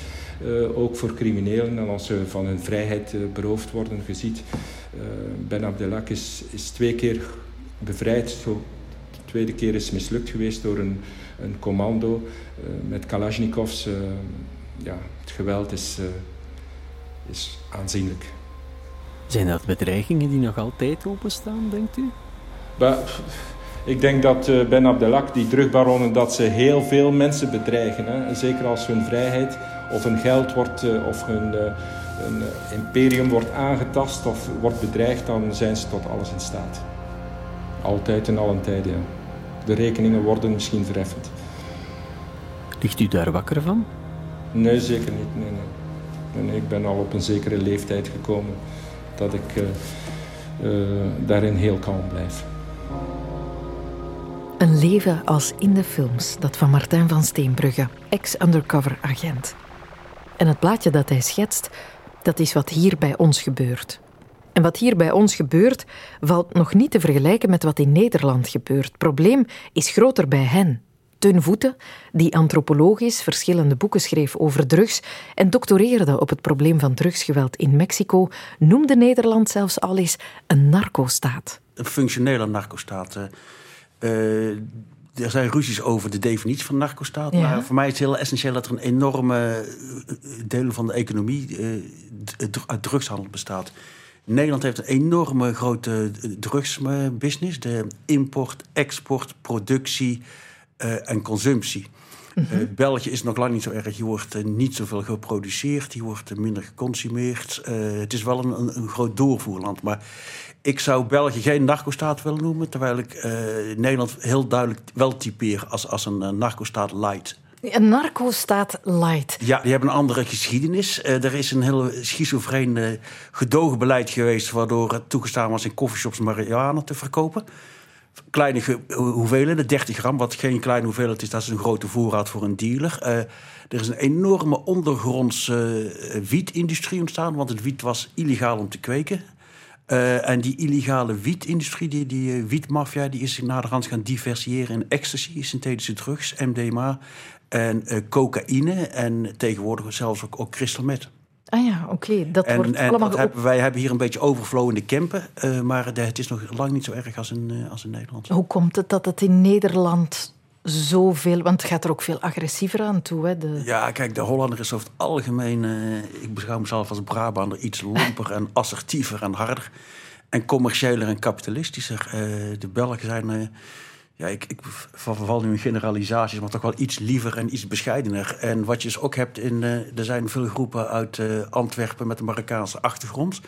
ook 0.75 0.95
voor 0.95 1.13
criminelen. 1.13 1.77
En 1.77 1.89
als 1.89 2.05
ze 2.05 2.21
van 2.27 2.45
hun 2.45 2.59
vrijheid 2.59 3.15
beroofd 3.33 3.71
worden, 3.71 4.01
je 4.05 4.13
ziet, 4.13 4.43
Ben 5.47 5.65
Abdelak 5.65 6.09
is, 6.09 6.43
is 6.49 6.69
twee 6.69 6.95
keer 6.95 7.21
bevrijd. 7.79 8.37
De 9.11 9.19
tweede 9.25 9.53
keer 9.53 9.75
is 9.75 9.91
mislukt 9.91 10.29
geweest 10.29 10.63
door 10.63 10.77
een, 10.77 10.99
een 11.41 11.55
commando 11.59 12.27
met 12.87 13.05
Kalashnikovs. 13.05 13.87
ja, 14.83 14.97
het 15.21 15.31
geweld 15.31 15.71
is, 15.71 15.97
is 17.29 17.57
aanzienlijk. 17.71 18.25
Zijn 19.27 19.47
dat 19.47 19.65
bedreigingen 19.65 20.29
die 20.29 20.39
nog 20.39 20.57
altijd 20.57 21.05
openstaan, 21.05 21.67
denkt 21.69 21.97
u? 21.97 22.09
ik 23.83 24.01
denk 24.01 24.21
dat 24.21 24.47
uh, 24.47 24.67
Ben 24.67 24.87
Abdelak, 24.87 25.33
die 25.33 25.47
drugbaronnen, 25.47 26.13
dat 26.13 26.33
ze 26.33 26.43
heel 26.43 26.81
veel 26.81 27.11
mensen 27.11 27.51
bedreigen. 27.51 28.05
Hè. 28.05 28.35
Zeker 28.35 28.65
als 28.65 28.87
hun 28.87 29.03
vrijheid 29.03 29.57
of 29.91 30.03
hun 30.03 30.17
geld 30.17 30.53
wordt, 30.53 30.83
uh, 30.83 31.07
of 31.07 31.25
hun, 31.25 31.55
hun 32.17 32.43
imperium 32.73 33.29
wordt 33.29 33.51
aangetast 33.51 34.25
of 34.25 34.49
wordt 34.61 34.79
bedreigd, 34.79 35.25
dan 35.25 35.55
zijn 35.55 35.77
ze 35.77 35.89
tot 35.89 36.09
alles 36.09 36.31
in 36.31 36.39
staat. 36.39 36.81
Altijd 37.81 38.27
en 38.27 38.37
allen 38.37 38.61
tijden, 38.61 38.91
ja. 38.91 38.97
De 39.65 39.73
rekeningen 39.73 40.21
worden 40.21 40.51
misschien 40.51 40.85
verheffend. 40.85 41.31
Ligt 42.81 42.99
u 42.99 43.07
daar 43.07 43.31
wakker 43.31 43.61
van? 43.61 43.85
Nee, 44.51 44.79
zeker 44.79 45.11
niet. 45.11 45.35
Nee, 45.35 45.51
nee. 45.51 46.43
nee, 46.43 46.55
ik 46.55 46.67
ben 46.67 46.85
al 46.85 46.97
op 46.97 47.13
een 47.13 47.21
zekere 47.21 47.57
leeftijd 47.57 48.07
gekomen 48.07 48.53
dat 49.17 49.33
ik 49.33 49.55
uh, 49.55 49.63
uh, 50.63 51.05
daarin 51.25 51.55
heel 51.55 51.77
kalm 51.77 52.07
blijf. 52.07 52.43
Een 54.57 54.79
leven 54.79 55.21
als 55.25 55.53
in 55.59 55.73
de 55.73 55.83
films, 55.83 56.35
dat 56.39 56.57
van 56.57 56.69
Martijn 56.69 57.09
van 57.09 57.23
Steenbrugge, 57.23 57.87
ex-undercover 58.09 58.97
agent. 59.01 59.55
En 60.37 60.47
het 60.47 60.59
plaatje 60.59 60.89
dat 60.89 61.09
hij 61.09 61.21
schetst, 61.21 61.69
dat 62.21 62.39
is 62.39 62.53
wat 62.53 62.69
hier 62.69 62.97
bij 62.99 63.17
ons 63.17 63.41
gebeurt. 63.41 63.99
En 64.53 64.63
wat 64.63 64.77
hier 64.77 64.95
bij 64.95 65.11
ons 65.11 65.35
gebeurt, 65.35 65.85
valt 66.21 66.53
nog 66.53 66.73
niet 66.73 66.91
te 66.91 66.99
vergelijken 66.99 67.49
met 67.49 67.63
wat 67.63 67.79
in 67.79 67.91
Nederland 67.91 68.47
gebeurt. 68.47 68.85
Het 68.85 68.97
probleem 68.97 69.45
is 69.73 69.89
groter 69.89 70.27
bij 70.27 70.43
hen. 70.43 70.81
Teun 71.19 71.41
Voeten, 71.41 71.75
die 72.11 72.35
antropologisch 72.35 73.21
verschillende 73.21 73.75
boeken 73.75 74.01
schreef 74.01 74.35
over 74.35 74.67
drugs 74.67 75.01
en 75.35 75.49
doctoreerde 75.49 76.19
op 76.19 76.29
het 76.29 76.41
probleem 76.41 76.79
van 76.79 76.93
drugsgeweld 76.93 77.55
in 77.55 77.75
Mexico, 77.75 78.27
noemde 78.59 78.95
Nederland 78.95 79.49
zelfs 79.49 79.79
al 79.79 79.97
eens 79.97 80.15
een 80.47 80.69
narcostaat. 80.69 81.59
Een 81.73 81.85
functionele 81.85 82.45
narcostaat. 82.45 83.17
Uh, 83.99 84.49
er 85.15 85.31
zijn 85.31 85.49
ruzies 85.49 85.81
over 85.81 86.09
de 86.09 86.19
definitie 86.19 86.65
van 86.65 86.77
narcostaat. 86.77 87.33
Ja. 87.33 87.39
Maar 87.39 87.63
voor 87.63 87.75
mij 87.75 87.85
is 87.85 87.91
het 87.91 88.01
heel 88.01 88.17
essentieel 88.17 88.53
dat 88.53 88.65
er 88.65 88.71
een 88.71 88.77
enorme 88.77 89.65
deel 90.45 90.71
van 90.71 90.87
de 90.87 90.93
economie 90.93 91.57
uit 92.65 92.83
drugshandel 92.83 93.27
bestaat. 93.31 93.71
Nederland 94.23 94.63
heeft 94.63 94.77
een 94.77 94.85
enorme 94.85 95.53
grote 95.53 96.11
drugsbusiness. 96.39 97.59
De 97.59 97.87
import, 98.05 98.63
export, 98.73 99.33
productie, 99.41 100.21
uh, 100.77 101.09
en 101.09 101.21
consumptie. 101.21 101.87
Mm 102.35 102.45
-hmm. 102.49 102.75
België 102.75 103.09
is 103.09 103.23
nog 103.23 103.37
lang 103.37 103.53
niet 103.53 103.63
zo 103.63 103.71
erg. 103.71 103.95
Hier 103.95 104.05
wordt 104.05 104.35
uh, 104.35 104.43
niet 104.43 104.75
zoveel 104.75 105.01
geproduceerd, 105.01 105.93
hier 105.93 106.03
wordt 106.03 106.35
minder 106.35 106.63
geconsumeerd. 106.63 107.61
het 107.99 108.13
is 108.13 108.23
wel 108.23 108.39
een, 108.39 108.59
een, 108.59 108.77
een, 108.77 108.89
groot 108.89 109.17
doorvoerland. 109.17 109.81
Maar 109.81 110.03
ik 110.61 110.79
zou 110.79 111.05
België 111.05 111.41
geen 111.41 111.63
narcostaat 111.63 112.21
willen 112.21 112.41
noemen, 112.41 112.69
terwijl 112.69 112.97
ik 112.97 113.23
Nederland 113.77 114.15
heel 114.19 114.47
duidelijk 114.47 114.79
wel 114.93 115.17
typeer 115.17 115.65
als, 115.69 115.87
als 115.87 116.05
een 116.05 116.37
narcostaat 116.37 116.91
light. 116.91 117.39
Een 117.61 117.89
narcostaat 117.89 118.79
light. 118.83 119.37
Ja, 119.39 119.61
die 119.61 119.71
hebben 119.71 119.89
een 119.89 119.95
andere 119.95 120.25
geschiedenis. 120.25 121.03
er 121.03 121.33
is 121.33 121.51
een 121.51 121.61
heel 121.61 121.89
schizofreen 122.01 122.99
gedogenbeleid 123.31 124.09
geweest... 124.09 124.51
waardoor 124.51 124.93
het 124.93 125.09
toegestaan 125.09 125.51
was 125.51 125.65
in 125.65 125.73
coffeeshops 125.73 126.19
marihuana 126.19 126.81
te 126.81 126.93
verkopen 126.93 127.43
kleine 128.29 128.79
hoeveelheden, 128.93 129.67
30 129.67 129.97
gram, 129.97 130.17
wat 130.17 130.33
geen 130.33 130.59
kleine 130.59 130.85
hoeveelheid 130.85 131.21
is, 131.21 131.29
dat 131.29 131.41
is 131.41 131.47
een 131.47 131.57
grote 131.57 131.87
voorraad 131.87 132.29
voor 132.29 132.43
een 132.43 132.55
dealer. 132.55 132.99
Uh, 133.01 133.17
er 133.67 133.79
is 133.79 133.87
een 133.87 133.97
enorme 133.97 134.65
ondergrondse 134.65 135.91
uh, 136.15 136.21
wietindustrie 136.23 136.99
ontstaan, 136.99 137.35
want 137.35 137.49
het 137.49 137.61
wiet 137.61 137.81
was 137.81 138.11
illegaal 138.13 138.57
om 138.57 138.69
te 138.69 138.79
kweken. 138.79 139.21
Uh, 139.87 140.29
en 140.29 140.41
die 140.41 140.57
illegale 140.57 141.15
wietindustrie, 141.15 141.87
die, 141.87 142.05
die 142.05 142.43
wietmafia, 142.43 143.07
die 143.07 143.21
is 143.21 143.33
zich 143.33 143.45
naderhand 143.45 143.85
gaan 143.85 144.01
diversiëren 144.01 144.81
in 144.81 144.89
ecstasy, 144.89 145.43
synthetische 145.43 145.93
drugs, 145.93 146.35
MDMA 146.39 146.99
en 147.49 147.83
cocaïne 148.09 148.87
en 148.87 149.33
tegenwoordig 149.37 149.93
zelfs 149.93 150.23
ook, 150.23 150.39
ook 150.39 150.51
crystal 150.51 150.83
meth. 150.83 151.09
Ah 151.49 151.65
ja, 151.65 151.85
oké. 151.89 152.31
Dat 152.31 152.55
wordt 152.55 152.75
en 152.75 152.89
allemaal... 152.89 153.09
Dat 153.09 153.17
hebben, 153.17 153.43
wij 153.43 153.59
hebben 153.59 153.81
hier 153.81 153.91
een 153.91 153.97
beetje 153.97 154.19
overflow 154.19 154.69
in 154.69 154.75
de 154.75 154.81
Kempen. 154.81 155.23
Uh, 155.43 155.61
maar 155.61 155.93
de, 155.93 156.01
het 156.01 156.19
is 156.19 156.27
nog 156.27 156.57
lang 156.57 156.71
niet 156.71 156.83
zo 156.83 156.91
erg 156.91 157.17
als 157.17 157.31
in, 157.31 157.49
uh, 157.51 157.71
als 157.71 157.85
in 157.85 157.89
Nederland. 157.89 158.27
Hoe 158.27 158.47
komt 158.47 158.75
het 158.75 158.89
dat 158.89 159.05
het 159.05 159.21
in 159.21 159.41
Nederland 159.41 160.35
zoveel... 160.63 161.41
Want 161.41 161.61
het 161.61 161.71
gaat 161.71 161.83
er 161.83 161.91
ook 161.91 162.01
veel 162.01 162.21
agressiever 162.21 162.81
aan 162.81 163.01
toe, 163.01 163.27
hè? 163.27 163.37
De... 163.37 163.61
Ja, 163.65 163.91
kijk, 163.91 164.15
de 164.15 164.21
Hollander 164.21 164.59
is 164.59 164.73
over 164.73 164.87
het 164.87 164.95
algemeen... 164.97 165.63
Uh, 165.63 165.97
ik 165.97 166.33
beschouw 166.33 166.59
mezelf 166.59 166.89
als 166.89 167.01
Brabander 167.01 167.57
iets 167.57 167.81
lomper 167.81 168.31
en 168.31 168.49
assertiever 168.53 169.23
en 169.23 169.33
harder. 169.33 169.71
En 170.29 170.45
commerciëler 170.45 171.07
en 171.07 171.19
kapitalistischer. 171.19 172.07
de 172.59 172.67
Belgen 172.67 173.07
zijn 173.07 173.51
ja, 174.17 174.27
ik, 174.27 174.45
ik 174.47 174.59
verval 174.93 175.41
nu 175.41 175.51
in 175.51 175.57
generalisaties, 175.57 176.39
maar 176.39 176.49
toch 176.49 176.61
wel 176.61 176.73
iets 176.77 176.99
liever 176.99 177.37
en 177.37 177.53
iets 177.53 177.67
bescheidener. 177.67 178.37
En 178.39 178.63
wat 178.63 178.81
je 178.81 178.87
dus 178.87 178.99
ook 178.99 179.15
hebt 179.15 179.37
in. 179.37 179.61
Uh, 179.61 179.97
er 179.97 180.05
zijn 180.05 180.29
veel 180.29 180.47
groepen 180.47 180.89
uit 180.89 181.17
uh, 181.17 181.41
Antwerpen 181.49 182.07
met 182.07 182.19
een 182.19 182.25
Marokkaanse 182.25 182.81
achtergrond. 182.81 183.41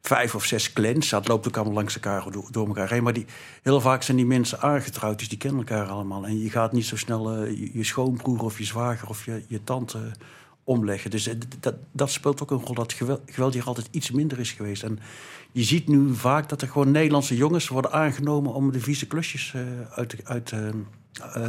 Vijf 0.00 0.34
of 0.34 0.44
zes 0.44 0.72
clans, 0.72 1.08
dat 1.08 1.28
loopt 1.28 1.48
ook 1.48 1.56
allemaal 1.56 1.74
langs 1.74 1.94
elkaar 1.94 2.24
door, 2.50 2.66
elkaar 2.66 2.90
heen. 2.90 3.02
Maar 3.02 3.12
die, 3.12 3.26
heel 3.62 3.80
vaak 3.80 4.02
zijn 4.02 4.16
die 4.16 4.26
mensen 4.26 4.60
aangetrouwd, 4.60 5.18
dus 5.18 5.28
die 5.28 5.38
kennen 5.38 5.58
elkaar 5.66 5.86
allemaal. 5.86 6.26
En 6.26 6.38
je 6.38 6.50
gaat 6.50 6.72
niet 6.72 6.86
zo 6.86 6.96
snel 6.96 7.44
je, 7.44 7.70
je, 7.72 7.84
schoonbroer 7.84 8.42
of 8.42 8.58
je 8.58 8.64
zwager 8.64 9.08
of 9.08 9.24
je, 9.24 9.44
je 9.46 9.64
tante 9.64 9.98
omleggen. 10.64 11.10
Dus 11.10 11.30
dat, 11.60 11.74
dat 11.92 12.10
speelt 12.10 12.42
ook 12.42 12.50
een 12.50 12.64
rol 12.64 12.74
dat 12.74 12.92
geweld, 12.92 13.20
geweld 13.26 13.54
hier 13.54 13.64
altijd 13.64 13.88
iets 13.90 14.10
minder 14.10 14.38
is 14.38 14.50
geweest. 14.50 14.82
En 14.82 14.98
je 15.52 15.62
ziet 15.62 15.88
nu 15.88 16.14
vaak 16.14 16.48
dat 16.48 16.62
er 16.62 16.68
gewoon 16.68 16.90
Nederlandse 16.90 17.36
jongens 17.36 17.68
worden 17.68 17.92
aangenomen 17.92 18.54
om 18.54 18.72
de 18.72 18.80
vieze 18.80 19.06
klusjes 19.06 19.54
uit, 19.90 20.16
uit 20.24 20.52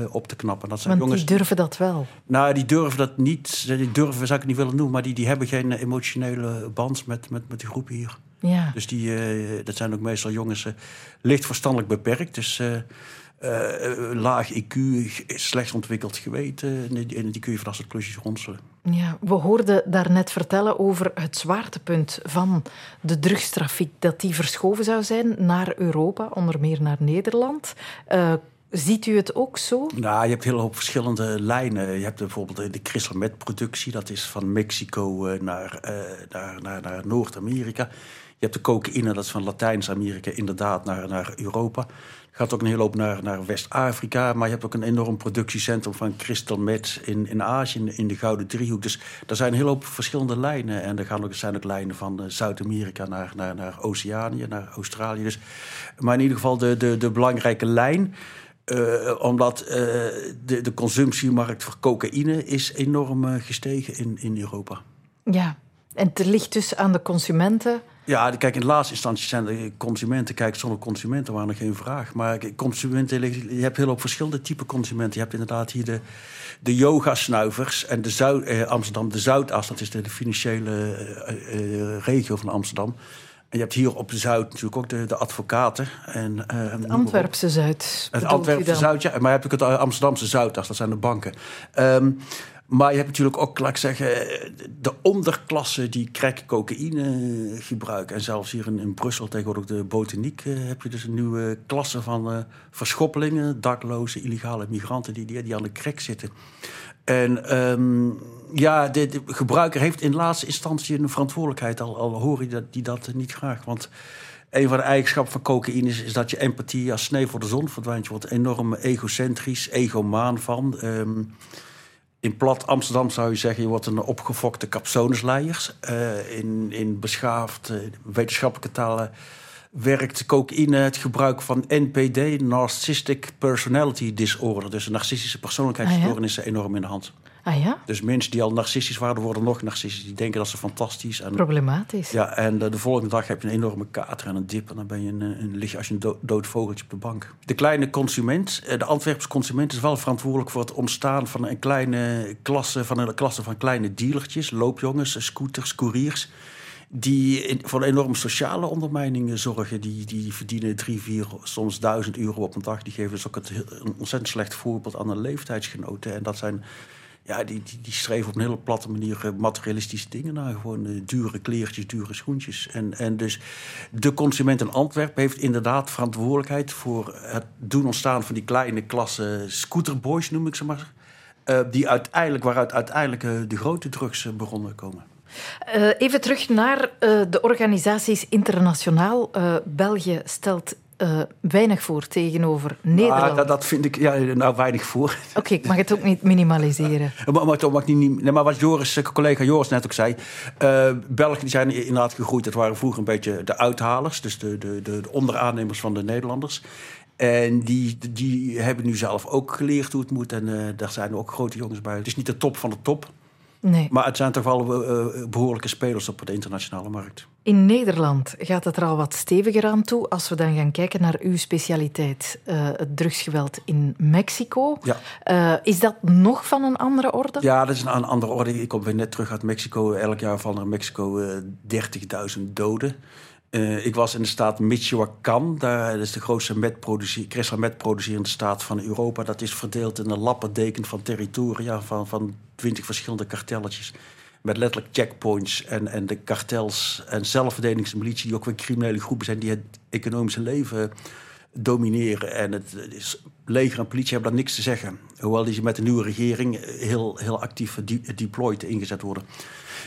op 0.10 0.28
te 0.28 0.36
knappen. 0.36 0.70
Dat 0.70 0.80
zijn 0.80 0.90
Want 0.98 1.10
jongens, 1.10 1.26
die 1.26 1.38
durven 1.38 1.56
dat 1.56 1.78
wel? 1.78 2.08
Nou, 2.26 2.54
die 2.54 2.66
durven 2.66 2.98
dat 2.98 3.18
niet. 3.18 3.68
Die 3.68 3.92
durven 3.92 4.28
zou 4.28 4.40
ik 4.40 4.46
niet 4.46 4.56
willen 4.56 4.76
noemen, 4.76 4.94
maar 4.94 5.02
die, 5.02 5.14
die 5.14 5.28
hebben 5.28 5.48
geen 5.48 5.72
emotionele 5.72 6.70
band 6.74 7.06
met, 7.06 7.30
met, 7.30 7.50
met 7.50 7.60
die 7.60 7.70
groep 7.70 7.88
hier. 7.88 8.18
Ja. 8.40 8.72
Dus 8.74 8.88
die, 8.88 9.64
dat 9.64 9.76
zijn 9.76 9.94
ook 9.94 10.00
meestal 10.00 10.32
jongens 10.32 10.68
licht 11.22 11.46
verstandelijk 11.46 11.90
beperkt. 11.90 12.36
Dus 12.36 12.62
laag 14.14 14.54
IQ, 14.54 14.76
slecht 15.28 15.74
ontwikkeld 15.74 16.18
geweten. 16.18 16.90
En 17.16 17.32
die, 17.32 17.40
kun 17.40 17.52
je 17.52 17.58
van 17.58 17.66
dat 17.66 17.76
soort 17.76 17.88
klusjes 17.88 18.16
ronselen. 18.16 18.60
Ja, 18.82 19.18
we 19.22 19.34
hoorden 19.34 19.84
daarnet 19.86 20.32
vertellen 20.32 20.80
over 20.80 21.12
het 21.16 21.38
zwaartepunt 21.38 22.20
van 22.24 22.64
de 23.02 23.20
drugstrafiek. 23.20 23.92
Dat 24.00 24.20
die 24.20 24.36
verschoven 24.36 24.84
zou 24.84 25.04
zijn 25.04 25.36
naar 25.38 25.74
Europa, 25.78 26.30
onder 26.34 26.60
meer 26.60 26.82
naar 26.82 26.98
Nederland. 27.00 27.74
Uh, 28.12 28.34
Ziet 28.70 29.06
u 29.06 29.16
het 29.16 29.36
ook 29.36 29.58
zo? 29.58 29.88
Nou, 29.96 30.24
je 30.24 30.30
hebt 30.30 30.44
heel 30.44 30.60
hoop 30.60 30.76
verschillende 30.76 31.42
lijnen. 31.42 31.98
Je 31.98 32.04
hebt 32.04 32.20
bijvoorbeeld 32.20 32.74
de 32.74 32.82
crystal 32.82 33.18
meth 33.18 33.38
productie. 33.38 33.92
Dat 33.92 34.10
is 34.10 34.24
van 34.24 34.52
Mexico 34.52 35.38
naar, 35.42 35.80
naar, 36.30 36.62
naar, 36.62 36.82
naar 36.82 37.08
Noord-Amerika. 37.08 37.90
Je 38.44 38.50
hebt 38.50 38.54
de 38.54 38.62
cocaïne, 38.62 39.14
dat 39.14 39.24
is 39.24 39.32
van 39.32 39.44
Latijns-Amerika 39.44 40.32
inderdaad 40.32 40.86
naar, 40.86 41.08
naar 41.08 41.34
Europa. 41.36 41.86
Gaat 42.36 42.54
ook 42.54 42.62
een 42.62 42.68
hele 42.68 42.82
hoop 42.82 42.96
naar, 42.96 43.24
naar 43.24 43.46
West-Afrika. 43.46 44.34
Maar 44.34 44.48
je 44.48 44.54
hebt 44.54 44.66
ook 44.66 44.74
een 44.74 44.84
enorm 44.84 45.18
productiecentrum 45.18 45.94
van 45.94 46.16
crystal 46.16 46.58
meth 46.58 47.02
in, 47.04 47.28
in 47.28 47.44
Azië, 47.44 47.92
in, 47.96 48.08
de 48.08 48.16
Gouden 48.16 48.48
Driehoek. 48.48 48.82
Dus 48.82 49.00
er 49.28 49.36
zijn 49.36 49.52
een 49.52 49.58
hele 49.58 49.70
hoop 49.70 49.86
verschillende 49.86 50.40
lijnen. 50.40 50.84
En 50.84 51.00
er 51.00 51.06
gaan 51.06 51.24
ook, 51.24 51.34
zijn 51.34 51.56
ook 51.56 51.64
lijnen 51.64 51.96
van 51.96 52.22
uh, 52.22 52.30
Zuid-Amerika 52.30 53.08
naar, 53.08 53.34
naar, 53.36 53.56
naar 53.56 53.82
Oceanië, 53.82 54.46
naar 54.50 54.68
Australië. 54.76 55.24
Dus, 55.24 55.40
maar 56.00 56.14
in 56.14 56.22
ieder 56.22 56.36
geval 56.36 56.58
de, 56.58 56.78
de, 56.78 56.98
de 56.98 57.12
belangrijke 57.12 57.66
lijn. 57.66 58.16
Uh, 58.66 59.16
omdat 59.20 59.62
uh, 59.62 59.68
de, 60.46 60.62
de 60.62 60.74
consumptiemarkt 60.74 61.64
voor 61.64 61.76
cocaïne 61.80 62.46
is 62.46 62.74
enorm 62.74 63.40
gestegen 63.40 63.98
in, 63.98 64.18
in 64.20 64.38
Europa. 64.38 64.82
Ja, 65.24 65.58
en 65.94 66.08
het 66.08 66.26
ligt 66.26 66.54
dus 66.54 66.76
aan 66.76 66.92
de 66.92 67.02
consumenten 67.02 67.82
ja, 68.06 68.30
kijk, 68.30 68.54
in 68.54 68.62
de 68.62 68.68
laatste 68.68 68.94
instantie 68.94 69.28
zijn 69.28 69.46
de 69.46 69.72
consumenten. 69.78 70.36
Kijk, 70.36 70.56
zonder 70.56 70.80
consumenten 70.80 71.34
waren 71.34 71.50
er 71.50 71.56
geen 71.56 71.76
vraag. 71.76 72.14
Maar 72.14 72.40
consumenten, 72.56 73.22
je 73.56 73.62
hebt 73.62 73.78
heel 73.78 73.86
veel 73.86 73.98
verschillende 73.98 74.42
type 74.42 74.66
consumenten. 74.66 75.14
Je 75.14 75.20
hebt 75.20 75.34
inderdaad 75.34 75.72
hier 75.72 75.86
de, 75.86 76.00
de 76.60 76.76
yoga-snuivers 76.76 77.86
en 77.86 78.02
de 78.02 78.10
Zuid, 78.10 78.44
eh, 78.44 78.62
Amsterdam, 78.62 79.10
de 79.10 79.20
Zuidas. 79.20 79.68
Dat 79.68 79.82
is 79.82 79.90
de, 79.90 80.10
financiële 80.10 80.94
eh, 81.26 81.96
eh, 81.96 82.04
regio 82.04 82.36
van 82.36 82.50
Amsterdam. 82.50 82.96
En 83.50 83.60
je 83.60 83.66
hebt 83.66 83.74
hier 83.74 83.96
op 83.96 84.12
de 84.12 84.18
Zuid 84.18 84.44
natuurlijk 84.44 84.76
ook 84.76 84.90
de, 84.90 85.06
de 85.06 85.16
advocaten. 85.16 85.88
En, 86.06 86.34
uh, 86.36 86.72
het 86.72 86.90
Antwerpse 86.90 87.50
Zuid. 87.50 88.08
Het 88.12 88.24
Antwerpse 88.24 88.76
Zuid, 88.76 89.02
ja. 89.02 89.10
Maar 89.10 89.22
je 89.22 89.28
hebt 89.28 89.46
ook 89.46 89.52
het 89.52 89.62
Amsterdamse 89.62 90.28
Zuidas, 90.28 90.68
dat 90.68 90.76
zijn 90.76 90.90
de 90.90 90.96
banken. 90.96 91.34
Um, 91.80 92.20
maar 92.66 92.90
je 92.90 92.96
hebt 92.96 93.08
natuurlijk 93.08 93.38
ook, 93.38 93.60
laat 93.60 93.70
ik 93.70 93.78
zeggen, 93.78 94.08
de 94.82 94.94
onderklasse 95.02 95.90
die 95.90 96.12
crack 96.12 96.44
cocaïne 96.46 97.56
gebruiken. 97.60 98.16
En 98.16 98.22
zelfs 98.22 98.52
hier 98.52 98.68
in, 98.68 98.80
in 98.80 98.94
Brussel, 98.94 99.28
tegenwoordig 99.28 99.66
de 99.66 99.84
botaniek, 99.84 100.46
uh, 100.46 100.68
heb 100.68 100.82
je 100.82 100.90
dus 100.90 101.04
een 101.04 101.14
nieuwe 101.14 101.58
klasse 101.66 102.02
van 102.02 102.32
uh, 102.32 102.38
verschoppelingen, 102.72 103.62
dakloze, 103.62 104.22
illegale 104.22 104.66
migranten 104.70 105.14
die, 105.14 105.26
die, 105.26 105.56
aan 105.56 105.64
de 105.64 105.72
crack 105.72 106.00
zitten. 106.00 106.30
En 107.04 107.58
um, 107.58 108.20
ja, 108.54 108.88
de, 108.88 109.22
gebruiker 109.26 109.82
heeft 109.82 110.02
in 110.02 110.16
laatste 110.16 110.46
instantie 110.46 111.00
een 111.00 111.10
verantwoordelijkheid, 111.10 111.82
al, 111.82 111.98
al 111.98 112.22
hoor 112.22 112.42
je 112.42 112.48
dat, 112.48 112.74
die 112.74 112.84
dat 112.84 113.14
niet 113.14 113.34
graag. 113.34 113.66
Want 113.66 113.90
een 114.50 114.68
van 114.68 114.78
de 114.78 114.84
eigenschappen 114.84 115.32
van 115.32 115.42
cocaïne 115.42 115.90
is, 115.90 116.04
is 116.04 116.14
dat 116.14 116.30
je 116.30 116.40
empathie 116.40 116.92
als 116.92 117.04
sneeuw 117.04 117.28
voor 117.28 117.40
de 117.40 117.48
zon 117.48 117.70
verdwijnt. 117.70 118.04
Je 118.04 118.10
wordt 118.10 118.32
enorm 118.32 118.74
egocentrisch, 118.74 119.70
egomaan 119.70 120.40
van. 120.40 120.78
Um, 120.84 121.36
in 122.24 122.38
plat 122.38 122.68
Amsterdam 122.68 123.10
zou 123.10 123.30
je 123.30 123.36
zeggen, 123.36 123.64
je 123.64 123.70
wordt 123.70 123.86
een 123.86 124.02
opgefokte 124.02 124.70
capsonesleiers. 124.70 125.76
Uh, 125.90 126.38
in, 126.38 126.72
in 126.72 127.00
beschaafd 127.00 127.70
uh, 127.70 127.78
wetenschappelijke 128.04 128.72
talen 128.72 129.12
werkt 129.72 130.26
cocaïne 130.26 130.78
het 130.78 130.98
gebruik 130.98 131.42
van 131.42 131.66
NPD, 131.68 132.42
Narcissistic 132.42 133.34
Personality 133.38 134.14
Disorder. 134.14 134.72
Dus 134.72 134.86
een 134.86 134.92
narcistische 134.92 135.40
persoonlijkheidsstoornis 135.40 136.40
ah, 136.40 136.46
enorm 136.46 136.76
in 136.76 136.82
de 136.82 136.88
hand. 136.88 137.14
Ah 137.44 137.64
ja? 137.64 137.78
Dus 137.86 138.02
mensen 138.02 138.32
die 138.32 138.42
al 138.42 138.54
narcistisch 138.54 138.98
waren, 138.98 139.22
worden 139.22 139.44
nog 139.44 139.62
narcistisch. 139.62 140.04
Die 140.04 140.14
denken 140.14 140.40
dat 140.40 140.48
ze 140.48 140.58
fantastisch. 140.58 141.22
En, 141.22 141.36
Problematisch. 141.36 142.12
Ja, 142.12 142.36
en 142.36 142.58
de, 142.58 142.70
de, 142.70 142.78
volgende 142.78 143.10
dag 143.10 143.28
heb 143.28 143.42
je 143.42 143.48
een 143.48 143.54
enorme 143.54 143.86
kater 143.92 144.28
en 144.28 144.36
een 144.36 144.46
dip. 144.46 144.70
En 144.70 144.76
dan 144.76 144.88
ben 144.88 145.04
je 145.04 145.10
een, 145.10 145.22
een, 145.22 145.58
lig 145.58 145.72
je 145.72 145.78
als 145.78 145.90
een 145.90 146.02
dood 146.22 146.48
vogeltje 146.48 146.84
op 146.84 146.90
de 146.90 146.96
bank. 146.96 147.36
De 147.46 147.54
kleine 147.54 147.90
consument, 147.90 148.62
eh, 148.68 148.80
de 148.80 148.86
Antwerpse 148.86 149.28
consument, 149.28 149.74
is 149.74 149.80
wel 149.80 149.98
verantwoordelijk 149.98 150.50
voor 150.50 150.62
het 150.62 150.74
ontstaan 150.74 151.28
van 151.28 151.48
een 151.48 151.60
kleine 151.60 152.36
klasse, 152.42 152.86
van 152.86 152.98
een 152.98 153.14
klasse 153.14 153.44
van 153.44 153.58
kleine 153.58 153.94
dealertjes, 153.94 154.52
loopjongens, 154.52 155.26
scooters, 155.26 155.76
couriers 155.76 156.30
die 156.96 157.60
voor 157.62 157.82
een 157.82 157.88
enorme 157.88 158.16
sociale 158.16 158.66
ondermijning 158.66 159.40
zorgen. 159.40 159.82
Die, 159.82 160.06
die 160.06 160.34
verdienen 160.34 160.76
drie, 160.76 161.02
vier, 161.02 161.26
soms 161.44 161.80
duizend 161.80 162.18
euro 162.18 162.42
op 162.42 162.56
een 162.56 162.62
dag. 162.62 162.84
Die 162.84 162.94
geven 162.94 163.12
dus 163.12 163.28
ook 163.28 163.36
het, 163.36 163.50
een 163.50 163.96
ontzettend 163.98 164.28
slecht 164.28 164.54
voorbeeld 164.54 164.98
aan 164.98 165.08
de 165.08 165.18
leeftijdsgenoten. 165.18 166.14
En 166.14 166.24
dat 166.24 166.38
zijn 166.38 166.64
ja, 167.26 167.44
die, 167.44 167.64
die, 167.64 167.82
die 167.82 167.94
streven 167.94 168.30
op 168.30 168.36
een 168.36 168.42
hele 168.42 168.58
platte 168.58 168.92
manier 168.92 169.20
eh, 169.26 169.32
materialistische 169.38 170.10
dingen 170.10 170.34
naar. 170.34 170.54
Gewoon 170.54 170.86
uh, 170.86 171.02
dure 171.06 171.40
kleertjes, 171.40 171.88
dure 171.88 172.14
schoentjes. 172.14 172.68
En, 172.72 172.94
en 172.94 173.18
dus 173.18 173.40
de 173.92 174.14
consument 174.14 174.62
in 174.62 174.72
Antwerpen 174.72 175.22
heeft 175.22 175.38
inderdaad 175.38 175.92
verantwoordelijkheid 175.92 176.72
voor 176.72 177.16
het 177.22 177.46
doen 177.58 177.86
ontstaan 177.86 178.24
van 178.24 178.36
die 178.36 178.44
kleine 178.44 178.82
klasse 178.82 179.46
scooterboys, 179.48 180.32
noem 180.32 180.48
ik 180.48 180.56
ze 180.56 180.66
maar. 180.66 180.92
Uh, 181.46 181.60
die 181.72 181.90
uiteindelijk, 181.90 182.44
waaruit 182.44 182.74
uiteindelijk 182.74 183.50
de 183.50 183.58
grote 183.58 183.90
drugs 183.90 184.36
begonnen 184.38 184.76
komen. 184.76 185.04
even 185.98 186.22
terug 186.22 186.50
naar 186.50 186.90
de 187.30 187.40
organisaties 187.42 188.30
internationaal. 188.30 189.32
België 189.66 190.22
stelt 190.26 190.76
uh, 190.98 191.22
weinig 191.42 191.84
voor 191.84 192.08
tegenover 192.08 192.78
Nederland. 192.82 193.22
Ah, 193.22 193.36
dat, 193.36 193.48
dat, 193.48 193.66
vind 193.66 193.86
ik 193.86 193.98
ja, 193.98 194.16
nou 194.16 194.56
weinig 194.56 194.84
voor. 194.84 195.18
Oké, 195.36 195.54
ik 195.54 195.68
mag 195.68 195.76
het 195.76 195.94
ook 195.94 196.04
niet 196.04 196.22
minimaliseren. 196.22 197.12
maar, 197.32 197.46
maar, 197.46 197.72
mag 197.72 197.86
niet, 197.86 198.22
nee, 198.22 198.32
maar 198.32 198.44
wat 198.44 198.60
Joris, 198.60 198.98
eh, 198.98 199.04
collega 199.04 199.44
Joris 199.44 199.70
net 199.70 199.86
ook 199.86 199.94
zei. 199.94 200.16
Uh, 200.64 200.92
Belgen 201.08 201.40
die 201.40 201.50
zijn 201.50 201.72
inderdaad 201.72 202.14
gegroeid. 202.14 202.44
Dat 202.44 202.54
waren 202.54 202.78
vroeger 202.78 203.00
een 203.00 203.06
beetje 203.06 203.44
de 203.44 203.58
uithalers. 203.58 204.22
Dus 204.22 204.40
de, 204.40 204.58
de, 204.58 204.82
de, 204.82 205.02
de 205.02 205.12
onderaannemers 205.12 205.80
van 205.80 205.94
de 205.94 206.04
Nederlanders. 206.04 206.62
En 207.16 207.60
die, 207.60 207.98
die 208.10 208.60
hebben 208.60 208.86
nu 208.86 208.96
zelf 208.96 209.26
ook 209.26 209.54
geleerd 209.54 209.92
hoe 209.92 210.02
het 210.02 210.12
moet. 210.12 210.32
En 210.32 210.48
uh, 210.48 210.64
daar 210.76 210.92
zijn 210.92 211.16
ook 211.16 211.32
grote 211.32 211.58
jongens 211.58 211.82
bij. 211.82 211.96
Het 211.96 212.08
is 212.08 212.16
niet 212.16 212.26
de 212.26 212.38
top 212.38 212.58
van 212.58 212.70
de 212.70 212.78
top. 212.82 213.12
Nee. 213.64 213.88
Maar 213.92 214.06
het 214.06 214.18
zijn 214.18 214.32
toch 214.32 214.44
wel 214.44 214.84
uh, 214.84 215.26
behoorlijke 215.30 215.68
spelers 215.68 216.10
op 216.10 216.26
de 216.26 216.34
internationale 216.34 216.90
markt. 216.90 217.28
In 217.44 217.66
Nederland 217.66 218.36
gaat 218.38 218.64
het 218.64 218.78
er 218.78 218.84
al 218.84 218.98
wat 218.98 219.14
steviger 219.14 219.66
aan 219.66 219.84
toe. 219.84 220.10
Als 220.10 220.30
we 220.30 220.36
dan 220.36 220.56
gaan 220.56 220.72
kijken 220.72 221.02
naar 221.02 221.16
uw 221.20 221.38
specialiteit, 221.38 222.40
uh, 222.46 222.70
het 222.76 222.98
drugsgeweld 222.98 223.60
in 223.66 223.96
Mexico. 223.98 224.78
Ja. 224.82 225.60
is 225.64 225.80
dat 225.80 225.96
nog 226.02 226.48
van 226.48 226.64
een 226.64 226.76
andere 226.76 227.12
orde? 227.12 227.40
Ja, 227.42 227.66
dat 227.66 227.76
is 227.76 227.82
een 227.82 228.06
andere 228.06 228.32
orde. 228.32 228.62
Ik 228.62 228.68
kom 228.68 228.84
weer 228.84 228.96
net 228.96 229.12
terug 229.12 229.32
uit 229.32 229.44
Mexico. 229.44 229.94
Elk 229.94 230.20
jaar 230.20 230.40
vallen 230.40 230.58
er 230.58 230.64
in 230.64 230.70
Mexico 230.70 231.22
30.000 232.38 232.42
doden. 232.54 232.96
Uh, 233.56 233.86
ik 233.86 233.96
was 233.96 234.16
in 234.16 234.22
de 234.22 234.28
staat 234.28 234.60
Michoacán. 234.60 235.56
Daar 235.58 236.00
is 236.00 236.12
de 236.12 236.22
grootste 236.22 236.60
metproducerende 237.58 238.30
staat 238.30 238.64
van 238.64 238.82
Europa. 238.82 239.24
Dat 239.24 239.42
is 239.42 239.54
verdeeld 239.54 240.00
in 240.00 240.10
een 240.10 240.20
lappendeken 240.20 240.86
van 240.86 241.02
territoria 241.02 241.82
van, 241.82 242.08
van 242.08 242.36
20 242.56 242.86
verschillende 242.86 243.26
kartelletjes. 243.26 243.94
Met 244.42 244.58
letterlijk 244.58 244.94
checkpoints 244.94 245.66
en, 245.66 245.88
en 245.88 246.06
de 246.06 246.16
kartels 246.16 247.04
en 247.08 247.26
zelfverdedigingsmilitie... 247.26 248.28
die 248.28 248.36
ook 248.36 248.46
weer 248.46 248.56
criminele 248.56 249.00
groepen 249.00 249.26
zijn 249.26 249.40
die 249.40 249.50
het 249.50 249.80
economische 249.90 250.42
leven 250.42 250.92
domineren. 251.54 252.36
En 252.36 252.52
het 252.52 252.76
is, 252.90 253.24
leger 253.46 253.80
en 253.80 253.88
politie 253.88 254.14
hebben 254.14 254.32
daar 254.32 254.40
niks 254.40 254.56
te 254.56 254.62
zeggen. 254.62 255.00
Hoewel 255.20 255.44
die 255.44 255.62
met 255.62 255.76
de 255.76 255.82
nieuwe 255.82 256.04
regering 256.04 256.60
heel, 256.66 257.18
heel 257.18 257.42
actief 257.42 257.80
deployed 258.16 258.64
ingezet 258.64 259.02
worden. 259.02 259.24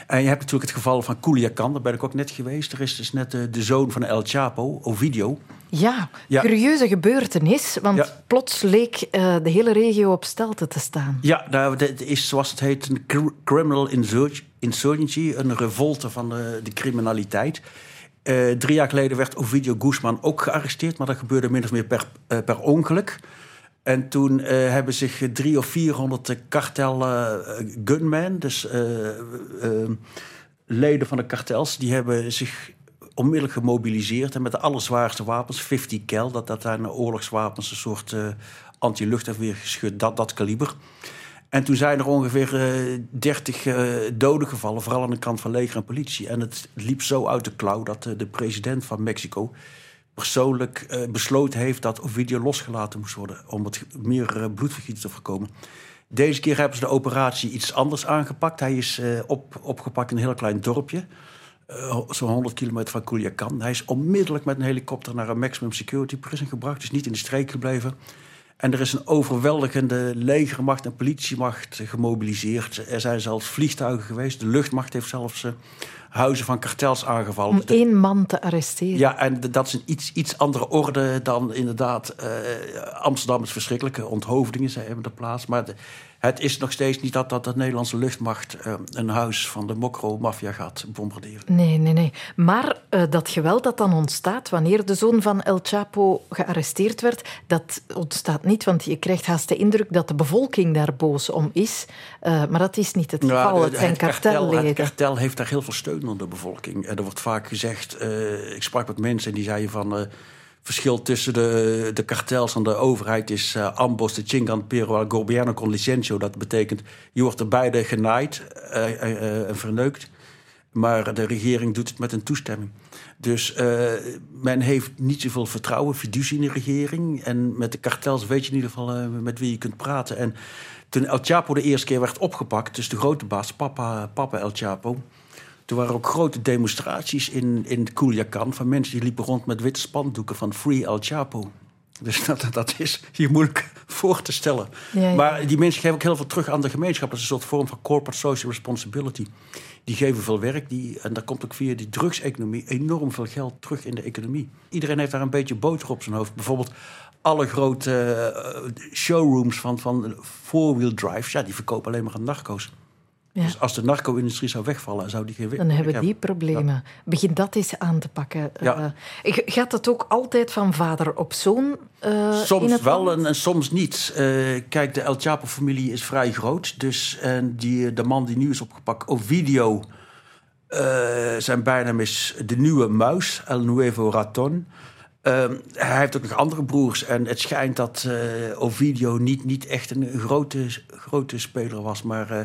En 0.07 0.21
je 0.21 0.29
hebt 0.29 0.41
natuurlijk 0.41 0.71
het 0.71 0.79
geval 0.79 1.03
van 1.03 1.21
Culiacan, 1.21 1.73
daar 1.73 1.83
ben 1.83 1.95
ik 1.95 2.05
ook 2.05 2.15
net 2.15 2.31
geweest. 2.31 2.73
Er 2.73 2.81
is 2.81 2.97
dus 2.97 3.13
net 3.13 3.31
de, 3.31 3.51
de 3.51 3.63
zoon 3.63 3.91
van 3.91 4.05
El 4.05 4.23
Chapo, 4.25 4.81
Ovidio. 4.83 5.39
Ja, 5.69 6.11
curieuze 6.29 6.89
gebeurtenis, 6.89 7.79
want 7.83 8.15
plots 8.27 8.63
leek 8.63 9.07
uh, 9.13 9.37
de 9.43 9.51
hele 9.51 9.73
regio 9.73 10.13
op 10.13 10.25
stelte 10.25 10.69
te 10.69 10.79
staan. 10.79 11.19
Ja, 11.21 11.47
daar 11.51 11.83
is, 12.01 12.29
zoals 12.29 12.51
het 12.51 12.61
heet, 12.61 12.89
een 12.89 13.33
criminal 13.45 13.89
insurgency, 14.59 15.33
een 15.37 15.57
revolte 15.57 16.11
van 16.11 16.29
de, 16.29 16.61
de 16.63 16.73
criminaliteit. 16.73 17.61
Uh, 18.23 18.51
drie 18.51 18.75
jaar 18.75 18.89
geleden 18.89 19.17
werd 19.17 19.37
Ovidio 19.37 19.75
Guzman 19.79 20.19
ook 20.23 20.43
gearresteerd, 20.43 20.99
maar 20.99 21.07
dat 21.07 21.17
gebeurde 21.17 21.51
min 21.51 21.65
of 21.65 21.73
meer 21.73 21.85
per, 21.85 22.07
uh, 22.29 22.39
per 22.45 22.59
ongeluk. 22.59 23.19
En 23.87 24.09
toen 24.09 24.39
hebben 24.41 24.95
zich 24.95 25.23
drie 25.33 25.59
of 25.59 25.67
vierhonderd 25.67 26.37
kartel 26.49 27.01
gunmen, 27.85 28.39
dus 28.39 28.69
leden 30.67 31.07
van 31.07 31.17
de 31.17 31.27
kartels, 31.27 31.77
die 31.77 31.93
hebben 31.93 32.33
zich 32.33 32.73
onmiddellijk 33.15 33.53
gemobiliseerd. 33.53 34.35
En 34.35 34.43
met 34.43 34.53
de 34.53 34.59
allerzwaarste 34.59 35.25
wapens, 35.25 35.63
50 35.63 36.05
cal, 36.05 36.31
dat, 36.31 36.47
dat 36.47 36.63
zijn 36.63 36.91
oorlogswapens, 36.91 37.71
een 37.71 37.77
soort 37.77 38.17
anti-luchtafweergeschut, 38.79 40.01
dat, 40.01 40.17
dat 40.17 40.33
kaliber. 40.33 40.75
En 41.49 41.65
toen 41.65 41.77
zijn 41.77 41.99
er 41.99 42.07
ongeveer 42.07 42.55
uh, 42.55 42.95
eh, 42.95 43.01
30 43.11 43.65
uh, 43.65 44.07
eh, 44.07 44.13
doden 44.15 44.49
gevallen, 44.49 44.83
vooral 44.83 45.03
aan 45.03 45.11
de 45.11 45.19
kant 45.19 45.41
van 45.41 45.51
leger 45.51 45.77
en 45.77 45.85
politie. 45.85 46.29
En 46.29 46.41
het 46.41 46.69
liep 46.75 47.03
zo 47.03 47.27
uit 47.27 47.45
de 47.45 47.57
klauw 47.57 47.83
dat 47.83 48.03
de 48.17 48.27
president 48.27 48.85
van 48.85 49.03
Mexico 49.03 49.53
persoonlijk 50.17 51.07
besloten 51.13 51.61
heeft 51.61 51.83
dat 51.83 52.01
Ovidio 52.01 52.41
losgelaten 52.41 53.01
moest 53.01 53.15
worden 53.15 53.41
om 53.47 53.65
het 53.65 53.85
meer 54.03 54.51
bloedvergieten 54.51 55.03
te 55.03 55.09
voorkomen. 55.09 55.49
Deze 56.09 56.41
keer 56.41 56.57
hebben 56.57 56.79
ze 56.79 56.85
de 56.85 56.91
operatie 56.91 57.51
iets 57.51 57.73
anders 57.73 58.07
aangepakt. 58.07 58.61
Hij 58.61 58.77
is 58.77 59.01
op, 59.27 59.59
opgepakt 59.63 60.11
in 60.11 60.17
een 60.17 60.23
heel 60.23 60.35
klein 60.35 60.61
dorpje. 60.61 61.07
Zo'n 62.09 62.31
100 62.31 62.55
kilometer 62.55 62.91
van 62.91 63.05
Culiacan. 63.05 63.61
Hij 63.61 63.71
is 63.71 63.85
onmiddellijk 63.85 64.45
met 64.45 64.57
een 64.57 64.63
helikopter 64.63 65.15
naar 65.15 65.29
een 65.29 65.39
maximum 65.39 65.73
security 65.73 66.17
prison 66.17 66.47
gebracht. 66.47 66.81
Dus 66.81 66.91
niet 66.91 67.07
in 67.07 67.13
de 67.13 67.19
streek 67.19 67.51
gebleven. 67.51 67.95
En 68.57 68.73
er 68.73 68.81
is 68.81 68.93
een 68.93 69.07
overweldigende 69.07 70.13
legermacht 70.15 70.85
en 70.85 70.97
politiemacht 70.97 71.81
gemobiliseerd. 71.85 72.85
Er 72.91 73.01
zijn 73.01 73.21
zelfs 73.21 73.47
vliegtuigen 73.47 74.05
geweest. 74.05 74.41
De 74.41 74.47
luchtmacht 74.47 74.93
heeft 74.93 75.09
zelfs 75.09 75.43
uh, 75.43 75.53
huizen 76.09 76.45
van 76.45 76.59
kartels 76.59 77.05
aangevallen. 77.05 77.55
Om 77.55 77.63
één 77.67 77.97
man 77.97 78.27
te 78.27 78.43
arresteren. 78.43 78.99
Ja, 78.99 79.19
en 79.19 79.41
dat 79.51 79.67
is 79.67 79.73
een 79.73 79.83
iets, 79.85 80.13
iets 80.13 80.39
andere 80.39 80.69
orde 80.69 81.23
dan 81.23 81.55
inderdaad... 81.55 82.15
Uh, 82.21 82.27
Amsterdam 82.93 83.43
is 83.43 83.53
verschrikkelijke 83.53 84.07
onthoofdingen 84.07 84.71
zijn 84.71 84.87
hebben 84.87 85.05
er 85.05 85.11
plaats. 85.11 85.47
Maar 85.47 85.65
het 86.19 86.41
is 86.41 86.59
nog 86.59 86.73
steeds 86.73 87.01
niet 87.01 87.13
dat, 87.13 87.29
dat 87.29 87.45
de 87.45 87.53
Nederlandse 87.57 87.97
luchtmacht 87.97 88.57
uh, 88.67 88.75
een 88.91 89.09
huis 89.09 89.49
van 89.49 89.67
de 89.67 89.75
Mokro-maffia 89.75 90.53
gaat 90.53 90.85
bombarderen. 90.89 91.43
Nee, 91.47 91.79
nee, 91.79 91.93
nee. 91.93 92.13
Maar 92.37 92.77
uh, 92.91 93.03
dat 93.11 93.29
geweld 93.29 93.63
dat 93.63 93.77
dan 93.77 93.93
ontstaat 93.93 94.49
wanneer 94.49 94.85
de 94.85 94.95
zoon 94.95 95.23
van 95.23 95.43
El 95.43 95.59
Chapo 95.63 96.23
gearresteerd 96.31 97.01
werd, 97.01 97.29
dat 97.47 97.83
ontstaat 97.95 98.45
niet, 98.45 98.65
want 98.65 98.85
je 98.85 98.97
krijgt 98.97 99.27
haast 99.27 99.49
de 99.49 99.57
indruk 99.57 99.93
dat 99.93 100.09
de 100.09 100.15
bevolking 100.15 100.75
daar 100.75 100.95
boos 100.95 101.31
om 101.31 101.51
is. 101.53 101.87
Uh, 102.23 102.47
maar 102.47 102.61
dat 102.61 102.77
is 102.77 102.93
niet 102.93 103.11
het 103.11 103.25
geval. 103.25 103.63
Het 103.63 103.77
zijn 103.77 103.97
kartelleden. 103.97 104.67
Het 104.67 104.75
kartel 104.75 105.17
heeft 105.17 105.37
daar 105.37 105.49
heel 105.49 105.63
veel 105.63 105.73
steun 105.73 106.01
onder 106.01 106.19
de 106.19 106.27
bevolking. 106.27 106.89
Er 106.89 107.03
wordt 107.03 107.21
vaak 107.21 107.49
gezegd, 107.49 108.03
ik 108.55 108.63
sprak 108.63 108.87
met 108.87 108.99
mensen 108.99 109.35
die 109.35 109.45
zeiden 109.45 109.71
van 109.71 110.09
verschil 110.67 111.03
tussen 111.03 111.33
de, 111.33 111.91
de 111.95 112.03
kartels 112.03 112.55
en 112.55 112.63
de 112.63 112.75
overheid 112.75 113.31
is 113.31 113.55
uh, 113.57 113.75
ambos 113.75 114.15
de 114.15 114.23
chingan 114.25 114.67
pero 114.67 114.97
al 114.97 115.05
gobierno 115.09 115.55
con 115.55 115.71
licencio. 115.71 116.19
Dat 116.19 116.39
betekent, 116.39 116.83
je 117.13 117.23
wordt 117.23 117.41
er 117.41 117.49
beide 117.49 117.85
genaaid 117.85 118.43
uh, 118.71 119.49
en 119.49 119.57
verneukt. 119.57 120.11
Maar 120.73 121.15
de 121.15 121.27
regering 121.27 121.75
doet 121.75 121.89
het 121.89 121.99
met 121.99 122.13
een 122.13 122.23
toestemming. 122.23 122.71
Dus 123.17 123.55
men 124.43 124.61
heeft 124.61 124.91
niet 124.97 125.21
zoveel 125.21 125.47
vertrouwen, 125.47 125.95
fiducie 125.95 126.37
in 126.37 126.47
de 126.47 126.53
regering. 126.53 127.23
En 127.23 127.59
met 127.59 127.73
de 127.73 127.79
kartels 127.79 128.27
weet 128.27 128.43
je 128.45 128.51
in 128.51 128.55
ieder 128.55 128.71
geval 128.71 129.09
met 129.09 129.39
wie 129.39 129.51
je 129.51 129.59
kunt 129.59 129.77
praten. 129.77 130.17
En 130.17 130.35
toen 130.89 131.05
El 131.07 131.19
Chapo 131.23 131.55
de 131.55 131.63
eerste 131.63 131.87
keer 131.87 132.01
werd 132.01 132.19
opgepakt, 132.19 132.75
dus 132.75 132.89
de 132.89 132.97
grote 132.97 133.25
baas, 133.25 133.53
papa, 133.53 134.11
papa 134.15 134.39
El 134.39 134.51
Chapo... 134.53 135.03
Er 135.67 135.75
waren 135.75 135.95
ook 135.95 136.07
grote 136.07 136.43
demonstraties 136.43 137.29
in, 137.29 137.65
in 137.67 137.93
Culiacan 137.93 138.55
van 138.55 138.69
mensen 138.69 138.93
die 138.93 139.03
liepen 139.03 139.25
rond 139.25 139.47
met 139.47 139.61
witte 139.61 139.81
spandoeken 139.81 140.37
van 140.37 140.55
Free 140.55 140.85
El 140.85 140.99
Chapo. 141.01 141.51
Dus 142.01 142.25
dat, 142.25 142.47
dat 142.51 142.75
is 142.79 143.03
hier 143.13 143.31
moeilijk 143.31 143.71
voor 143.87 144.23
te 144.23 144.33
stellen. 144.33 144.69
Maar 145.17 145.47
die 145.47 145.59
mensen 145.59 145.81
geven 145.81 145.97
ook 145.97 146.03
heel 146.03 146.17
veel 146.17 146.27
terug 146.27 146.49
aan 146.49 146.61
de 146.61 146.71
gemeenschap. 146.71 147.11
Dat 147.11 147.19
is 147.19 147.25
een 147.25 147.31
soort 147.31 147.45
vorm 147.45 147.69
van 147.69 147.79
corporate 147.83 148.19
social 148.19 148.53
responsibility. 148.53 149.27
Die 149.85 149.97
geven 149.97 150.23
veel 150.23 150.41
werk. 150.41 150.69
Die, 150.69 151.01
en 151.01 151.13
daar 151.13 151.25
komt 151.25 151.45
ook 151.45 151.55
via 151.55 151.75
die 151.75 151.89
drugseconomie 151.89 152.65
enorm 152.69 153.13
veel 153.13 153.27
geld 153.27 153.55
terug 153.61 153.85
in 153.85 153.95
de 153.95 154.03
economie. 154.03 154.49
Iedereen 154.69 154.99
heeft 154.99 155.11
daar 155.11 155.21
een 155.21 155.31
beetje 155.31 155.55
boter 155.55 155.91
op 155.91 156.03
zijn 156.03 156.15
hoofd. 156.15 156.35
Bijvoorbeeld 156.35 156.71
alle 157.21 157.47
grote 157.47 158.13
eh, 158.13 158.85
showrooms 158.93 159.61
van, 159.61 159.79
van 159.79 160.15
four-wheel 160.23 160.95
drives. 160.95 161.33
Ja, 161.33 161.43
die 161.43 161.55
verkopen 161.55 161.93
alleen 161.93 162.05
maar 162.05 162.15
aan 162.15 162.25
narco's. 162.25 162.73
Dus 163.43 163.61
als 163.61 163.75
de 163.75 163.83
narco-industrie 163.83 164.49
zou 164.49 164.65
wegvallen, 164.65 165.11
zou 165.11 165.25
die 165.25 165.35
geen 165.35 165.49
Dan 165.57 165.71
hebben 165.71 166.01
die 166.01 166.15
problemen. 166.15 166.85
Begin 167.05 167.35
dat 167.35 167.55
eens 167.55 167.79
aan 167.79 167.99
te 167.99 168.09
pakken. 168.09 168.51
Ja. 168.61 168.95
Uh, 169.23 169.37
gaat 169.47 169.71
dat 169.71 169.89
ook 169.89 170.07
altijd 170.09 170.53
van 170.53 170.75
vader 170.75 171.17
op 171.17 171.33
zoon? 171.33 171.77
Uh, 172.07 172.43
soms 172.43 172.81
wel 172.81 173.13
en, 173.13 173.27
en, 173.27 173.35
soms 173.35 173.71
niet. 173.71 174.15
Uh, 174.19 174.61
kijk, 174.69 174.95
de 174.95 175.01
El 175.01 175.15
Chapo-familie 175.19 175.93
is 175.93 176.05
vrij 176.05 176.33
groot. 176.33 176.81
Dus 176.81 177.19
en 177.19 177.57
die, 177.57 177.93
de 177.93 178.05
man 178.05 178.25
die 178.25 178.37
nu 178.37 178.51
is 178.51 178.61
opgepakt, 178.61 179.09
Ovidio, 179.09 179.83
zijn 181.39 181.63
bijnaam 181.63 182.01
is 182.01 182.35
de 182.47 182.57
nieuwe 182.57 182.87
muis, 182.89 183.43
El 183.47 183.61
Nuevo 183.61 184.11
Raton. 184.11 184.67
Ehm, 185.27 185.55
hij 185.73 185.99
heeft 185.99 186.17
ook 186.17 186.23
nog 186.23 186.37
andere 186.37 186.65
broers. 186.65 187.05
En 187.05 187.27
het 187.27 187.41
schijnt 187.41 187.77
dat 187.77 188.05
uh, 188.07 188.63
Ovidio 188.63 189.17
niet, 189.17 189.45
niet 189.45 189.67
echt 189.67 189.91
een 189.91 190.19
grote, 190.19 190.67
grote 190.87 191.39
speler 191.39 191.83
was. 191.83 192.03
Maar 192.03 192.33
uh, 192.33 192.41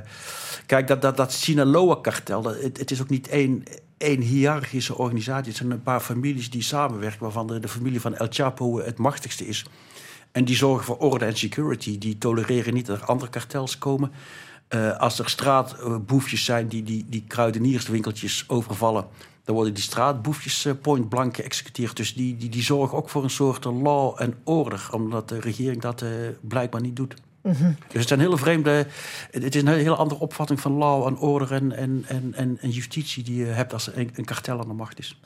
kijk, 0.65 0.87
dat, 0.87 1.01
dat, 1.01 1.17
dat 1.17 1.31
Sinaloa-kartel, 1.33 2.43
het, 2.43 2.91
is 2.91 3.01
ook 3.01 3.09
niet 3.09 3.27
één, 3.27 3.63
één 3.97 4.21
hiërarchische 4.21 4.97
organisatie. 4.97 5.47
Het 5.47 5.57
zijn 5.57 5.71
een 5.71 5.83
paar 5.83 5.99
families 5.99 6.49
die 6.49 6.61
samenwerken, 6.61 7.19
waarvan 7.19 7.47
de, 7.47 7.67
familie 7.67 8.01
van 8.01 8.15
El 8.15 8.27
Chapo 8.29 8.79
het 8.79 8.97
machtigste 8.97 9.47
is. 9.47 9.65
En 10.31 10.45
die 10.45 10.55
zorgen 10.55 10.85
voor 10.85 10.97
orde 10.97 11.25
en 11.25 11.37
security. 11.37 11.97
Die 11.97 12.17
tolereren 12.17 12.73
niet 12.73 12.85
dat 12.85 13.01
er 13.01 13.05
andere 13.05 13.31
kartels 13.31 13.77
komen. 13.77 14.11
Uh, 14.69 14.97
als 14.97 15.19
er 15.19 15.29
straatboefjes 15.29 16.45
zijn 16.45 16.67
die, 16.67 16.83
die, 16.83 17.05
die 17.09 17.23
kruidenierswinkeltjes 17.27 18.43
overvallen 18.47 19.05
dan 19.43 19.55
worden 19.55 19.73
die 19.73 19.83
straatboefjes 19.83 20.65
uh, 20.65 20.73
point 20.81 21.09
blank 21.09 21.35
geëxecuteerd. 21.35 21.97
Dus 21.97 22.13
die, 22.13 22.37
die, 22.37 22.49
die 22.49 22.63
zorgen 22.63 22.97
ook 22.97 23.09
voor 23.09 23.23
een 23.23 23.29
soort 23.29 23.65
law 23.65 24.21
en 24.21 24.35
order. 24.43 24.89
Omdat 24.91 25.29
de 25.29 25.39
regering 25.39 25.81
dat 25.81 26.01
uh, 26.01 26.09
blijkbaar 26.41 26.81
niet 26.81 26.95
doet. 26.95 27.13
Mhm. 27.41 27.71
Dus 27.87 27.99
het 27.99 28.07
zijn 28.07 28.19
hele 28.19 28.37
vreemde. 28.37 28.87
Het 29.31 29.55
is 29.55 29.61
een 29.61 29.67
hele 29.67 29.95
andere 29.95 30.19
opvatting 30.19 30.59
van 30.59 30.71
law 30.71 31.07
en 31.07 31.17
order 31.17 31.51
en, 31.51 31.75
en, 31.75 32.05
en, 32.07 32.57
en 32.61 32.69
justitie 32.69 33.23
die 33.23 33.35
je 33.35 33.45
hebt 33.45 33.73
als 33.73 33.95
een, 33.95 34.11
een 34.15 34.25
kartel 34.25 34.59
aan 34.59 34.67
de 34.67 34.73
macht 34.73 34.99
is. 34.99 35.19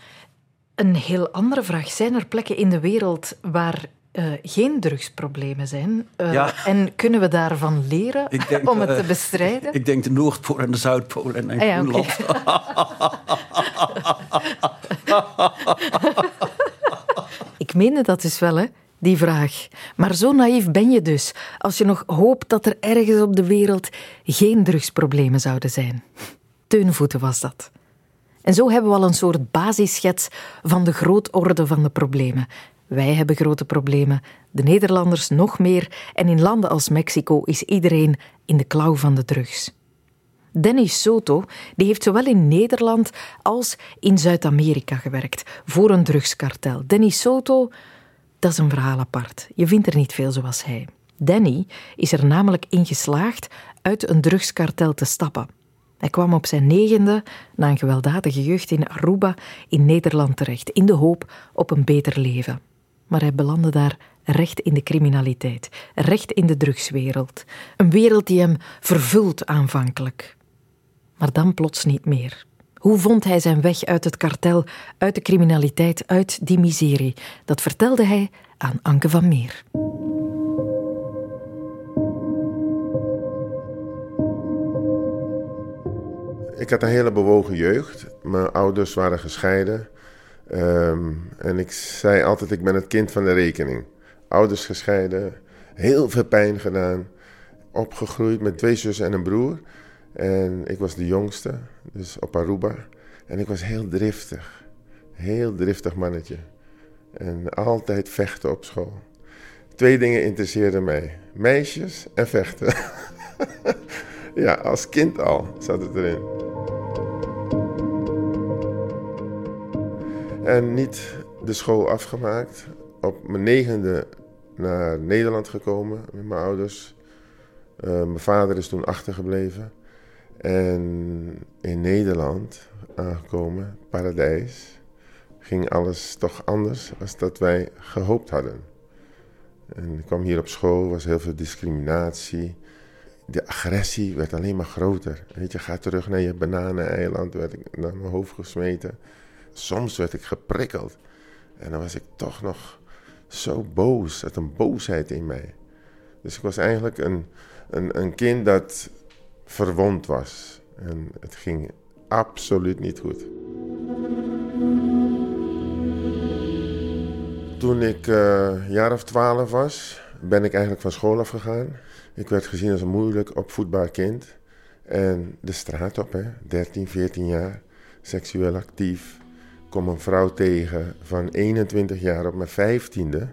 Een 0.75 0.95
heel 0.95 1.29
andere 1.29 1.63
vraag. 1.63 1.89
Zijn 1.89 2.13
er 2.13 2.25
plekken 2.25 2.57
in 2.57 2.69
de 2.69 2.79
wereld 2.79 3.37
waar 3.41 3.85
uh, 4.15 4.33
geen 4.43 4.79
drugsproblemen 4.79 5.67
zijn. 5.67 6.07
Uh, 6.17 6.67
En 6.67 6.95
kunnen 6.95 7.19
we 7.19 7.27
daarvan 7.27 7.83
leren 7.87 8.27
denk, 8.49 8.69
om 8.69 8.79
het 8.79 8.89
te 8.89 8.95
eh, 8.95 9.07
bestrijden? 9.07 9.73
Ik 9.73 9.85
denk 9.85 10.03
de 10.03 10.11
Noordpool 10.11 10.59
en 10.59 10.71
de 10.71 10.77
Zuidpool 10.77 11.33
en, 11.33 11.49
en 11.49 11.59
ah, 11.59 11.67
ja, 11.67 11.77
Groenland. 11.77 12.17
ik 17.57 17.73
meende 17.73 18.01
dat 18.01 18.21
dus 18.21 18.39
wel, 18.39 18.55
hè? 18.55 18.65
Die 18.97 19.17
vraag. 19.17 19.67
Maar 19.95 20.15
zo 20.15 20.31
naïef 20.31 20.71
ben 20.71 20.91
je 20.91 21.01
dus 21.01 21.33
als 21.57 21.77
je 21.77 21.85
nog 21.85 22.03
hoopt 22.07 22.49
dat 22.49 22.65
er 22.65 22.77
ergens 22.79 23.21
op 23.21 23.35
de 23.35 23.45
wereld 23.45 23.89
geen 24.23 24.63
drugsproblemen 24.63 25.39
zouden 25.39 25.69
zijn. 25.69 26.03
Teunvoeten 26.67 27.19
was 27.19 27.39
dat. 27.39 27.71
En 28.41 28.53
zo 28.53 28.69
hebben 28.69 28.91
we 28.91 28.97
al 28.97 29.03
een 29.03 29.13
soort 29.13 29.51
basisschets 29.51 30.27
van 30.63 30.83
de 30.83 30.93
grootorde 30.93 31.67
van 31.67 31.83
de 31.83 31.89
problemen. 31.89 32.47
Wij 32.87 33.13
hebben 33.13 33.35
grote 33.35 33.65
problemen, 33.65 34.21
de 34.51 34.63
Nederlanders 34.63 35.29
nog 35.29 35.59
meer 35.59 36.09
en 36.13 36.27
in 36.27 36.41
landen 36.41 36.69
als 36.69 36.89
Mexico 36.89 37.41
is 37.43 37.63
iedereen 37.63 38.15
in 38.45 38.57
de 38.57 38.63
klauw 38.63 38.95
van 38.95 39.15
de 39.15 39.25
drugs. 39.25 39.73
Dennis 40.51 41.01
Soto 41.01 41.43
die 41.75 41.87
heeft 41.87 42.03
zowel 42.03 42.25
in 42.25 42.47
Nederland 42.47 43.09
als 43.41 43.77
in 43.99 44.17
Zuid-Amerika 44.17 44.95
gewerkt 44.95 45.61
voor 45.65 45.89
een 45.89 46.03
drugskartel. 46.03 46.83
Dennis 46.87 47.19
Soto, 47.19 47.69
dat 48.39 48.51
is 48.51 48.57
een 48.57 48.69
verhaal 48.69 48.99
apart. 48.99 49.47
Je 49.55 49.67
vindt 49.67 49.87
er 49.87 49.95
niet 49.95 50.13
veel 50.13 50.31
zoals 50.31 50.65
hij. 50.65 50.87
Danny 51.17 51.67
is 51.95 52.11
er 52.11 52.25
namelijk 52.25 52.65
in 52.69 52.85
geslaagd 52.85 53.47
uit 53.81 54.09
een 54.09 54.21
drugskartel 54.21 54.93
te 54.93 55.05
stappen. 55.05 55.47
Hij 55.97 56.09
kwam 56.09 56.33
op 56.33 56.45
zijn 56.45 56.67
negende, 56.67 57.23
na 57.55 57.69
een 57.69 57.77
gewelddadige 57.77 58.43
jeugd 58.43 58.71
in 58.71 58.87
Aruba, 58.87 59.33
in 59.69 59.85
Nederland 59.85 60.37
terecht, 60.37 60.69
in 60.69 60.85
de 60.85 60.93
hoop 60.93 61.33
op 61.53 61.71
een 61.71 61.83
beter 61.83 62.19
leven 62.19 62.61
maar 63.07 63.21
hij 63.21 63.33
belandde 63.33 63.69
daar 63.69 63.97
recht 64.23 64.59
in 64.59 64.73
de 64.73 64.83
criminaliteit, 64.83 65.69
recht 65.95 66.31
in 66.31 66.45
de 66.45 66.57
drugswereld. 66.57 67.43
Een 67.77 67.89
wereld 67.89 68.27
die 68.27 68.39
hem 68.39 68.57
vervult 68.79 69.45
aanvankelijk. 69.45 70.37
Maar 71.17 71.31
dan 71.31 71.53
plots 71.53 71.85
niet 71.85 72.05
meer. 72.05 72.45
Hoe 72.73 72.97
vond 72.97 73.23
hij 73.23 73.39
zijn 73.39 73.61
weg 73.61 73.83
uit 73.83 74.03
het 74.03 74.17
kartel, 74.17 74.63
uit 74.97 75.15
de 75.15 75.21
criminaliteit, 75.21 76.07
uit 76.07 76.47
die 76.47 76.59
miserie? 76.59 77.13
Dat 77.45 77.61
vertelde 77.61 78.05
hij 78.05 78.29
aan 78.57 78.79
Anke 78.81 79.09
van 79.09 79.27
Meer. 79.27 79.63
Ik 86.57 86.69
had 86.69 86.83
een 86.83 86.89
hele 86.89 87.11
bewogen 87.11 87.55
jeugd. 87.55 88.05
Mijn 88.23 88.51
ouders 88.51 88.93
waren 88.93 89.19
gescheiden. 89.19 89.87
Um, 90.51 91.29
en 91.37 91.59
ik 91.59 91.71
zei 91.71 92.23
altijd, 92.23 92.51
ik 92.51 92.63
ben 92.63 92.75
het 92.75 92.87
kind 92.87 93.11
van 93.11 93.23
de 93.23 93.33
rekening. 93.33 93.83
Ouders 94.27 94.65
gescheiden. 94.65 95.33
Heel 95.73 96.09
veel 96.09 96.25
pijn 96.25 96.59
gedaan. 96.59 97.07
Opgegroeid 97.71 98.41
met 98.41 98.57
twee 98.57 98.75
zussen 98.75 99.05
en 99.05 99.13
een 99.13 99.23
broer. 99.23 99.59
En 100.13 100.63
ik 100.65 100.79
was 100.79 100.95
de 100.95 101.05
jongste, 101.05 101.53
dus 101.91 102.19
op 102.19 102.35
Aruba. 102.35 102.75
En 103.25 103.39
ik 103.39 103.47
was 103.47 103.65
heel 103.65 103.87
driftig. 103.87 104.63
Heel 105.13 105.55
driftig 105.55 105.95
mannetje. 105.95 106.37
En 107.17 107.49
altijd 107.49 108.09
vechten 108.09 108.51
op 108.51 108.65
school. 108.65 108.93
Twee 109.75 109.97
dingen 109.97 110.23
interesseerden 110.23 110.83
mij: 110.83 111.17
meisjes 111.33 112.07
en 112.13 112.27
vechten. 112.27 112.73
ja, 114.45 114.53
als 114.53 114.89
kind 114.89 115.19
al 115.19 115.55
zat 115.59 115.81
het 115.81 115.95
erin. 115.95 116.21
En 120.45 120.73
niet 120.73 121.15
de 121.45 121.53
school 121.53 121.89
afgemaakt. 121.89 122.67
Op 123.01 123.27
mijn 123.27 123.43
negende 123.43 124.07
naar 124.55 124.99
Nederland 124.99 125.47
gekomen 125.47 126.01
met 126.13 126.27
mijn 126.27 126.41
ouders. 126.41 126.95
Uh, 127.79 127.89
mijn 127.91 128.19
vader 128.19 128.57
is 128.57 128.67
toen 128.67 128.83
achtergebleven. 128.83 129.71
En 130.37 130.81
in 131.61 131.81
Nederland 131.81 132.67
aangekomen, 132.95 133.77
paradijs, 133.89 134.81
ging 135.39 135.69
alles 135.69 136.15
toch 136.15 136.45
anders 136.45 136.93
dan 136.97 137.07
dat 137.17 137.37
wij 137.37 137.69
gehoopt 137.75 138.29
hadden. 138.29 138.61
En 139.75 139.97
ik 139.99 140.05
kwam 140.05 140.21
hier 140.21 140.39
op 140.39 140.47
school, 140.47 140.89
was 140.89 141.05
heel 141.05 141.19
veel 141.19 141.35
discriminatie. 141.35 142.55
De 143.25 143.47
agressie 143.47 144.15
werd 144.15 144.33
alleen 144.33 144.55
maar 144.55 144.65
groter. 144.65 145.25
Weet 145.35 145.51
je, 145.51 145.59
ga 145.59 145.77
terug 145.77 146.09
naar 146.09 146.19
je 146.19 146.33
bananeneiland, 146.33 147.33
werd 147.33 147.53
ik 147.53 147.77
naar 147.77 147.95
mijn 147.95 148.11
hoofd 148.11 148.33
gesmeten. 148.33 148.97
Soms 149.57 149.97
werd 149.97 150.13
ik 150.13 150.21
geprikkeld. 150.21 150.97
En 151.57 151.71
dan 151.71 151.79
was 151.79 151.95
ik 151.95 152.03
toch 152.15 152.41
nog 152.41 152.79
zo 153.27 153.65
boos. 153.73 154.21
Het 154.21 154.35
een 154.35 154.53
boosheid 154.55 155.11
in 155.11 155.25
mij. 155.25 155.53
Dus 156.21 156.35
ik 156.35 156.41
was 156.41 156.57
eigenlijk 156.57 156.97
een, 156.97 157.25
een, 157.69 157.99
een 157.99 158.15
kind 158.15 158.45
dat 158.45 158.89
verwond 159.45 160.05
was. 160.05 160.61
En 160.75 161.11
het 161.19 161.35
ging 161.35 161.71
absoluut 162.07 162.79
niet 162.79 162.99
goed. 162.99 163.25
Toen 167.59 167.81
ik 167.81 168.07
een 168.07 168.71
jaar 168.71 168.91
of 168.91 169.03
twaalf 169.03 169.51
was, 169.51 170.01
ben 170.21 170.43
ik 170.43 170.51
eigenlijk 170.53 170.81
van 170.81 170.91
school 170.91 171.19
afgegaan. 171.19 171.77
Ik 172.13 172.29
werd 172.29 172.47
gezien 172.47 172.71
als 172.71 172.81
een 172.81 172.87
moeilijk 172.87 173.37
opvoedbaar 173.37 173.89
kind. 173.89 174.25
En 174.83 175.37
de 175.39 175.51
straat 175.51 175.97
op, 175.97 176.11
hè, 176.11 176.23
13, 176.47 176.87
14 176.87 177.27
jaar, 177.27 177.61
seksueel 178.01 178.55
actief. 178.55 179.23
Kom 179.75 179.87
een 179.87 179.99
vrouw 179.99 180.33
tegen 180.33 180.95
van 181.01 181.29
21 181.29 182.01
jaar 182.01 182.25
op 182.25 182.35
mijn 182.35 182.81
15e. 182.81 183.27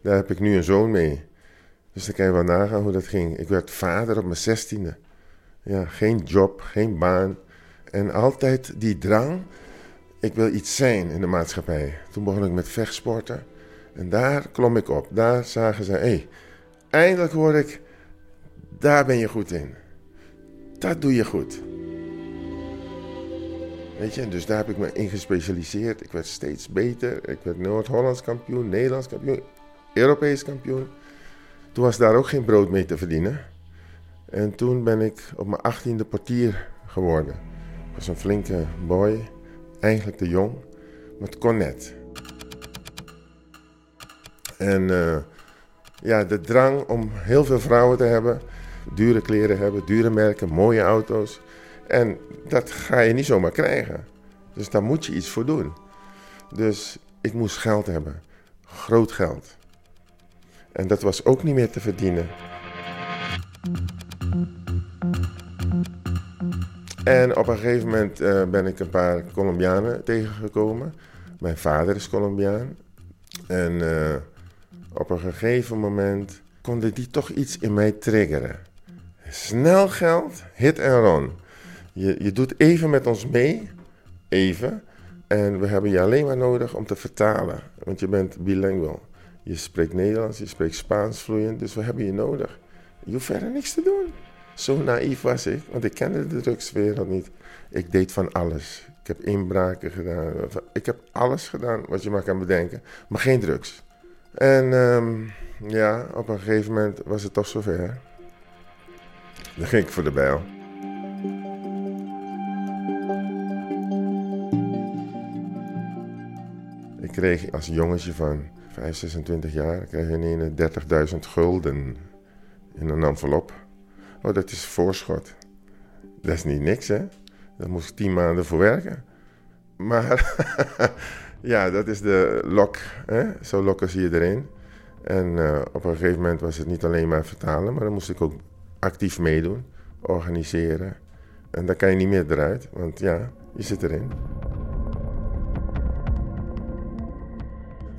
Daar 0.00 0.16
heb 0.16 0.30
ik 0.30 0.40
nu 0.40 0.56
een 0.56 0.64
zoon 0.64 0.90
mee. 0.90 1.24
Dus 1.92 2.04
dan 2.06 2.14
kan 2.14 2.26
je 2.26 2.32
wel 2.32 2.42
nagaan 2.42 2.82
hoe 2.82 2.92
dat 2.92 3.06
ging. 3.06 3.38
Ik 3.38 3.48
werd 3.48 3.70
vader 3.70 4.18
op 4.18 4.24
mijn 4.24 4.58
16e. 4.58 4.98
Ja, 5.62 5.84
geen 5.84 6.18
job, 6.18 6.60
geen 6.60 6.98
baan. 6.98 7.38
En 7.90 8.12
altijd 8.12 8.80
die 8.80 8.98
drang, 8.98 9.42
ik 10.20 10.34
wil 10.34 10.54
iets 10.54 10.76
zijn 10.76 11.10
in 11.10 11.20
de 11.20 11.26
maatschappij. 11.26 11.94
Toen 12.10 12.24
begon 12.24 12.44
ik 12.44 12.52
met 12.52 12.68
vechtsporten. 12.68 13.44
En 13.94 14.08
daar 14.08 14.48
klom 14.48 14.76
ik 14.76 14.88
op. 14.88 15.06
Daar 15.10 15.44
zagen 15.44 15.84
ze, 15.84 15.92
hé, 15.92 15.98
hey, 15.98 16.28
eindelijk 16.90 17.32
hoor 17.32 17.54
ik, 17.54 17.80
daar 18.78 19.06
ben 19.06 19.18
je 19.18 19.28
goed 19.28 19.50
in. 19.50 19.74
Dat 20.78 21.00
doe 21.02 21.14
je 21.14 21.24
goed. 21.24 21.62
Dus 24.10 24.46
daar 24.46 24.56
heb 24.56 24.68
ik 24.68 24.78
me 24.78 24.92
in 24.92 25.08
gespecialiseerd. 25.08 26.04
Ik 26.04 26.12
werd 26.12 26.26
steeds 26.26 26.68
beter. 26.68 27.28
Ik 27.28 27.38
werd 27.42 27.58
Noord-Hollands 27.58 28.22
kampioen, 28.22 28.68
Nederlands 28.68 29.08
kampioen, 29.08 29.42
Europees 29.94 30.44
kampioen. 30.44 30.86
Toen 31.72 31.84
was 31.84 31.96
daar 31.96 32.14
ook 32.14 32.28
geen 32.28 32.44
brood 32.44 32.70
mee 32.70 32.84
te 32.84 32.96
verdienen. 32.96 33.40
En 34.30 34.54
toen 34.54 34.84
ben 34.84 35.00
ik 35.00 35.22
op 35.36 35.46
mijn 35.46 35.60
achttiende 35.60 36.04
portier 36.04 36.68
geworden. 36.86 37.34
Ik 37.34 37.94
was 37.94 38.08
een 38.08 38.16
flinke 38.16 38.64
boy, 38.86 39.28
eigenlijk 39.80 40.18
te 40.18 40.28
jong, 40.28 40.52
maar 41.18 41.28
het 41.28 41.38
kon 41.38 41.56
net. 41.56 41.94
En 44.58 44.82
uh, 44.82 45.16
ja, 46.02 46.24
de 46.24 46.40
drang 46.40 46.88
om 46.88 47.10
heel 47.12 47.44
veel 47.44 47.60
vrouwen 47.60 47.96
te 47.96 48.04
hebben, 48.04 48.40
dure 48.94 49.20
kleren 49.20 49.58
hebben, 49.58 49.86
dure 49.86 50.10
merken, 50.10 50.48
mooie 50.48 50.80
auto's. 50.80 51.40
En 51.92 52.18
dat 52.48 52.70
ga 52.70 53.00
je 53.00 53.12
niet 53.12 53.26
zomaar 53.26 53.50
krijgen. 53.50 54.04
Dus 54.54 54.70
daar 54.70 54.82
moet 54.82 55.06
je 55.06 55.12
iets 55.12 55.28
voor 55.28 55.46
doen. 55.46 55.72
Dus 56.54 56.98
ik 57.20 57.32
moest 57.32 57.56
geld 57.56 57.86
hebben. 57.86 58.22
Groot 58.64 59.12
geld. 59.12 59.56
En 60.72 60.86
dat 60.86 61.02
was 61.02 61.24
ook 61.24 61.42
niet 61.42 61.54
meer 61.54 61.70
te 61.70 61.80
verdienen. 61.80 62.28
En 67.04 67.36
op 67.36 67.48
een 67.48 67.56
gegeven 67.56 67.88
moment 67.88 68.20
uh, 68.20 68.44
ben 68.44 68.66
ik 68.66 68.78
een 68.78 68.90
paar 68.90 69.24
Colombianen 69.32 70.04
tegengekomen. 70.04 70.94
Mijn 71.38 71.58
vader 71.58 71.96
is 71.96 72.08
Colombiaan. 72.08 72.76
En 73.46 73.72
uh, 73.72 74.14
op 74.92 75.10
een 75.10 75.20
gegeven 75.20 75.78
moment 75.78 76.42
konden 76.60 76.94
die 76.94 77.10
toch 77.10 77.28
iets 77.30 77.58
in 77.58 77.74
mij 77.74 77.92
triggeren. 77.92 78.58
Snel 79.28 79.88
geld, 79.88 80.42
hit 80.54 80.78
en 80.78 81.00
run. 81.00 81.41
Je, 81.92 82.16
je 82.18 82.32
doet 82.32 82.60
even 82.60 82.90
met 82.90 83.06
ons 83.06 83.26
mee, 83.26 83.70
even. 84.28 84.82
En 85.26 85.60
we 85.60 85.66
hebben 85.66 85.90
je 85.90 86.00
alleen 86.00 86.24
maar 86.24 86.36
nodig 86.36 86.74
om 86.74 86.86
te 86.86 86.96
vertalen. 86.96 87.62
Want 87.84 88.00
je 88.00 88.08
bent 88.08 88.36
bilingual. 88.44 89.02
Je 89.42 89.56
spreekt 89.56 89.92
Nederlands, 89.92 90.38
je 90.38 90.46
spreekt 90.46 90.74
Spaans 90.74 91.22
vloeiend. 91.22 91.58
Dus 91.58 91.74
we 91.74 91.82
hebben 91.82 92.04
je 92.04 92.12
nodig. 92.12 92.58
Je 93.04 93.12
hoeft 93.12 93.24
verder 93.24 93.50
niks 93.50 93.74
te 93.74 93.82
doen. 93.82 94.12
Zo 94.54 94.82
naïef 94.82 95.20
was 95.20 95.46
ik, 95.46 95.60
want 95.70 95.84
ik 95.84 95.94
kende 95.94 96.26
de 96.26 96.40
drugswereld 96.40 97.08
niet. 97.08 97.30
Ik 97.70 97.92
deed 97.92 98.12
van 98.12 98.32
alles. 98.32 98.86
Ik 99.00 99.06
heb 99.06 99.20
inbraken 99.20 99.90
gedaan. 99.90 100.32
Ik 100.72 100.86
heb 100.86 101.00
alles 101.12 101.48
gedaan 101.48 101.84
wat 101.88 102.02
je 102.02 102.10
maar 102.10 102.22
kan 102.22 102.38
bedenken, 102.38 102.82
maar 103.08 103.20
geen 103.20 103.40
drugs. 103.40 103.82
En 104.34 104.72
um, 104.72 105.32
ja, 105.66 106.06
op 106.14 106.28
een 106.28 106.38
gegeven 106.38 106.72
moment 106.72 107.00
was 107.04 107.22
het 107.22 107.32
toch 107.32 107.46
zover. 107.46 107.98
Dan 109.56 109.66
ging 109.66 109.84
ik 109.84 109.90
voor 109.90 110.04
de 110.04 110.12
bijl. 110.12 110.42
Ik 117.12 117.18
kreeg 117.18 117.52
als 117.52 117.66
jongetje 117.66 118.12
van 118.12 118.42
5, 118.68 118.96
26 118.96 119.52
jaar 119.52 119.86
kreeg 119.86 120.08
je 120.08 120.52
30.000 121.12 121.18
gulden 121.18 121.96
in 122.74 122.88
een 122.88 123.02
envelop. 123.02 123.52
Oh, 124.22 124.34
dat 124.34 124.50
is 124.50 124.64
voorschot. 124.64 125.34
Dat 126.22 126.34
is 126.34 126.44
niet 126.44 126.60
niks, 126.60 126.88
hè? 126.88 127.08
Daar 127.58 127.70
moest 127.70 127.90
ik 127.90 127.96
tien 127.96 128.12
maanden 128.12 128.44
voor 128.44 128.58
werken. 128.58 129.04
Maar 129.76 130.36
ja, 131.52 131.70
dat 131.70 131.88
is 131.88 132.00
de 132.00 132.40
lok. 132.44 132.76
Hè? 133.06 133.24
Zo 133.40 133.62
lokken 133.62 133.88
zie 133.88 134.02
je 134.02 134.14
erin. 134.14 134.46
En 135.02 135.26
uh, 135.26 135.60
op 135.72 135.84
een 135.84 135.96
gegeven 135.96 136.20
moment 136.20 136.40
was 136.40 136.56
het 136.56 136.66
niet 136.66 136.84
alleen 136.84 137.08
maar 137.08 137.24
vertalen, 137.24 137.72
maar 137.72 137.82
dan 137.82 137.92
moest 137.92 138.10
ik 138.10 138.20
ook 138.20 138.34
actief 138.78 139.18
meedoen, 139.18 139.64
organiseren. 140.00 140.96
En 141.50 141.66
dan 141.66 141.76
kan 141.76 141.90
je 141.90 141.96
niet 141.96 142.08
meer 142.08 142.32
eruit, 142.32 142.68
want 142.72 142.98
ja, 142.98 143.30
je 143.54 143.62
zit 143.62 143.82
erin. 143.82 144.10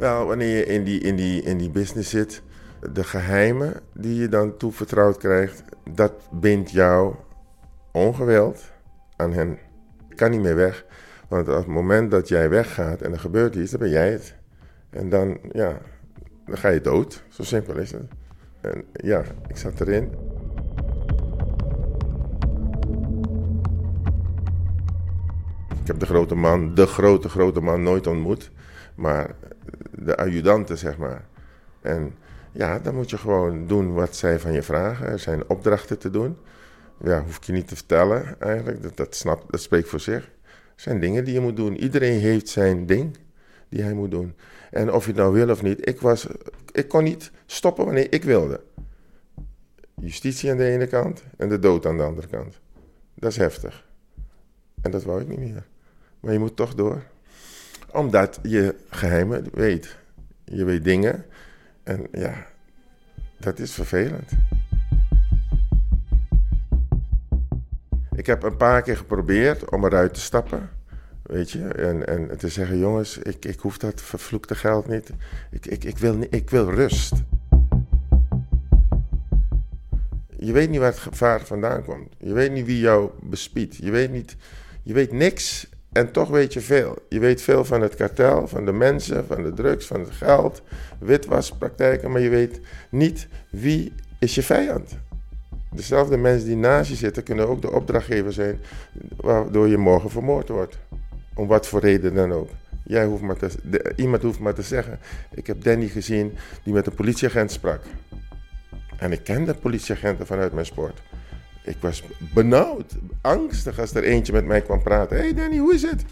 Wel, 0.03 0.25
wanneer 0.25 0.57
je 0.57 0.65
in 0.65 0.83
die, 0.83 0.99
in 0.99 1.15
die, 1.15 1.41
in 1.41 1.57
die 1.57 1.69
business 1.69 2.09
zit, 2.09 2.41
de 2.93 3.03
geheimen 3.03 3.73
die 3.93 4.15
je 4.15 4.27
dan 4.27 4.57
toevertrouwd 4.57 5.17
krijgt, 5.17 5.63
dat 5.91 6.13
bindt 6.31 6.71
jou 6.71 7.15
ongewild 7.91 8.71
aan 9.15 9.33
hen. 9.33 9.57
Kan 10.15 10.31
niet 10.31 10.41
meer 10.41 10.55
weg. 10.55 10.85
Want 11.27 11.47
op 11.47 11.55
het 11.55 11.67
moment 11.67 12.11
dat 12.11 12.27
jij 12.27 12.49
weggaat 12.49 13.01
en 13.01 13.11
er 13.11 13.19
gebeurt 13.19 13.55
iets, 13.55 13.71
dan 13.71 13.79
ben 13.79 13.89
jij 13.89 14.11
het. 14.11 14.35
En 14.89 15.09
dan, 15.09 15.39
ja, 15.51 15.77
dan 16.45 16.57
ga 16.57 16.69
je 16.69 16.81
dood. 16.81 17.23
Zo 17.29 17.43
simpel 17.43 17.77
is 17.77 17.91
het. 17.91 18.11
En 18.61 18.83
ja, 18.91 19.23
ik 19.47 19.57
zat 19.57 19.81
erin. 19.81 20.11
Ik 25.81 25.87
heb 25.87 25.99
de 25.99 26.05
grote 26.05 26.35
man, 26.35 26.75
de 26.75 26.85
grote, 26.85 27.29
grote 27.29 27.61
man 27.61 27.83
nooit 27.83 28.07
ontmoet. 28.07 28.51
Maar 28.95 29.35
de 29.91 30.17
adjudanten, 30.17 30.77
zeg 30.77 30.97
maar. 30.97 31.25
En 31.81 32.15
ja, 32.51 32.79
dan 32.79 32.95
moet 32.95 33.09
je 33.09 33.17
gewoon 33.17 33.67
doen 33.67 33.93
wat 33.93 34.15
zij 34.15 34.39
van 34.39 34.53
je 34.53 34.61
vragen. 34.61 35.07
Er 35.07 35.19
zijn 35.19 35.49
opdrachten 35.49 35.99
te 35.99 36.09
doen. 36.09 36.37
Ja, 37.03 37.23
hoef 37.23 37.37
ik 37.37 37.43
je 37.43 37.53
niet 37.53 37.67
te 37.67 37.75
vertellen 37.75 38.35
eigenlijk. 38.39 38.83
Dat, 38.83 38.97
dat, 38.97 39.15
snap, 39.15 39.51
dat 39.51 39.61
spreekt 39.61 39.89
voor 39.89 39.99
zich. 39.99 40.31
Er 40.75 40.81
zijn 40.81 40.99
dingen 40.99 41.23
die 41.23 41.33
je 41.33 41.39
moet 41.39 41.55
doen. 41.55 41.77
Iedereen 41.77 42.19
heeft 42.19 42.47
zijn 42.47 42.85
ding 42.85 43.17
die 43.69 43.81
hij 43.83 43.93
moet 43.93 44.11
doen. 44.11 44.35
En 44.71 44.91
of 44.91 45.03
je 45.03 45.11
het 45.11 45.19
nou 45.19 45.33
wil 45.33 45.49
of 45.49 45.61
niet, 45.61 45.87
ik, 45.87 46.01
was, 46.01 46.27
ik 46.71 46.87
kon 46.87 47.03
niet 47.03 47.31
stoppen 47.45 47.85
wanneer 47.85 48.13
ik 48.13 48.23
wilde. 48.23 48.61
Justitie 49.95 50.51
aan 50.51 50.57
de 50.57 50.65
ene 50.65 50.87
kant 50.87 51.23
en 51.37 51.49
de 51.49 51.59
dood 51.59 51.85
aan 51.85 51.97
de 51.97 52.03
andere 52.03 52.27
kant. 52.27 52.59
Dat 53.13 53.31
is 53.31 53.37
heftig. 53.37 53.87
En 54.81 54.91
dat 54.91 55.03
wou 55.03 55.21
ik 55.21 55.27
niet 55.27 55.39
meer. 55.39 55.67
Maar 56.19 56.33
je 56.33 56.39
moet 56.39 56.55
toch 56.55 56.75
door. 56.75 57.03
Omdat 57.93 58.39
je 58.41 58.75
geheimen 58.89 59.45
weet. 59.53 59.97
Je 60.45 60.63
weet 60.63 60.83
dingen 60.83 61.25
en 61.83 62.07
ja, 62.11 62.45
dat 63.39 63.59
is 63.59 63.73
vervelend. 63.73 64.31
Ik 68.15 68.25
heb 68.25 68.43
een 68.43 68.57
paar 68.57 68.81
keer 68.81 68.97
geprobeerd 68.97 69.69
om 69.69 69.85
eruit 69.85 70.13
te 70.13 70.19
stappen. 70.19 70.69
Weet 71.23 71.51
je, 71.51 71.67
en, 71.67 72.07
en 72.07 72.37
te 72.37 72.49
zeggen: 72.49 72.77
jongens, 72.77 73.17
ik, 73.17 73.45
ik 73.45 73.59
hoef 73.59 73.77
dat 73.77 74.01
vervloekte 74.01 74.55
geld 74.55 74.87
niet. 74.87 75.09
Ik, 75.51 75.65
ik, 75.65 75.83
ik, 75.83 75.97
wil, 75.97 76.17
ik 76.29 76.49
wil 76.49 76.71
rust. 76.71 77.13
Je 80.37 80.51
weet 80.51 80.69
niet 80.69 80.79
waar 80.79 80.89
het 80.91 80.99
gevaar 80.99 81.41
vandaan 81.41 81.83
komt. 81.83 82.13
Je 82.17 82.33
weet 82.33 82.51
niet 82.51 82.65
wie 82.65 82.79
jou 82.79 83.11
bespiedt. 83.21 83.75
Je 83.75 83.91
weet, 83.91 84.11
niet, 84.11 84.35
je 84.83 84.93
weet 84.93 85.11
niks 85.11 85.69
en 85.93 86.11
toch 86.11 86.29
weet 86.29 86.53
je 86.53 86.61
veel. 86.61 86.97
Je 87.09 87.19
weet 87.19 87.41
veel 87.41 87.65
van 87.65 87.81
het 87.81 87.95
kartel, 87.95 88.47
van 88.47 88.65
de 88.65 88.71
mensen, 88.71 89.25
van 89.25 89.43
de 89.43 89.53
drugs, 89.53 89.85
van 89.85 89.99
het 89.99 90.11
geld, 90.11 90.61
witwaspraktijken, 90.99 92.11
maar 92.11 92.21
je 92.21 92.29
weet 92.29 92.59
niet 92.89 93.27
wie 93.49 93.93
is 94.19 94.35
je 94.35 94.43
vijand. 94.43 94.97
Dezelfde 95.71 96.17
mensen 96.17 96.47
die 96.47 96.57
naast 96.57 96.89
je 96.89 96.95
zitten 96.95 97.23
kunnen 97.23 97.47
ook 97.47 97.61
de 97.61 97.71
opdrachtgever 97.71 98.33
zijn 98.33 98.59
waardoor 99.15 99.67
je 99.67 99.77
morgen 99.77 100.09
vermoord 100.09 100.49
wordt. 100.49 100.77
Om 101.35 101.47
wat 101.47 101.67
voor 101.67 101.79
reden 101.79 102.13
dan 102.13 102.31
ook. 102.31 102.49
Jij 102.85 103.05
hoeft 103.05 103.21
maar 103.21 103.37
te, 103.37 103.49
iemand 103.95 104.21
hoeft 104.23 104.39
maar 104.39 104.53
te 104.53 104.61
zeggen: 104.61 104.99
Ik 105.33 105.47
heb 105.47 105.63
Danny 105.63 105.87
gezien 105.87 106.33
die 106.63 106.73
met 106.73 106.87
een 106.87 106.95
politieagent 106.95 107.51
sprak. 107.51 107.81
En 108.97 109.11
ik 109.11 109.23
kende 109.23 109.53
politieagenten 109.53 110.25
vanuit 110.25 110.53
mijn 110.53 110.65
sport. 110.65 111.01
Ik 111.63 111.77
was 111.79 112.03
benauwd, 112.33 112.93
angstig 113.21 113.79
als 113.79 113.93
er 113.93 114.03
eentje 114.03 114.33
met 114.33 114.45
mij 114.45 114.61
kwam 114.61 114.83
praten. 114.83 115.17
Hey 115.17 115.33
Danny, 115.33 115.57
hoe 115.57 115.73
is 115.73 115.81
het? 115.81 116.05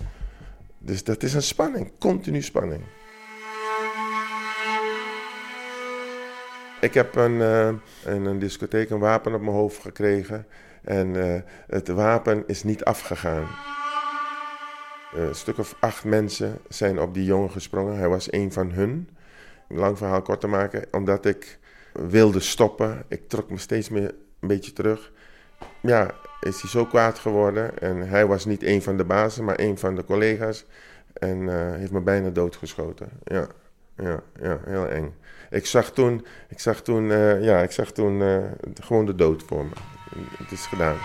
Dus 0.78 1.04
dat 1.04 1.24
is 1.24 1.34
een 1.34 1.41
spanning, 1.41 1.91
continu 1.99 2.41
spanning. 2.41 2.84
Ik 6.82 6.93
heb 6.93 7.16
een, 7.16 7.34
in 8.06 8.26
een 8.26 8.39
discotheek 8.39 8.89
een 8.89 8.99
wapen 8.99 9.34
op 9.34 9.41
mijn 9.41 9.56
hoofd 9.56 9.82
gekregen. 9.82 10.45
En 10.82 11.08
uh, 11.08 11.36
het 11.68 11.88
wapen 11.88 12.43
is 12.47 12.64
niet 12.64 12.84
afgegaan. 12.84 13.47
Uh, 15.16 15.24
een 15.24 15.36
stuk 15.36 15.58
of 15.58 15.76
acht 15.80 16.04
mensen 16.04 16.58
zijn 16.68 16.99
op 16.99 17.14
die 17.14 17.26
jongen 17.26 17.52
gesprongen. 17.52 17.97
Hij 17.97 18.10
was 18.10 18.32
een 18.32 18.52
van 18.52 18.72
hun. 18.72 19.10
Lang 19.68 19.97
verhaal 19.97 20.22
kort 20.22 20.39
te 20.39 20.47
maken, 20.47 20.86
omdat 20.91 21.26
ik 21.26 21.60
wilde 21.93 22.39
stoppen. 22.39 23.04
Ik 23.08 23.30
trok 23.30 23.49
me 23.49 23.58
steeds 23.58 23.89
meer 23.89 24.16
een 24.39 24.47
beetje 24.47 24.74
terug. 24.74 25.12
Ja, 25.82 26.12
is 26.39 26.62
hij 26.62 26.70
zo 26.70 26.86
kwaad 26.86 27.20
geworden. 27.20 27.80
En 27.80 28.09
hij 28.09 28.26
was 28.28 28.45
niet 28.45 28.64
een 28.64 28.82
van 28.82 28.97
de 28.97 29.03
bazen, 29.03 29.43
maar 29.43 29.59
een 29.59 29.78
van 29.78 29.95
de 29.95 30.03
collega's. 30.03 30.66
En 31.14 31.47
heeft 31.78 31.91
me 31.91 32.01
bijna 32.01 32.30
doodgeschoten. 32.30 33.09
Ja, 33.24 33.47
ja, 33.95 34.24
ja, 34.41 34.59
heel 34.66 34.88
eng. 34.88 35.14
Ik 35.49 35.66
zag 35.66 35.91
toen, 35.91 36.26
ik 36.47 36.59
zag 36.59 36.82
toen, 36.82 37.03
uh, 37.03 37.43
ja, 37.43 37.62
ik 37.62 37.72
zag 37.72 37.91
toen 37.91 38.22
uh, 38.22 38.43
gewoon 38.74 39.05
de 39.05 39.16
dood 39.16 39.43
voor 39.43 39.66
me. 39.66 39.72
Het 40.38 40.51
is 40.51 40.66
gedaan. 40.66 40.97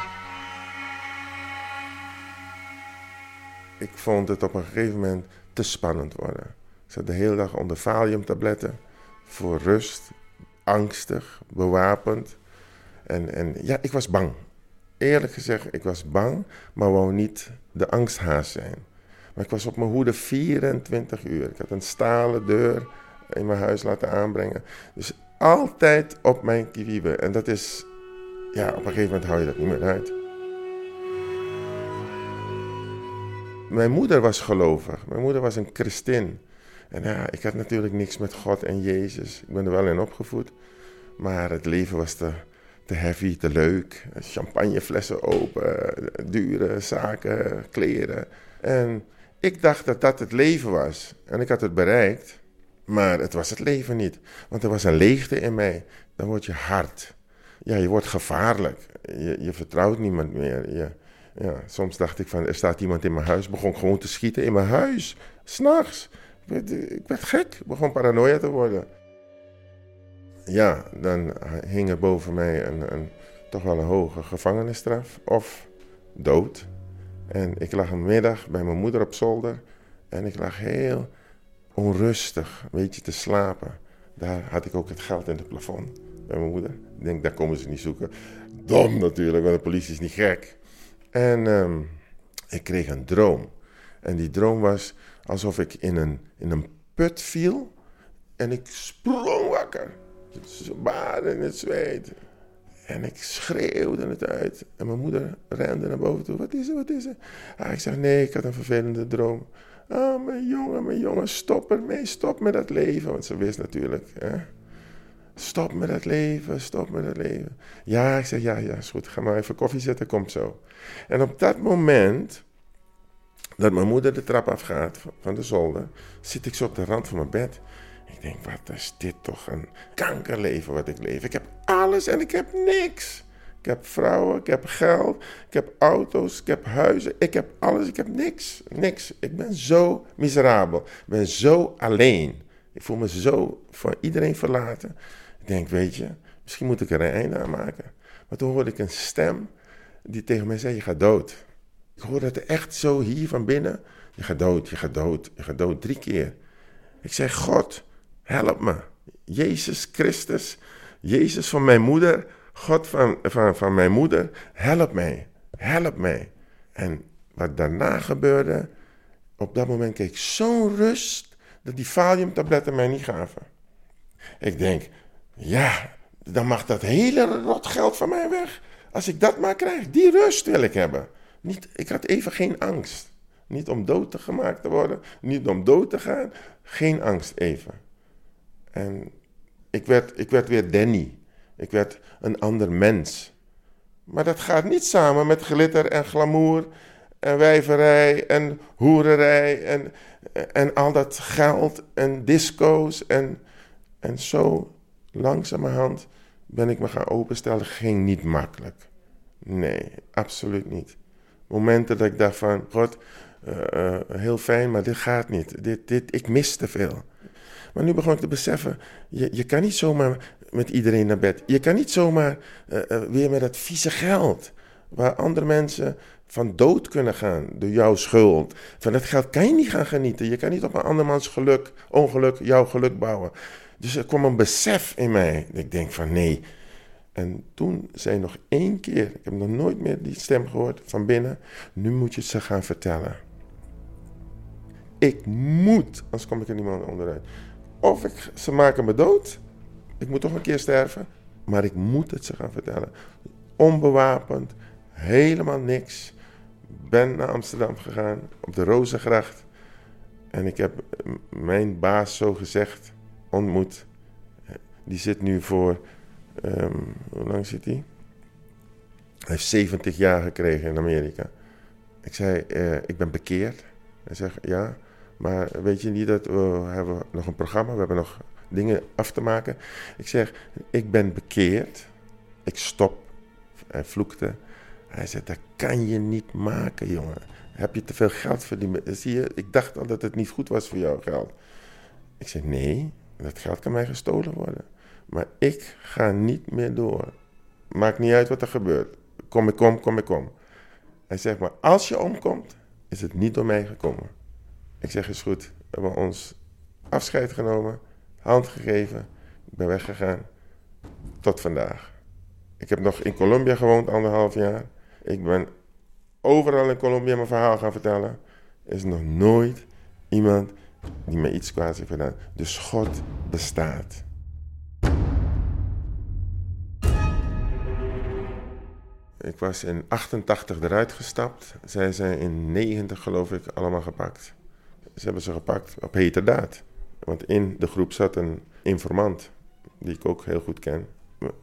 Ik 3.78 3.90
vond 3.94 4.28
het 4.28 4.42
op 4.42 4.54
een 4.54 4.64
gegeven 4.64 4.94
moment 4.94 5.26
te 5.52 5.62
spannend 5.62 6.14
worden. 6.14 6.54
Ik 6.86 6.92
zat 6.92 7.06
de 7.06 7.12
hele 7.12 7.36
dag 7.36 7.54
onder 7.54 7.76
valiumtabletten 7.76 8.78
voor 9.24 9.58
rust, 9.58 10.10
angstig, 10.64 11.42
bewapend. 11.52 12.36
En, 13.06 13.34
en 13.34 13.54
ja, 13.62 13.78
ik 13.80 13.92
was 13.92 14.08
bang. 14.08 14.32
Eerlijk 14.98 15.32
gezegd, 15.32 15.66
ik 15.70 15.82
was 15.82 16.10
bang, 16.10 16.44
maar 16.72 16.92
wou 16.92 17.12
niet 17.12 17.50
de 17.72 17.88
angsthaas 17.88 18.52
zijn. 18.52 18.74
Maar 19.34 19.44
ik 19.44 19.50
was 19.50 19.66
op 19.66 19.76
mijn 19.76 19.90
hoede 19.90 20.12
24 20.12 21.24
uur. 21.24 21.50
Ik 21.50 21.56
had 21.58 21.70
een 21.70 21.80
stalen 21.80 22.46
deur 22.46 22.86
in 23.32 23.46
mijn 23.46 23.58
huis 23.58 23.82
laten 23.82 24.10
aanbrengen. 24.10 24.62
Dus 24.94 25.12
altijd 25.38 26.16
op 26.22 26.42
mijn 26.42 26.70
kiwiebe. 26.70 27.16
En 27.16 27.32
dat 27.32 27.48
is, 27.48 27.84
ja, 28.52 28.68
op 28.68 28.76
een 28.76 28.92
gegeven 28.92 29.04
moment 29.04 29.24
hou 29.24 29.40
je 29.40 29.46
dat 29.46 29.58
niet 29.58 29.68
meer 29.68 29.82
uit. 29.82 30.12
Mijn 33.70 33.90
moeder 33.90 34.20
was 34.20 34.40
gelovig. 34.40 35.06
Mijn 35.06 35.20
moeder 35.20 35.42
was 35.42 35.56
een 35.56 35.70
christin. 35.72 36.38
En 36.88 37.02
ja, 37.02 37.30
ik 37.30 37.42
had 37.42 37.54
natuurlijk 37.54 37.92
niks 37.92 38.18
met 38.18 38.34
God 38.34 38.62
en 38.62 38.80
Jezus. 38.80 39.42
Ik 39.46 39.54
ben 39.54 39.64
er 39.64 39.70
wel 39.70 39.86
in 39.86 39.98
opgevoed. 39.98 40.52
Maar 41.16 41.50
het 41.50 41.66
leven 41.66 41.96
was 41.96 42.14
te, 42.14 42.32
te 42.86 42.94
heavy, 42.94 43.36
te 43.36 43.48
leuk. 43.48 44.06
Champagneflessen 44.18 45.22
open, 45.22 45.94
dure 46.30 46.80
zaken, 46.80 47.64
kleren. 47.70 48.26
En 48.60 49.04
ik 49.40 49.62
dacht 49.62 49.86
dat 49.86 50.00
dat 50.00 50.18
het 50.18 50.32
leven 50.32 50.70
was. 50.70 51.14
En 51.24 51.40
ik 51.40 51.48
had 51.48 51.60
het 51.60 51.74
bereikt. 51.74 52.38
Maar 52.84 53.18
het 53.18 53.32
was 53.32 53.50
het 53.50 53.58
leven 53.58 53.96
niet. 53.96 54.18
Want 54.48 54.62
er 54.62 54.68
was 54.68 54.84
een 54.84 54.94
leegte 54.94 55.40
in 55.40 55.54
mij. 55.54 55.84
Dan 56.16 56.26
word 56.26 56.44
je 56.44 56.52
hard. 56.52 57.14
Ja, 57.62 57.76
je 57.76 57.88
wordt 57.88 58.06
gevaarlijk. 58.06 58.86
Je, 59.02 59.36
je 59.40 59.52
vertrouwt 59.52 59.98
niemand 59.98 60.32
meer. 60.32 60.70
Je, 60.76 60.88
ja, 61.38 61.62
soms 61.66 61.96
dacht 61.96 62.18
ik 62.18 62.28
van, 62.28 62.46
er 62.46 62.54
staat 62.54 62.80
iemand 62.80 63.04
in 63.04 63.14
mijn 63.14 63.26
huis. 63.26 63.48
Begon 63.48 63.76
gewoon 63.76 63.98
te 63.98 64.08
schieten 64.08 64.44
in 64.44 64.52
mijn 64.52 64.66
huis. 64.66 65.16
S'nachts. 65.44 66.08
Ik 66.44 66.52
werd, 66.52 66.70
ik 66.90 67.02
werd 67.06 67.22
gek. 67.22 67.58
Begon 67.64 67.92
paranoia 67.92 68.38
te 68.38 68.48
worden. 68.48 68.86
Ja, 70.48 70.84
dan 71.00 71.32
hing 71.66 71.88
er 71.88 71.98
boven 71.98 72.34
mij 72.34 72.66
een, 72.66 72.92
een, 72.92 73.08
toch 73.50 73.62
wel 73.62 73.78
een 73.78 73.84
hoge 73.84 74.22
gevangenisstraf. 74.22 75.20
Of 75.24 75.68
dood. 76.12 76.66
En 77.26 77.54
ik 77.58 77.72
lag 77.72 77.90
een 77.90 78.04
middag 78.04 78.48
bij 78.48 78.64
mijn 78.64 78.78
moeder 78.78 79.00
op 79.00 79.14
zolder. 79.14 79.62
En 80.08 80.26
ik 80.26 80.38
lag 80.38 80.58
heel 80.58 81.08
onrustig, 81.74 82.62
een 82.62 82.78
beetje 82.80 83.00
te 83.00 83.12
slapen. 83.12 83.78
Daar 84.14 84.42
had 84.50 84.64
ik 84.64 84.74
ook 84.74 84.88
het 84.88 85.00
geld 85.00 85.28
in 85.28 85.36
het 85.36 85.48
plafond 85.48 86.00
bij 86.26 86.38
mijn 86.38 86.50
moeder. 86.50 86.70
Ik 86.70 87.04
denk, 87.04 87.22
daar 87.22 87.34
komen 87.34 87.58
ze 87.58 87.68
niet 87.68 87.80
zoeken. 87.80 88.10
Dom 88.64 88.98
natuurlijk, 88.98 89.44
want 89.44 89.56
de 89.56 89.62
politie 89.62 89.92
is 89.92 90.00
niet 90.00 90.10
gek. 90.10 90.56
En 91.10 91.46
um, 91.46 91.88
ik 92.48 92.64
kreeg 92.64 92.88
een 92.88 93.04
droom. 93.04 93.50
En 94.00 94.16
die 94.16 94.30
droom 94.30 94.60
was 94.60 94.94
alsof 95.24 95.58
ik 95.58 95.74
in 95.74 95.96
een, 95.96 96.20
in 96.38 96.50
een 96.50 96.66
put 96.94 97.22
viel. 97.22 97.72
En 98.36 98.52
ik 98.52 98.66
sprong 98.66 99.48
wakker. 99.48 99.94
Baden 100.82 101.36
in 101.36 101.42
het 101.42 101.56
zweet. 101.56 102.12
En 102.86 103.04
ik 103.04 103.16
schreeuwde 103.16 104.06
het 104.06 104.26
uit. 104.26 104.64
En 104.76 104.86
mijn 104.86 104.98
moeder 104.98 105.34
rende 105.48 105.88
naar 105.88 105.98
boven 105.98 106.24
toe. 106.24 106.36
Wat 106.36 106.54
is 106.54 106.68
er, 106.68 106.74
wat 106.74 106.90
is 106.90 107.06
er? 107.06 107.16
Ah, 107.56 107.72
ik 107.72 107.80
zeg, 107.80 107.96
nee, 107.96 108.26
ik 108.26 108.34
had 108.34 108.44
een 108.44 108.52
vervelende 108.52 109.06
droom. 109.06 109.46
Oh, 109.88 110.24
mijn 110.24 110.48
jongen, 110.48 110.84
mijn 110.84 110.98
jongen, 110.98 111.28
stop 111.28 111.70
ermee, 111.70 112.06
stop 112.06 112.40
met 112.40 112.52
dat 112.52 112.70
leven. 112.70 113.10
Want 113.10 113.24
ze 113.24 113.36
wist 113.36 113.58
natuurlijk, 113.58 114.08
hè. 114.18 114.38
Stop 115.34 115.72
met 115.72 115.88
dat 115.88 116.04
leven, 116.04 116.60
stop 116.60 116.90
met 116.90 117.04
dat 117.04 117.16
leven. 117.16 117.56
Ja, 117.84 118.18
ik 118.18 118.26
zeg, 118.26 118.42
ja, 118.42 118.56
ja, 118.56 118.74
is 118.74 118.90
goed. 118.90 119.08
Ga 119.08 119.20
maar 119.20 119.36
even 119.36 119.54
koffie 119.54 119.80
zetten, 119.80 120.06
komt 120.06 120.30
zo. 120.30 120.60
En 121.08 121.22
op 121.22 121.38
dat 121.38 121.58
moment 121.58 122.44
dat 123.56 123.72
mijn 123.72 123.88
moeder 123.88 124.14
de 124.14 124.24
trap 124.24 124.48
afgaat 124.48 124.98
van 125.20 125.34
de 125.34 125.42
zolder, 125.42 125.88
zit 126.20 126.46
ik 126.46 126.54
zo 126.54 126.64
op 126.64 126.74
de 126.74 126.84
rand 126.84 127.08
van 127.08 127.16
mijn 127.16 127.30
bed. 127.30 127.60
Ik 128.06 128.22
denk, 128.22 128.44
wat 128.44 128.76
is 128.76 128.94
dit 128.98 129.14
toch 129.22 129.46
een 129.46 129.68
kankerleven 129.94 130.72
wat 130.72 130.88
ik 130.88 130.98
leef. 130.98 131.24
Ik 131.24 131.32
heb 131.32 131.46
alles 131.64 132.06
en 132.06 132.20
ik 132.20 132.30
heb 132.30 132.52
niks. 132.52 133.24
Ik 133.58 133.72
heb 133.72 133.86
vrouwen, 133.86 134.38
ik 134.38 134.46
heb 134.46 134.64
geld, 134.64 135.24
ik 135.46 135.52
heb 135.52 135.72
auto's, 135.78 136.40
ik 136.40 136.46
heb 136.46 136.64
huizen, 136.64 137.12
ik 137.18 137.34
heb 137.34 137.50
alles, 137.58 137.88
ik 137.88 137.96
heb 137.96 138.08
niks. 138.08 138.62
Niks. 138.68 139.14
Ik 139.20 139.36
ben 139.36 139.54
zo 139.54 140.06
miserabel. 140.16 140.78
Ik 140.78 141.06
ben 141.06 141.26
zo 141.26 141.74
alleen. 141.78 142.42
Ik 142.72 142.82
voel 142.82 142.96
me 142.96 143.08
zo 143.08 143.64
van 143.70 143.94
iedereen 144.00 144.36
verlaten. 144.36 144.96
Ik 145.40 145.46
denk, 145.46 145.68
weet 145.68 145.94
je, 145.94 146.08
misschien 146.42 146.66
moet 146.66 146.80
ik 146.80 146.90
er 146.90 147.00
een 147.00 147.12
einde 147.12 147.38
aan 147.38 147.50
maken. 147.50 147.92
Maar 148.28 148.38
toen 148.38 148.52
hoorde 148.52 148.70
ik 148.70 148.78
een 148.78 148.88
stem 148.88 149.48
die 150.02 150.24
tegen 150.24 150.46
mij 150.46 150.58
zei, 150.58 150.74
je 150.74 150.80
gaat 150.80 151.00
dood. 151.00 151.44
Ik 151.94 152.02
hoorde 152.02 152.26
het 152.26 152.44
echt 152.44 152.74
zo 152.74 153.00
hier 153.00 153.28
van 153.28 153.44
binnen. 153.44 153.80
Je 154.14 154.22
gaat 154.22 154.38
dood, 154.38 154.68
je 154.68 154.76
gaat 154.76 154.94
dood, 154.94 155.30
je 155.34 155.42
gaat 155.42 155.58
dood. 155.58 155.82
Drie 155.82 155.98
keer. 155.98 156.34
Ik 157.00 157.12
zei, 157.12 157.30
God, 157.30 157.84
help 158.26 158.60
me. 158.60 158.74
Jezus 159.24 159.88
Christus, 159.92 160.58
Jezus 161.00 161.48
van 161.48 161.64
mijn 161.64 161.80
moeder, 161.80 162.26
God 162.52 162.86
van, 162.86 163.18
van, 163.22 163.56
van 163.56 163.74
mijn 163.74 163.92
moeder, 163.92 164.30
help 164.52 164.92
mij, 164.92 165.26
help 165.56 165.96
mij. 165.96 166.30
En 166.72 167.02
wat 167.34 167.56
daarna 167.56 167.98
gebeurde, 167.98 168.68
op 169.36 169.54
dat 169.54 169.68
moment 169.68 169.94
kreeg 169.94 170.08
ik 170.08 170.16
zo'n 170.16 170.76
rust 170.76 171.36
dat 171.62 171.76
die 171.76 171.86
valiumtabletten 171.86 172.74
mij 172.74 172.88
niet 172.88 173.04
gaven. 173.04 173.42
Ik 174.38 174.58
denk, 174.58 174.82
ja, 175.34 175.94
dan 176.22 176.46
mag 176.46 176.66
dat 176.66 176.82
hele 176.82 177.42
rot 177.42 177.66
geld 177.66 177.96
van 177.96 178.08
mij 178.08 178.30
weg. 178.30 178.62
Als 178.92 179.08
ik 179.08 179.20
dat 179.20 179.38
maar 179.38 179.54
krijg, 179.54 179.90
die 179.90 180.10
rust 180.10 180.46
wil 180.46 180.62
ik 180.62 180.74
hebben. 180.74 181.08
Niet, 181.40 181.68
ik 181.74 181.88
had 181.88 182.06
even 182.06 182.32
geen 182.32 182.58
angst. 182.58 183.10
Niet 183.46 183.68
om 183.68 183.84
dood 183.84 184.10
te 184.10 184.18
gemaakt 184.18 184.62
te 184.62 184.68
worden, 184.68 185.00
niet 185.20 185.46
om 185.46 185.64
dood 185.64 185.90
te 185.90 185.98
gaan. 185.98 186.32
Geen 186.62 187.02
angst 187.02 187.32
even. 187.34 187.85
En 188.76 189.10
ik 189.70 189.86
werd, 189.86 190.18
ik 190.18 190.30
werd 190.30 190.48
weer 190.48 190.70
Danny. 190.70 191.18
Ik 191.56 191.70
werd 191.70 192.00
een 192.20 192.38
ander 192.38 192.72
mens. 192.72 193.34
Maar 194.04 194.24
dat 194.24 194.40
gaat 194.40 194.64
niet 194.64 194.84
samen 194.84 195.26
met 195.26 195.42
glitter 195.42 195.86
en 195.86 196.04
glamour 196.04 196.66
en 197.18 197.38
wijverij 197.38 198.26
en 198.26 198.60
hoererij 198.76 199.64
en, 199.64 199.92
en 200.52 200.74
al 200.74 200.92
dat 200.92 201.18
geld 201.18 201.82
en 201.94 202.24
disco's. 202.24 203.06
En, 203.06 203.38
en 204.00 204.18
zo 204.18 204.74
langzamerhand 205.10 206.08
ben 206.46 206.68
ik 206.68 206.78
me 206.78 206.88
gaan 206.88 207.08
openstellen. 207.08 207.64
Ging 207.64 208.04
niet 208.04 208.22
makkelijk. 208.22 208.88
Nee, 209.38 209.92
absoluut 210.12 210.70
niet. 210.70 210.96
Momenten 211.46 211.98
dat 211.98 212.06
ik 212.06 212.18
dacht 212.18 212.36
van, 212.36 212.64
god, 212.70 212.98
uh, 213.74 214.00
heel 214.12 214.38
fijn, 214.38 214.70
maar 214.70 214.82
dit 214.82 214.96
gaat 214.96 215.28
niet. 215.28 215.64
Dit, 215.64 215.88
dit, 215.88 216.14
ik 216.14 216.28
mis 216.28 216.56
te 216.56 216.68
veel. 216.68 217.04
Maar 217.76 217.84
nu 217.84 217.94
begon 217.94 218.12
ik 218.12 218.20
te 218.20 218.28
beseffen, 218.28 218.78
je, 219.08 219.28
je 219.32 219.44
kan 219.44 219.60
niet 219.60 219.74
zomaar 219.74 220.34
met 220.50 220.70
iedereen 220.70 221.06
naar 221.06 221.18
bed. 221.18 221.42
Je 221.46 221.58
kan 221.58 221.74
niet 221.74 221.90
zomaar 221.90 222.38
uh, 222.68 222.80
weer 223.10 223.30
met 223.30 223.40
dat 223.40 223.56
vieze 223.56 223.90
geld. 223.90 224.52
Waar 224.88 225.14
andere 225.14 225.46
mensen 225.46 225.96
van 226.26 226.56
dood 226.56 226.88
kunnen 226.88 227.14
gaan 227.14 227.46
door 227.52 227.68
jouw 227.68 227.94
schuld. 227.94 228.54
Van 228.78 228.92
dat 228.92 229.02
geld 229.02 229.30
kan 229.30 229.46
je 229.46 229.54
niet 229.54 229.70
gaan 229.70 229.86
genieten. 229.86 230.30
Je 230.30 230.36
kan 230.36 230.50
niet 230.50 230.64
op 230.64 230.74
een 230.74 230.82
andermans 230.82 231.28
geluk, 231.28 231.72
ongeluk, 231.90 232.38
jouw 232.42 232.64
geluk 232.64 232.98
bouwen. 232.98 233.30
Dus 233.78 233.96
er 233.96 234.06
kwam 234.06 234.24
een 234.24 234.36
besef 234.36 234.94
in 234.96 235.10
mij. 235.10 235.46
Ik 235.52 235.70
denk 235.70 235.92
van 235.92 236.12
nee. 236.12 236.40
En 237.12 237.44
toen 237.54 237.88
zei 237.92 238.18
nog 238.18 238.36
één 238.48 238.80
keer, 238.80 239.06
ik 239.06 239.20
heb 239.22 239.32
nog 239.32 239.48
nooit 239.48 239.80
meer 239.80 240.02
die 240.02 240.20
stem 240.20 240.48
gehoord 240.48 240.80
van 240.84 241.06
binnen. 241.06 241.38
Nu 241.72 241.90
moet 241.90 242.14
je 242.14 242.20
het 242.20 242.30
ze 242.30 242.40
gaan 242.40 242.62
vertellen. 242.62 243.16
Ik 244.98 245.26
moet, 245.26 246.02
anders 246.04 246.26
kom 246.26 246.40
ik 246.40 246.48
er 246.48 246.54
niemand 246.54 246.84
onderuit. 246.84 247.24
Of 247.86 248.04
ik, 248.04 248.30
ze 248.34 248.52
maken 248.52 248.84
me 248.84 248.94
dood. 248.94 249.38
Ik 249.98 250.08
moet 250.08 250.20
toch 250.20 250.34
een 250.34 250.40
keer 250.40 250.58
sterven. 250.58 251.06
Maar 251.44 251.64
ik 251.64 251.74
moet 251.74 252.10
het 252.10 252.24
ze 252.24 252.36
gaan 252.36 252.52
vertellen. 252.52 252.90
Onbewapend, 253.56 254.54
helemaal 254.90 255.58
niks. 255.58 256.14
Ben 256.66 257.16
naar 257.16 257.32
Amsterdam 257.32 257.76
gegaan, 257.76 258.20
op 258.40 258.54
de 258.54 258.64
Rozengracht. 258.64 259.44
En 260.30 260.46
ik 260.46 260.56
heb 260.56 260.82
mijn 261.28 261.78
baas 261.78 262.16
zo 262.16 262.34
gezegd 262.34 262.92
ontmoet. 263.28 263.86
Die 264.84 264.98
zit 264.98 265.22
nu 265.22 265.42
voor, 265.42 265.80
um, 266.44 266.94
hoe 267.08 267.26
lang 267.26 267.46
zit 267.46 267.64
hij? 267.64 267.84
Hij 269.18 269.34
heeft 269.34 269.46
70 269.46 269.96
jaar 269.96 270.22
gekregen 270.22 270.70
in 270.70 270.78
Amerika. 270.78 271.30
Ik 272.00 272.14
zei, 272.14 272.44
uh, 272.48 272.74
ik 272.74 272.96
ben 272.96 273.10
bekeerd. 273.10 273.64
Hij 274.04 274.14
zegt, 274.14 274.38
ja, 274.42 274.76
maar 275.16 275.48
weet 275.62 275.82
je 275.82 275.90
niet 275.90 276.06
dat 276.06 276.26
we 276.26 276.66
hebben 276.66 277.02
nog 277.10 277.26
een 277.26 277.34
programma, 277.34 277.72
we 277.72 277.78
hebben 277.78 277.96
nog 277.96 278.20
dingen 278.48 278.82
af 278.94 279.10
te 279.10 279.20
maken. 279.20 279.56
Ik 279.96 280.08
zeg, 280.08 280.32
ik 280.70 280.90
ben 280.90 281.12
bekeerd. 281.12 281.86
Ik 282.44 282.56
stop. 282.56 282.98
Hij 283.66 283.84
vloekte. 283.84 284.34
Hij 284.88 285.06
zei, 285.06 285.22
dat 285.24 285.38
kan 285.56 285.86
je 285.86 285.98
niet 285.98 286.32
maken, 286.32 286.86
jongen. 286.86 287.22
Heb 287.52 287.74
je 287.74 287.84
te 287.84 287.94
veel 287.94 288.08
geld 288.08 288.44
verdiend? 288.44 288.80
Zie 288.84 289.14
je, 289.14 289.30
ik 289.34 289.52
dacht 289.52 289.78
al 289.78 289.86
dat 289.86 290.02
het 290.02 290.14
niet 290.14 290.28
goed 290.28 290.48
was 290.48 290.68
voor 290.68 290.78
jouw 290.78 291.00
geld. 291.00 291.32
Ik 292.18 292.28
zeg, 292.28 292.42
nee, 292.42 292.92
dat 293.16 293.38
geld 293.38 293.58
kan 293.58 293.72
mij 293.72 293.86
gestolen 293.86 294.32
worden. 294.32 294.64
Maar 295.06 295.26
ik 295.38 295.76
ga 295.78 296.10
niet 296.10 296.50
meer 296.50 296.74
door. 296.74 297.12
Maakt 297.68 297.98
niet 297.98 298.12
uit 298.12 298.28
wat 298.28 298.42
er 298.42 298.48
gebeurt. 298.48 298.96
Kom 299.28 299.48
ik 299.48 299.56
kom, 299.56 299.80
kom 299.80 299.98
ik 299.98 300.04
kom. 300.04 300.30
Hij 301.06 301.16
zegt, 301.16 301.38
maar 301.38 301.52
als 301.60 301.88
je 301.88 301.98
omkomt, 301.98 302.56
is 302.88 303.00
het 303.00 303.14
niet 303.14 303.34
door 303.34 303.46
mij 303.46 303.66
gekomen. 303.66 304.08
Ik 304.78 304.90
zeg, 304.90 305.08
is 305.08 305.22
goed. 305.22 305.42
We 305.42 305.64
hebben 305.70 305.94
ons 305.94 306.34
afscheid 306.88 307.32
genomen, 307.32 307.78
hand 308.20 308.46
gegeven. 308.46 309.08
Ik 309.50 309.56
ben 309.56 309.66
weggegaan. 309.66 310.26
Tot 311.20 311.40
vandaag. 311.40 311.94
Ik 312.56 312.68
heb 312.68 312.80
nog 312.80 313.00
in 313.00 313.14
Colombia 313.14 313.54
gewoond, 313.54 313.88
anderhalf 313.88 314.34
jaar. 314.34 314.64
Ik 315.02 315.24
ben 315.24 315.48
overal 316.20 316.70
in 316.70 316.76
Colombia 316.76 317.14
mijn 317.14 317.26
verhaal 317.26 317.58
gaan 317.58 317.72
vertellen. 317.72 318.18
Er 318.64 318.72
is 318.74 318.84
nog 318.84 319.02
nooit 319.02 319.66
iemand 320.08 320.52
die 321.04 321.16
me 321.16 321.32
iets 321.32 321.52
kwaads 321.52 321.78
heeft 321.78 321.90
gedaan. 321.90 322.14
Dus 322.34 322.58
God 322.58 323.02
bestaat. 323.30 324.04
Ik 329.20 329.38
was 329.38 329.64
in 329.64 329.84
88 329.88 330.60
eruit 330.60 330.92
gestapt. 330.92 331.54
Zij 331.64 331.92
zijn 331.92 332.18
in 332.18 332.52
90 332.52 333.02
geloof 333.02 333.32
ik 333.32 333.46
allemaal 333.46 333.82
gepakt. 333.82 334.34
Ze 334.96 335.04
hebben 335.04 335.22
ze 335.22 335.32
gepakt 335.32 335.74
op 335.80 335.94
heterdaad. 335.94 336.62
Want 336.98 337.24
in 337.24 337.56
de 337.58 337.66
groep 337.66 337.92
zat 337.92 338.16
een 338.16 338.42
informant, 338.62 339.30
die 339.78 339.94
ik 339.94 340.06
ook 340.06 340.24
heel 340.24 340.40
goed 340.40 340.58
ken. 340.58 340.86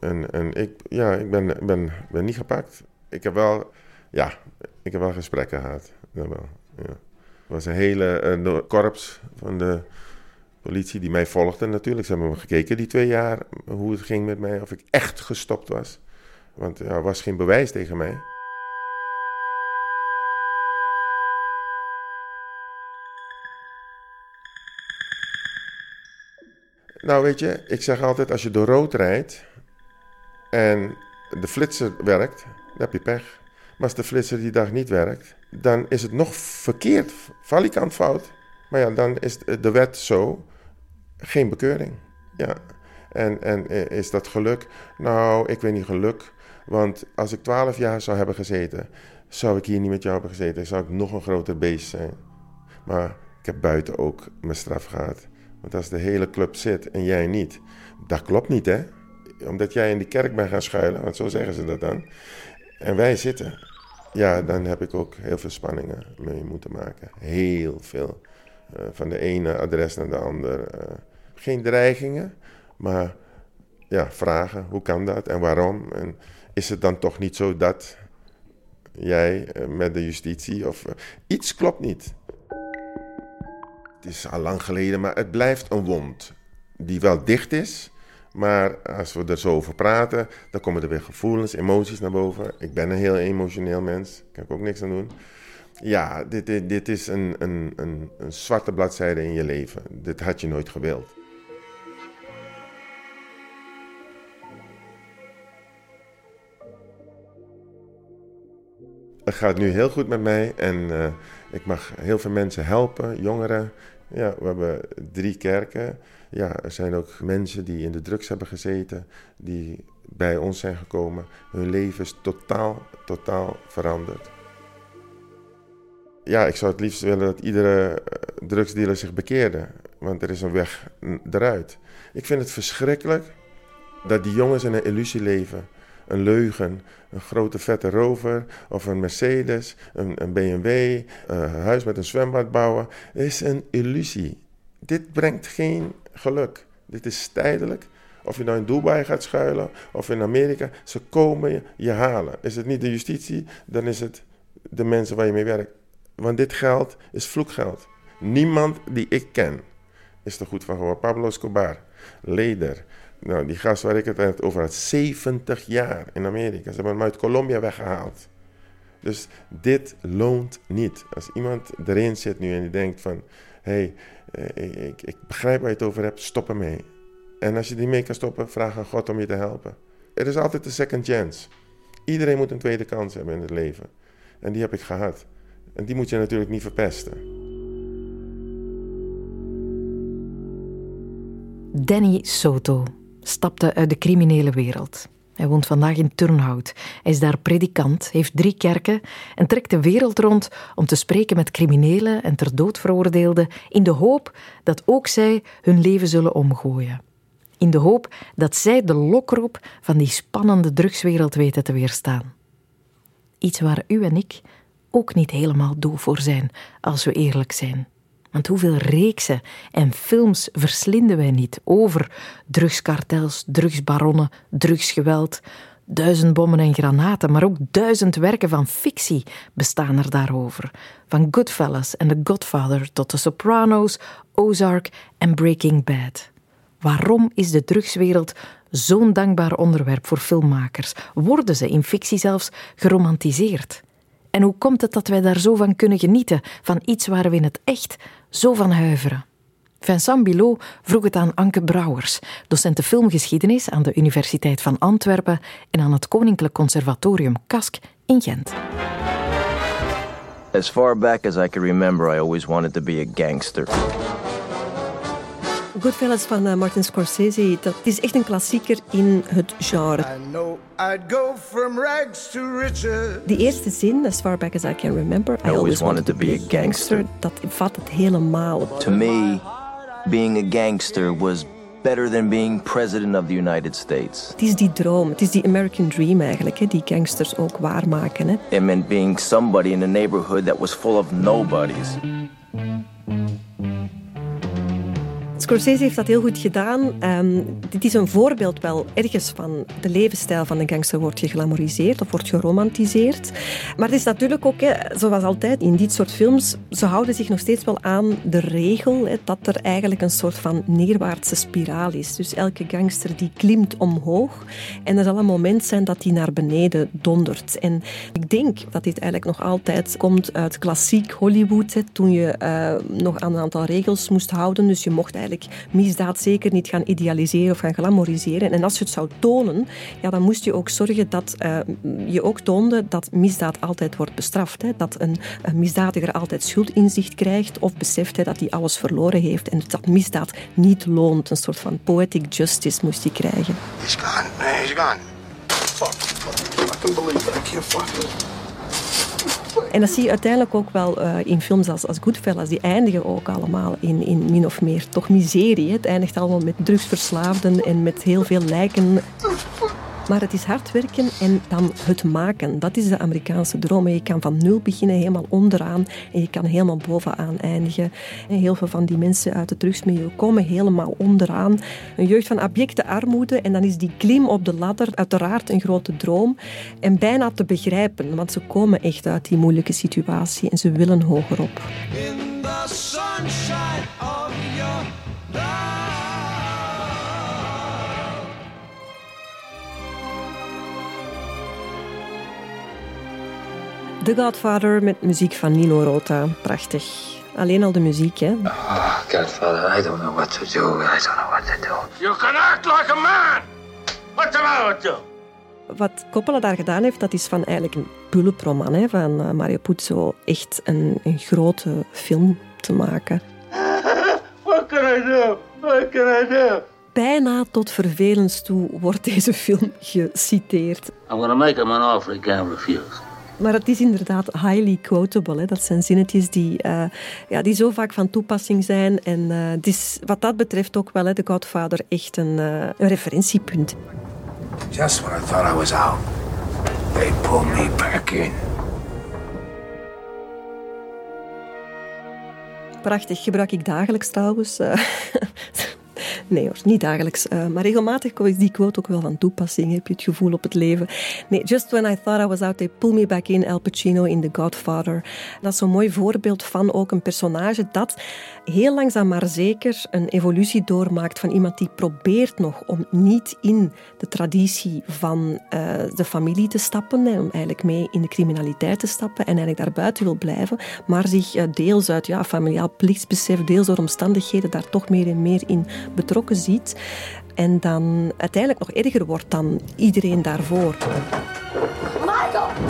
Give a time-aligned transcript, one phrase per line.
[0.00, 2.82] En, en ik, ja, ik ben, ben, ben niet gepakt.
[3.08, 3.70] Ik heb wel,
[4.10, 4.38] ja,
[4.82, 5.92] ik heb wel gesprekken gehad.
[6.12, 6.98] Dat wel, ja.
[7.46, 9.82] Er was een hele uh, korps van de
[10.60, 12.06] politie die mij volgde natuurlijk.
[12.06, 15.20] Ze hebben me gekeken die twee jaar hoe het ging met mij, of ik echt
[15.20, 16.00] gestopt was.
[16.54, 18.18] Want er was geen bewijs tegen mij.
[27.04, 29.44] Nou, weet je, ik zeg altijd: als je door rood rijdt
[30.50, 30.96] en
[31.40, 33.40] de flitser werkt, dan heb je pech.
[33.78, 38.32] Maar als de flitser die dag niet werkt, dan is het nog verkeerd, valikant fout.
[38.70, 40.46] Maar ja, dan is de wet zo,
[41.16, 41.92] geen bekeuring.
[42.36, 42.54] Ja.
[43.12, 44.66] En, en is dat geluk?
[44.98, 46.32] Nou, ik weet niet geluk.
[46.66, 48.88] Want als ik twaalf jaar zou hebben gezeten,
[49.28, 50.66] zou ik hier niet met jou hebben gezeten.
[50.66, 52.12] Zou ik nog een groter beest zijn.
[52.84, 55.26] Maar ik heb buiten ook mijn straf gehad.
[55.64, 57.60] Want als de hele club zit en jij niet,
[58.06, 58.84] dat klopt niet hè.
[59.46, 62.04] Omdat jij in die kerk bent gaan schuilen, want zo zeggen ze dat dan.
[62.78, 63.58] En wij zitten.
[64.12, 67.10] Ja, dan heb ik ook heel veel spanningen mee moeten maken.
[67.18, 68.20] Heel veel.
[68.78, 70.68] Uh, van de ene adres naar de andere.
[70.74, 70.94] Uh,
[71.34, 72.34] geen dreigingen,
[72.76, 73.16] maar
[73.88, 74.66] ja, vragen.
[74.70, 75.92] Hoe kan dat en waarom?
[75.92, 76.16] En
[76.52, 77.96] is het dan toch niet zo dat
[78.92, 80.84] jij uh, met de justitie of
[81.26, 82.14] iets klopt niet?
[84.04, 86.32] Het is al lang geleden, maar het blijft een wond
[86.76, 87.90] die wel dicht is.
[88.32, 92.54] Maar als we er zo over praten, dan komen er weer gevoelens, emoties naar boven.
[92.58, 95.10] Ik ben een heel emotioneel mens, daar kan ik ook niks aan doen.
[95.82, 99.82] Ja, dit, dit, dit is een, een, een, een zwarte bladzijde in je leven.
[99.90, 101.08] Dit had je nooit gewild.
[109.24, 111.06] Het gaat nu heel goed met mij en uh,
[111.50, 113.72] ik mag heel veel mensen helpen, jongeren,
[114.14, 114.80] ja, we hebben
[115.12, 115.98] drie kerken.
[116.30, 119.06] Ja, er zijn ook mensen die in de drugs hebben gezeten,
[119.36, 121.26] die bij ons zijn gekomen.
[121.50, 124.30] Hun leven is totaal, totaal veranderd.
[126.24, 130.42] Ja, ik zou het liefst willen dat iedere eh, drugsdealer zich bekeerde, want er is
[130.42, 130.90] een weg
[131.30, 131.78] eruit.
[132.12, 133.24] Ik vind het verschrikkelijk
[134.06, 135.68] dat die jongens in een illusie leven
[136.06, 136.80] een leugen.
[137.10, 142.50] Een grote vette rover of een Mercedes, een, een BMW, een huis met een zwembad
[142.50, 142.88] bouwen.
[143.12, 144.38] is een illusie.
[144.78, 146.66] Dit brengt geen geluk.
[146.86, 147.86] Dit is tijdelijk.
[148.24, 152.34] Of je nou in Dubai gaat schuilen of in Amerika, ze komen je, halen.
[152.40, 154.22] Is het niet de justitie, dan is het
[154.62, 155.70] de mensen waar je mee werkt.
[156.14, 157.86] Want dit geld is vloekgeld.
[158.20, 159.60] Niemand die ik ken
[160.22, 161.00] is er goed van geworden.
[161.00, 161.80] Pablo Escobar,
[162.20, 162.84] Leder,
[163.24, 166.70] Nou, die gast waar ik het over had, 70 jaar in Amerika.
[166.70, 168.28] Ze hebben hem uit Colombia weggehaald.
[169.00, 171.04] Dus dit loont niet.
[171.10, 173.22] Als iemand erin zit nu en die denkt van...
[173.62, 173.94] hé, hey,
[174.30, 176.84] eh, ik, ik, begrijp waar je het over hebt, stop ermee.
[177.38, 179.76] En als je die mee kan stoppen, vraag aan God om je te helpen.
[180.14, 181.48] Er is altijd een second chance.
[182.04, 183.86] Iedereen moet een tweede kans hebben in het leven.
[184.40, 185.26] En die heb ik gehad.
[185.72, 187.12] En die moet je natuurlijk niet verpesten.
[191.72, 192.84] Danny Soto
[193.28, 195.08] stapte uit de criminele wereld.
[195.34, 196.72] Hij woont vandaag in Turnhout.
[197.02, 199.00] Hij is daar predikant, heeft drie kerken
[199.34, 203.82] en trekt de wereld rond om te spreken met criminelen en ter dood veroordeelden in
[203.82, 207.02] de hoop dat ook zij hun leven zullen omgooien.
[207.58, 212.32] In de hoop dat zij de lokroep van die spannende drugswereld weten te weerstaan.
[213.38, 214.40] Iets waar u en ik
[214.90, 216.50] ook niet helemaal doof voor zijn,
[216.80, 217.88] als we eerlijk zijn.
[218.34, 222.10] Want hoeveel reeksen en films verslinden wij niet over
[222.46, 225.40] drugskartels, drugsbaronnen, drugsgeweld,
[225.84, 229.22] duizend bommen en granaten, maar ook duizend werken van fictie
[229.52, 230.70] bestaan er daarover.
[231.08, 233.98] Van Goodfellas en The Godfather tot The Sopranos,
[234.34, 236.30] Ozark en Breaking Bad.
[236.80, 238.32] Waarom is de drugswereld
[238.70, 240.92] zo'n dankbaar onderwerp voor filmmakers?
[241.12, 243.82] Worden ze in fictie zelfs geromantiseerd?
[244.34, 247.36] En hoe komt het dat wij daar zo van kunnen genieten, van iets waar we
[247.36, 247.96] in het echt
[248.36, 249.24] zo van huiveren?
[249.80, 252.18] Vincent Bilot vroeg het aan Anke Brouwers,
[252.48, 257.76] docent filmgeschiedenis aan de Universiteit van Antwerpen en aan het Koninklijk Conservatorium Kask
[258.06, 258.52] in Gent.
[260.52, 263.68] As far back as I can remember, I always wanted to be a gangster.
[265.80, 270.04] Goodfellas van uh, Martin Scorsese, dat is echt een klassieker in het genre.
[273.26, 276.40] Die eerste zin, as far back as I can remember, I, always, wanted, to be
[276.40, 278.78] a gangster, dat vat het helemaal.
[278.78, 279.40] To me,
[280.04, 281.44] being a gangster was
[281.82, 284.28] better than being president of the United States.
[284.28, 288.28] Het is die droom, het is die American dream eigenlijk, hè, die gangsters ook waarmaken.
[288.28, 288.36] Hè.
[288.48, 291.88] It meant being somebody in a neighborhood that was full of nobodies.
[295.36, 297.02] Scorsese heeft dat heel goed gedaan.
[297.02, 302.00] Um, dit is een voorbeeld wel ergens van de levensstijl van de gangster wordt geglamoriseerd
[302.00, 303.32] of wordt geromantiseerd.
[303.76, 304.60] Maar het is natuurlijk ook,
[304.96, 309.08] zoals altijd in dit soort films, ze houden zich nog steeds wel aan de regel
[309.24, 312.16] dat er eigenlijk een soort van neerwaartse spiraal is.
[312.16, 314.44] Dus elke gangster die klimt omhoog
[314.84, 317.58] en er zal een moment zijn dat die naar beneden dondert.
[317.58, 317.82] En
[318.12, 323.20] ik denk dat dit eigenlijk nog altijd komt uit klassiek Hollywood, toen je uh, nog
[323.20, 324.66] aan een aantal regels moest houden.
[324.66, 325.22] Dus je mocht eigenlijk
[325.70, 328.52] misdaad zeker niet gaan idealiseren of gaan glamoriseren.
[328.52, 329.66] En als je het zou tonen,
[330.00, 331.58] ja, dan moest je ook zorgen dat uh,
[332.06, 334.62] je ook toonde dat misdaad altijd wordt bestraft.
[334.62, 334.70] Hè.
[334.76, 335.16] Dat een,
[335.54, 340.86] misdadiger altijd schuldinzicht krijgt of beseft dat hij alles verloren heeft en dat misdaad niet
[340.86, 341.30] loont.
[341.30, 343.54] Een soort van poetic justice moest hij krijgen.
[343.78, 344.28] He's gone.
[344.38, 344.98] He's gone.
[345.46, 345.92] Fuck.
[346.58, 347.36] I can't believe it.
[347.36, 348.33] I can't fuck
[349.74, 352.48] en dat zie je uiteindelijk ook wel uh, in films als, als Goodfellas.
[352.48, 355.72] Die eindigen ook allemaal in, in min of meer toch miserie.
[355.72, 359.00] Het eindigt allemaal met drugsverslaafden en met heel veel lijken.
[360.08, 362.58] Maar het is hard werken en dan het maken.
[362.58, 363.88] Dat is de Amerikaanse droom.
[363.88, 365.86] Je kan van nul beginnen, helemaal onderaan.
[366.12, 367.92] En je kan helemaal bovenaan eindigen.
[368.28, 371.60] En heel veel van die mensen uit het drugsmilieu komen helemaal onderaan.
[371.96, 373.40] Een jeugd van abjecte armoede.
[373.40, 376.36] En dan is die klim op de ladder uiteraard een grote droom.
[376.80, 380.50] En bijna te begrijpen, want ze komen echt uit die moeilijke situatie.
[380.50, 381.62] En ze willen hogerop.
[381.92, 384.03] In the sunshine
[394.04, 396.26] The Godfather met muziek van Nino Rota.
[396.42, 396.84] Prachtig.
[397.36, 398.32] Alleen al de muziek, hè?
[398.44, 400.80] Oh, Godfather, I don't know what to do.
[400.80, 401.74] I don't know what to do.
[402.00, 403.42] You can act like a man!
[404.14, 404.96] What's the matter with you?
[405.76, 409.58] Wat Coppola daar gedaan heeft, dat is van eigenlijk een bulleproman hè, van uh, Mario
[409.58, 413.20] Puzo echt een, een grote film te maken.
[414.44, 415.38] What can I do?
[415.60, 416.62] What can I do?
[416.92, 420.88] Bijna tot vervelens toe wordt deze film geciteerd.
[421.10, 423.12] I'm gonna make him an offer he can't refuse.
[423.36, 425.38] Maar het is inderdaad highly quotable.
[425.38, 425.44] Hè.
[425.44, 426.84] Dat zijn zinnetjes die, uh,
[427.28, 428.98] ja, die zo vaak van toepassing zijn.
[428.98, 432.68] En uh, het is wat dat betreft ook wel, hè, de Godfather, echt een, uh,
[432.78, 433.74] een referentiepunt.
[434.70, 435.98] Just when I thought I was out,
[436.92, 438.32] they pulled me back in.
[442.82, 444.58] Prachtig, gebruik ik dagelijks trouwens.
[446.26, 447.26] Nee hoor, niet dagelijks.
[447.26, 449.72] Uh, maar regelmatig is die quote ook wel van toepassing.
[449.72, 450.86] Heb je het gevoel op het leven.
[451.28, 453.46] Nee, just when I thought I was out, they pull me back in.
[453.46, 455.04] Al Pacino in The Godfather.
[455.40, 457.96] Dat is zo'n mooi voorbeeld van ook een personage dat
[458.44, 463.72] heel langzaam maar zeker een evolutie doormaakt van iemand die probeert nog om niet in
[463.98, 465.40] de traditie van uh,
[465.94, 470.04] de familie te stappen, om eigenlijk mee in de criminaliteit te stappen en eigenlijk daarbuiten
[470.04, 474.88] wil blijven, maar zich uh, deels uit ja, familiaal plichtsbesef, deels door omstandigheden daar toch
[474.88, 476.76] meer en meer in betrokken ziet.
[477.34, 480.76] En dan uiteindelijk nog erger wordt dan iedereen daarvoor.
[482.00, 482.63] Michael!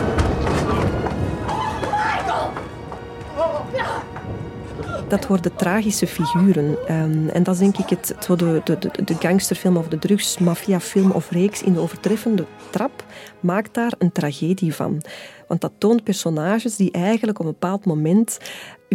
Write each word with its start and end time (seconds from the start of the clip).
Dat 5.07 5.27
worden 5.27 5.55
tragische 5.55 6.07
figuren. 6.07 6.65
Um, 6.65 7.29
en 7.29 7.43
dat 7.43 7.53
is 7.53 7.59
denk 7.59 7.77
ik 7.77 7.89
het, 7.89 8.15
de, 8.37 8.61
de, 8.63 9.03
de 9.03 9.15
gangsterfilm 9.19 9.77
of 9.77 9.87
de 9.87 9.99
drugsmafiafilm 9.99 11.11
of 11.11 11.31
reeks 11.31 11.63
in 11.63 11.73
de 11.73 11.79
overtreffende 11.79 12.45
trap 12.69 13.05
maakt 13.39 13.73
daar 13.73 13.93
een 13.97 14.11
tragedie 14.11 14.73
van. 14.73 15.01
Want 15.47 15.61
dat 15.61 15.71
toont 15.77 16.03
personages 16.03 16.75
die 16.75 16.91
eigenlijk 16.91 17.39
op 17.39 17.45
een 17.45 17.51
bepaald 17.51 17.85
moment 17.85 18.37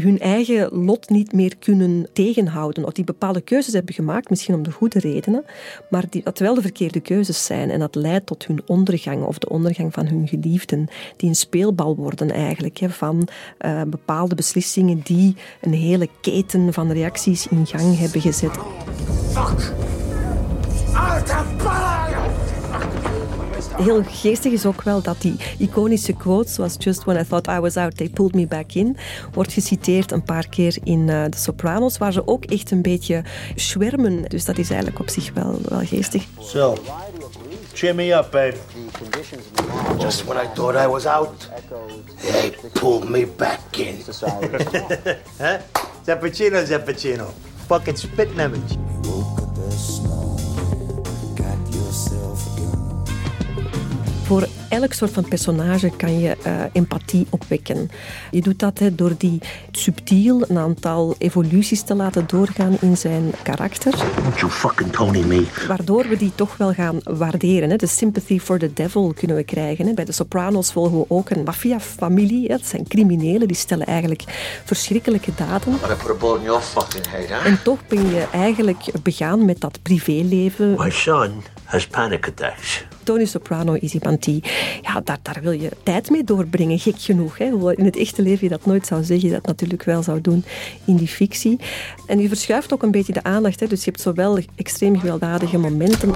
hun 0.02 0.18
eigen 0.18 0.68
lot 0.72 1.08
niet 1.08 1.32
meer 1.32 1.56
kunnen 1.58 2.06
tegenhouden. 2.12 2.84
Of 2.84 2.92
die 2.92 3.04
bepaalde 3.04 3.40
keuzes 3.40 3.72
hebben 3.72 3.94
gemaakt, 3.94 4.30
misschien 4.30 4.54
om 4.54 4.62
de 4.62 4.70
goede 4.70 4.98
redenen, 4.98 5.44
maar 5.90 6.04
die, 6.10 6.22
dat 6.22 6.38
wel 6.38 6.54
de 6.54 6.60
verkeerde 6.60 7.00
keuzes 7.00 7.44
zijn. 7.44 7.70
En 7.70 7.78
dat 7.78 7.94
leidt 7.94 8.26
tot 8.26 8.46
hun 8.46 8.62
ondergang 8.66 9.24
of 9.24 9.38
de 9.38 9.48
ondergang 9.48 9.92
van 9.92 10.06
hun 10.06 10.28
geliefden, 10.28 10.88
die 11.16 11.28
een 11.28 11.34
speelbal 11.34 11.96
worden 11.96 12.30
eigenlijk 12.30 12.78
hè, 12.78 12.90
van 12.90 13.28
uh, 13.60 13.82
bepaalde 13.82 14.34
beslissingen 14.34 15.00
die 15.04 15.36
een 15.60 15.74
hele 15.74 16.08
keten 16.20 16.72
van 16.72 16.92
reacties 16.92 17.46
in 17.46 17.66
gang 17.66 17.98
hebben 17.98 18.20
gezet. 18.20 18.58
Fuck! 19.32 19.72
Heel 23.82 24.02
geestig 24.08 24.52
is 24.52 24.66
ook 24.66 24.82
wel 24.82 25.02
dat 25.02 25.20
die 25.20 25.36
iconische 25.58 26.12
quote, 26.12 26.50
zoals 26.50 26.74
Just 26.78 27.04
when 27.04 27.20
I 27.20 27.24
thought 27.24 27.48
I 27.48 27.60
was 27.60 27.76
out, 27.76 27.96
they 27.96 28.08
pulled 28.08 28.34
me 28.34 28.46
back 28.46 28.72
in, 28.72 28.96
wordt 29.32 29.52
geciteerd 29.52 30.12
een 30.12 30.22
paar 30.22 30.48
keer 30.48 30.78
in 30.84 31.08
uh, 31.08 31.24
The 31.24 31.38
Sopranos, 31.38 31.98
waar 31.98 32.12
ze 32.12 32.26
ook 32.26 32.44
echt 32.44 32.70
een 32.70 32.82
beetje 32.82 33.22
schwermen. 33.54 34.22
Dus 34.22 34.44
dat 34.44 34.58
is 34.58 34.70
eigenlijk 34.70 35.00
op 35.00 35.08
zich 35.08 35.32
wel, 35.32 35.58
wel 35.68 35.84
geestig. 35.84 36.26
So, 36.40 36.76
cheer 37.72 37.94
me 37.94 38.14
up, 38.14 38.30
babe. 38.30 38.56
Just 39.98 40.24
when 40.24 40.36
I 40.44 40.48
thought 40.54 40.84
I 40.84 40.86
was 40.86 41.06
out, 41.06 41.48
they 42.20 42.54
pulled 42.72 43.08
me 43.08 43.26
back 43.36 43.76
in. 43.76 43.96
huh? 45.38 45.56
Zappuccino, 46.06 46.64
Zappuccino. 46.64 47.26
Fucking 47.66 47.98
spit 47.98 48.28
image. 48.32 48.78
Voor 54.30 54.48
elk 54.68 54.92
soort 54.92 55.10
van 55.10 55.28
personage 55.28 55.90
kan 55.96 56.20
je 56.20 56.36
uh, 56.46 56.62
empathie 56.72 57.26
opwekken. 57.30 57.90
Je 58.30 58.40
doet 58.40 58.58
dat 58.58 58.78
he, 58.78 58.94
door 58.94 59.12
die 59.18 59.38
subtiel 59.70 60.44
een 60.48 60.58
aantal 60.58 61.14
evoluties 61.18 61.82
te 61.82 61.94
laten 61.94 62.24
doorgaan 62.26 62.76
in 62.80 62.96
zijn 62.96 63.32
karakter. 63.42 63.94
You 64.36 64.50
fucking 64.50 64.92
Tony 64.92 65.22
me. 65.22 65.46
Waardoor 65.68 66.08
we 66.08 66.16
die 66.16 66.32
toch 66.34 66.56
wel 66.56 66.72
gaan 66.72 67.00
waarderen. 67.04 67.70
He. 67.70 67.76
De 67.76 67.86
sympathy 67.86 68.38
for 68.38 68.58
the 68.58 68.72
devil 68.72 69.12
kunnen 69.16 69.36
we 69.36 69.42
krijgen. 69.42 69.86
He. 69.86 69.94
Bij 69.94 70.04
de 70.04 70.12
Sopranos 70.12 70.72
volgen 70.72 70.98
we 70.98 71.04
ook 71.08 71.30
een 71.30 71.42
maffiafamilie. 71.44 72.48
Dat 72.48 72.66
zijn 72.66 72.88
criminelen, 72.88 73.48
die 73.48 73.56
stellen 73.56 73.86
eigenlijk 73.86 74.22
verschrikkelijke 74.64 75.30
daden. 75.36 75.74
En 77.44 77.62
toch 77.62 77.78
ben 77.88 78.10
je 78.10 78.26
eigenlijk 78.32 78.84
begaan 79.02 79.44
met 79.44 79.60
dat 79.60 79.82
privéleven. 79.82 80.74
My 80.78 80.90
son 80.90 81.42
has 81.64 81.86
panic 81.86 82.28
attacks. 82.28 82.84
Tony 83.10 83.24
Soprano 83.24 83.72
is 83.72 83.94
iemand 83.94 84.24
ja, 84.82 85.00
daar, 85.04 85.18
daar 85.22 85.38
wil 85.42 85.52
je 85.52 85.70
tijd 85.82 86.10
mee 86.10 86.24
doorbrengen, 86.24 86.78
gek 86.78 86.98
genoeg. 86.98 87.38
Hè. 87.38 87.74
In 87.74 87.84
het 87.84 87.96
echte 87.96 88.22
leven 88.22 88.38
je 88.42 88.48
dat 88.48 88.66
nooit 88.66 88.86
zou 88.86 89.04
zeggen, 89.04 89.28
je 89.28 89.34
dat 89.34 89.46
natuurlijk 89.46 89.82
wel 89.82 90.02
zou 90.02 90.20
doen 90.20 90.44
in 90.84 90.96
die 90.96 91.08
fictie. 91.08 91.58
En 92.06 92.18
je 92.18 92.28
verschuift 92.28 92.72
ook 92.72 92.82
een 92.82 92.90
beetje 92.90 93.12
de 93.12 93.22
aandacht. 93.22 93.60
Hè. 93.60 93.66
Dus 93.66 93.84
je 93.84 93.90
hebt 93.90 94.02
zowel 94.02 94.38
extreem 94.54 94.98
gewelddadige 94.98 95.58
momenten 95.58 96.14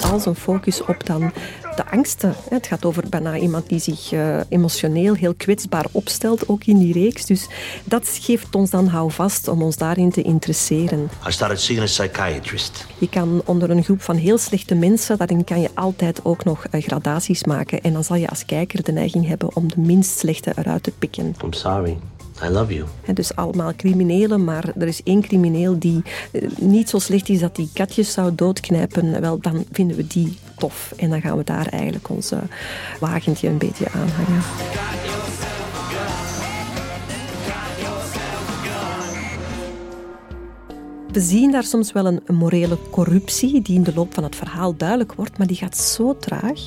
als 0.00 0.26
een 0.26 0.34
focus 0.34 0.84
op 0.84 1.06
dan 1.06 1.32
de 1.76 1.90
angsten. 1.90 2.34
Het 2.48 2.66
gaat 2.66 2.84
over 2.84 3.04
bijna 3.08 3.36
iemand 3.36 3.68
die 3.68 3.78
zich 3.78 4.12
uh, 4.12 4.40
emotioneel 4.48 5.14
heel 5.14 5.34
kwetsbaar 5.34 5.86
opstelt, 5.92 6.48
ook 6.48 6.64
in 6.64 6.78
die 6.78 6.92
reeks. 6.92 7.26
Dus 7.26 7.48
dat 7.84 8.18
geeft 8.20 8.54
ons 8.54 8.70
dan 8.70 8.86
houvast 8.86 9.48
om 9.48 9.62
ons 9.62 9.76
daarin 9.76 10.10
te 10.10 10.22
interesseren. 10.22 11.08
I 11.28 11.32
started 11.32 11.60
seeing 11.60 11.82
a 11.82 11.86
psychiatrist. 11.86 12.86
Je 12.98 13.08
kan 13.08 13.42
onder 13.44 13.70
een 13.70 13.84
groep 13.84 14.02
van 14.02 14.16
heel 14.16 14.38
slechte 14.38 14.74
mensen, 14.74 15.18
daarin 15.18 15.44
kan 15.44 15.60
je 15.60 15.70
altijd 15.74 16.24
ook 16.24 16.44
nog 16.44 16.66
uh, 16.70 16.82
gradaties 16.82 17.44
maken. 17.44 17.82
En 17.82 17.92
dan 17.92 18.04
zal 18.04 18.16
je 18.16 18.28
als 18.28 18.44
kijker 18.44 18.82
de 18.82 18.92
neiging 18.92 19.26
hebben 19.26 19.56
om 19.56 19.68
de 19.68 19.80
minst 19.80 20.18
slechte 20.18 20.52
eruit 20.56 20.82
te 20.82 20.92
pikken. 20.98 21.34
I'm 21.44 21.52
sorry. 21.52 21.98
I 22.42 22.48
love 22.48 22.74
you. 22.74 22.86
Dus 23.14 23.36
allemaal 23.36 23.74
criminelen, 23.76 24.44
maar 24.44 24.72
er 24.78 24.86
is 24.86 25.02
één 25.02 25.20
crimineel 25.22 25.78
die 25.78 26.02
uh, 26.32 26.48
niet 26.58 26.88
zo 26.88 26.98
slecht 26.98 27.28
is 27.28 27.40
dat 27.40 27.56
die 27.56 27.70
katjes 27.72 28.12
zou 28.12 28.34
doodknijpen. 28.34 29.20
Wel, 29.20 29.38
dan 29.40 29.64
vinden 29.72 29.96
we 29.96 30.06
die 30.06 30.38
tof. 30.56 30.92
En 30.96 31.10
dan 31.10 31.20
gaan 31.20 31.36
we 31.36 31.44
daar 31.44 31.66
eigenlijk 31.66 32.08
ons 32.08 32.32
wagentje 33.00 33.48
een 33.48 33.58
beetje 33.58 33.86
aanhangen. 33.90 34.42
We 41.16 41.22
zien 41.22 41.50
daar 41.50 41.64
soms 41.64 41.92
wel 41.92 42.06
een, 42.06 42.20
morele 42.32 42.78
corruptie 42.90 43.62
die 43.62 43.76
in 43.76 43.82
de 43.82 43.94
loop 43.94 44.14
van 44.14 44.24
het 44.24 44.36
verhaal 44.36 44.76
duidelijk 44.76 45.14
wordt, 45.14 45.38
maar 45.38 45.46
die 45.46 45.56
gaat 45.56 45.76
zo 45.76 46.16
traag 46.16 46.60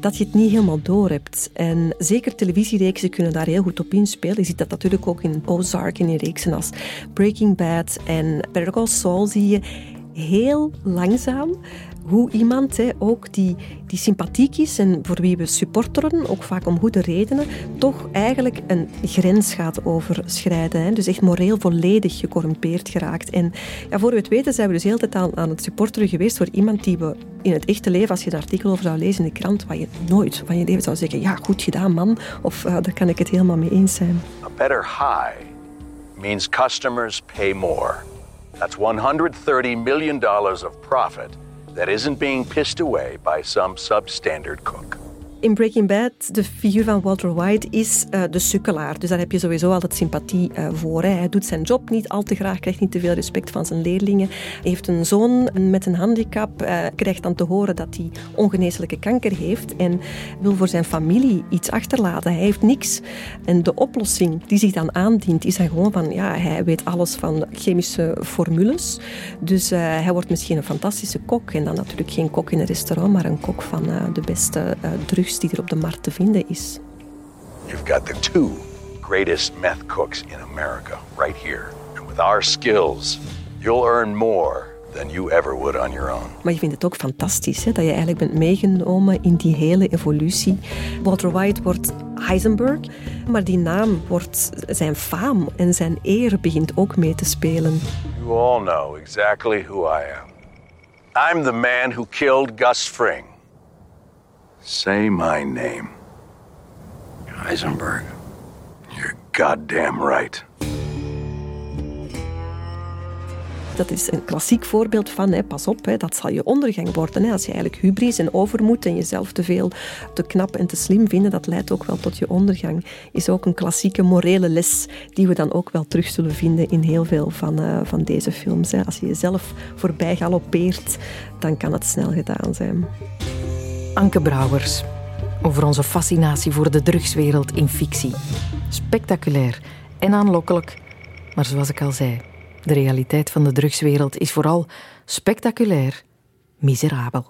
dat 0.00 0.16
je 0.16 0.24
het 0.24 0.34
niet 0.34 0.50
helemaal 0.50 0.82
door 0.82 1.10
hebt. 1.10 1.50
En 1.52 1.94
zeker 1.98 2.34
televisiereeksen 2.34 3.10
kunnen 3.10 3.32
daar 3.32 3.46
heel 3.46 3.62
goed 3.62 3.80
op 3.80 3.92
inspelen. 3.92 4.36
Je 4.36 4.44
ziet 4.44 4.58
dat 4.58 4.68
natuurlijk 4.68 5.06
ook 5.06 5.22
in 5.22 5.42
Ozark 5.44 5.98
en 5.98 6.08
in 6.08 6.16
reeksen 6.16 6.52
als 6.52 6.70
Breaking 7.12 7.56
Bad 7.56 7.98
en 8.06 8.48
Better 8.52 8.72
Call 8.72 8.86
Saul 8.86 9.26
zie 9.26 9.48
je 9.48 9.60
heel 10.12 10.70
langzaam 10.82 11.56
hoe 12.04 12.30
iemand 12.30 12.76
hè, 12.76 12.90
ook 12.98 13.32
die, 13.32 13.56
die 13.86 13.98
sympathiek 13.98 14.58
is 14.58 14.78
en 14.78 14.98
voor 15.02 15.20
wie 15.20 15.36
we 15.36 15.46
supporteren, 15.46 16.28
ook 16.28 16.42
vaak 16.42 16.66
om 16.66 16.78
goede 16.78 17.00
redenen, 17.00 17.46
toch 17.78 18.08
eigenlijk 18.12 18.60
een 18.66 18.88
grens 19.04 19.54
gaat 19.54 19.84
overschrijden. 19.84 20.82
Hè. 20.82 20.92
Dus 20.92 21.06
echt 21.06 21.20
moreel 21.20 21.56
volledig 21.58 22.18
gecorrumpeerd 22.18 22.88
geraakt. 22.88 23.30
En 23.30 23.52
ja, 23.90 23.98
voor 23.98 24.10
we 24.10 24.16
het 24.16 24.28
weten 24.28 24.52
zijn 24.52 24.66
we 24.66 24.72
dus 24.72 24.82
de 24.82 24.88
hele 24.88 25.08
tijd 25.08 25.36
aan, 25.36 25.48
het 25.48 25.62
supporteren 25.62 26.08
geweest 26.08 26.36
voor 26.36 26.48
iemand 26.52 26.84
die 26.84 26.98
we 26.98 27.16
in 27.42 27.52
het 27.52 27.64
echte 27.64 27.90
leven, 27.90 28.10
als 28.10 28.24
je 28.24 28.32
een 28.32 28.38
artikel 28.38 28.70
over 28.70 28.82
zou 28.82 28.98
lezen 28.98 29.24
in 29.24 29.32
de 29.32 29.40
krant, 29.40 29.66
waar 29.66 29.76
je 29.76 29.88
nooit 30.08 30.42
van 30.46 30.58
je 30.58 30.64
leven 30.64 30.82
zou 30.82 30.96
zeggen, 30.96 31.20
ja, 31.20 31.34
goed 31.34 31.62
gedaan 31.62 31.92
man, 31.92 32.18
of 32.42 32.64
uh, 32.64 32.72
daar 32.72 32.94
kan 32.94 33.08
ik 33.08 33.18
het 33.18 33.28
helemaal 33.28 33.56
mee 33.56 33.70
eens 33.70 33.94
zijn. 33.94 34.20
A 34.44 34.48
better 34.56 34.82
high 34.82 35.52
means 36.20 36.48
customers 36.48 37.22
pay 37.36 37.52
more. 37.52 37.94
That's 38.58 38.74
130 38.74 39.76
million 39.76 40.18
dollars 40.18 40.64
of 40.64 40.80
profit 40.80 41.42
that 41.74 41.88
isn't 41.88 42.18
being 42.18 42.44
pissed 42.44 42.80
away 42.80 43.18
by 43.22 43.42
some 43.42 43.74
substandard 43.74 44.62
cook. 44.64 45.03
In 45.44 45.54
Breaking 45.54 45.88
Bad, 45.88 46.34
de 46.34 46.44
figuur 46.44 46.84
van 46.84 47.00
Walter 47.00 47.34
White 47.34 47.66
is 47.70 48.04
uh, 48.10 48.22
de 48.30 48.38
sukkelaar. 48.38 48.98
Dus 48.98 49.08
daar 49.08 49.18
heb 49.18 49.32
je 49.32 49.38
sowieso 49.38 49.72
altijd 49.72 49.94
sympathie 49.94 50.50
uh, 50.58 50.68
voor. 50.72 51.02
Hè. 51.02 51.08
Hij 51.08 51.28
doet 51.28 51.46
zijn 51.46 51.62
job 51.62 51.90
niet 51.90 52.08
al 52.08 52.22
te 52.22 52.34
graag, 52.34 52.58
krijgt 52.58 52.80
niet 52.80 52.90
te 52.90 53.00
veel 53.00 53.12
respect 53.12 53.50
van 53.50 53.66
zijn 53.66 53.80
leerlingen. 53.80 54.28
Hij 54.28 54.70
heeft 54.70 54.88
een 54.88 55.06
zoon 55.06 55.48
met 55.70 55.86
een 55.86 55.94
handicap, 55.94 56.62
uh, 56.62 56.78
krijgt 56.94 57.22
dan 57.22 57.34
te 57.34 57.44
horen 57.44 57.76
dat 57.76 57.96
hij 57.96 58.10
ongeneeslijke 58.34 58.98
kanker 58.98 59.36
heeft 59.36 59.76
en 59.76 60.00
wil 60.40 60.54
voor 60.54 60.68
zijn 60.68 60.84
familie 60.84 61.44
iets 61.48 61.70
achterlaten. 61.70 62.32
Hij 62.32 62.42
heeft 62.42 62.62
niks. 62.62 63.00
En 63.44 63.62
de 63.62 63.74
oplossing 63.74 64.44
die 64.46 64.58
zich 64.58 64.72
dan 64.72 64.94
aandient, 64.94 65.44
is 65.44 65.56
dan 65.56 65.68
gewoon 65.68 65.92
van, 65.92 66.10
ja, 66.10 66.34
hij 66.34 66.64
weet 66.64 66.84
alles 66.84 67.14
van 67.14 67.44
chemische 67.52 68.16
formules. 68.22 68.98
Dus 69.40 69.70
hij 69.70 70.12
wordt 70.12 70.30
misschien 70.30 70.56
een 70.56 70.62
fantastische 70.62 71.18
kok. 71.18 71.50
En 71.50 71.64
dan 71.64 71.74
natuurlijk 71.74 72.10
geen 72.10 72.30
kok 72.30 72.50
in 72.50 72.58
een 72.58 72.66
restaurant, 72.66 73.12
maar 73.12 73.24
een 73.24 73.40
kok 73.40 73.62
van 73.62 73.82
de 74.12 74.20
beste 74.20 74.76
drugs 75.34 75.38
die 75.38 75.50
er 75.50 75.58
op 75.58 75.70
de 75.70 75.76
markt 75.76 76.02
te 76.02 76.10
vinden 76.10 76.48
is. 76.48 76.78
You've 77.66 77.92
got 77.92 78.06
the 78.06 78.30
two 78.30 78.50
greatest 79.00 79.52
meth 79.60 79.86
cooks 79.86 80.22
in 80.22 80.40
America 80.50 80.98
right 81.16 81.36
here. 81.36 81.66
And 81.96 82.08
with 82.08 82.18
our 82.18 82.42
skills, 82.42 83.18
you'll 83.58 83.86
earn 83.86 84.16
more 84.16 84.72
than 84.92 85.10
you 85.10 85.30
ever 85.30 85.56
would 85.56 85.76
on 85.76 85.92
your 85.92 86.10
own. 86.10 86.26
Maar 86.42 86.52
je 86.52 86.58
vindt 86.58 86.74
het 86.74 86.84
ook 86.84 86.96
fantastisch 86.96 87.64
hè, 87.64 87.72
dat 87.72 87.84
je 87.84 87.90
eigenlijk 87.90 88.18
bent 88.18 88.34
meegenomen 88.34 89.22
in 89.22 89.36
die 89.36 89.54
hele 89.54 89.88
evolutie. 89.88 90.58
Walter 91.02 91.30
White 91.30 91.62
wordt 91.62 91.92
Heisenberg, 92.14 92.80
maar 93.28 93.44
die 93.44 93.58
naam 93.58 94.02
wordt 94.08 94.50
zijn 94.66 94.96
faam 94.96 95.48
en 95.56 95.74
zijn 95.74 95.98
eer 96.02 96.38
begint 96.40 96.72
ook 96.76 96.96
mee 96.96 97.14
te 97.14 97.24
spelen. 97.24 97.80
You 98.18 98.38
all 98.38 98.60
know 98.60 98.96
exactly 98.96 99.64
who 99.64 99.86
I 99.86 100.02
am. 100.22 100.32
I'm 101.32 101.42
the 101.44 101.52
man 101.52 101.92
who 101.92 102.06
killed 102.10 102.52
Gus 102.56 102.88
Fring. 102.88 103.33
Say 104.66 105.10
my 105.10 105.42
name. 105.42 105.88
Heisenberg. 107.26 108.02
You're 108.96 109.14
goddamn 109.32 110.02
right. 110.02 110.44
Dat 113.76 113.90
is 113.90 114.12
een 114.12 114.24
klassiek 114.24 114.64
voorbeeld 114.64 115.10
van, 115.10 115.32
hè, 115.32 115.42
pas 115.42 115.66
op, 115.66 115.84
hè, 115.84 115.96
dat 115.96 116.16
zal 116.16 116.30
je 116.30 116.44
ondergang 116.44 116.94
worden. 116.94 117.22
Hè. 117.22 117.32
Als 117.32 117.46
je 117.46 117.52
eigenlijk 117.52 117.82
hubris 117.82 118.18
en 118.18 118.34
overmoed 118.34 118.86
en 118.86 118.94
jezelf 118.94 119.32
te 119.32 119.44
veel 119.44 119.70
te 120.14 120.22
knap 120.22 120.56
en 120.56 120.66
te 120.66 120.76
slim 120.76 121.08
vinden, 121.08 121.30
dat 121.30 121.46
leidt 121.46 121.72
ook 121.72 121.84
wel 121.84 121.96
tot 121.96 122.18
je 122.18 122.30
ondergang. 122.30 122.84
Is 123.12 123.28
ook 123.28 123.46
een 123.46 123.54
klassieke 123.54 124.02
morele 124.02 124.48
les 124.48 124.86
die 125.08 125.26
we 125.26 125.34
dan 125.34 125.52
ook 125.52 125.70
wel 125.70 125.84
terug 125.88 126.08
zullen 126.08 126.34
vinden 126.34 126.68
in 126.68 126.82
heel 126.82 127.04
veel 127.04 127.30
van, 127.30 127.60
uh, 127.60 127.80
van 127.82 128.02
deze 128.02 128.32
films. 128.32 128.72
Hè. 128.72 128.84
Als 128.84 128.98
je 128.98 129.06
jezelf 129.06 129.52
voorbij 129.74 130.16
galoppeert, 130.16 130.96
dan 131.38 131.56
kan 131.56 131.72
het 131.72 131.84
snel 131.84 132.12
gedaan 132.12 132.54
zijn. 132.54 132.86
Anke 133.94 134.20
Brouwers 134.20 134.82
over 135.42 135.64
onze 135.64 135.82
fascinatie 135.82 136.52
voor 136.52 136.70
de 136.70 136.82
drugswereld 136.82 137.52
in 137.52 137.68
fictie. 137.68 138.14
Spectaculair 138.68 139.62
en 139.98 140.12
aanlokkelijk, 140.12 140.74
maar 141.34 141.44
zoals 141.44 141.68
ik 141.68 141.82
al 141.82 141.92
zei, 141.92 142.20
de 142.62 142.72
realiteit 142.72 143.30
van 143.30 143.44
de 143.44 143.52
drugswereld 143.52 144.18
is 144.18 144.32
vooral 144.32 144.66
spectaculair 145.04 146.02
miserabel. 146.58 147.26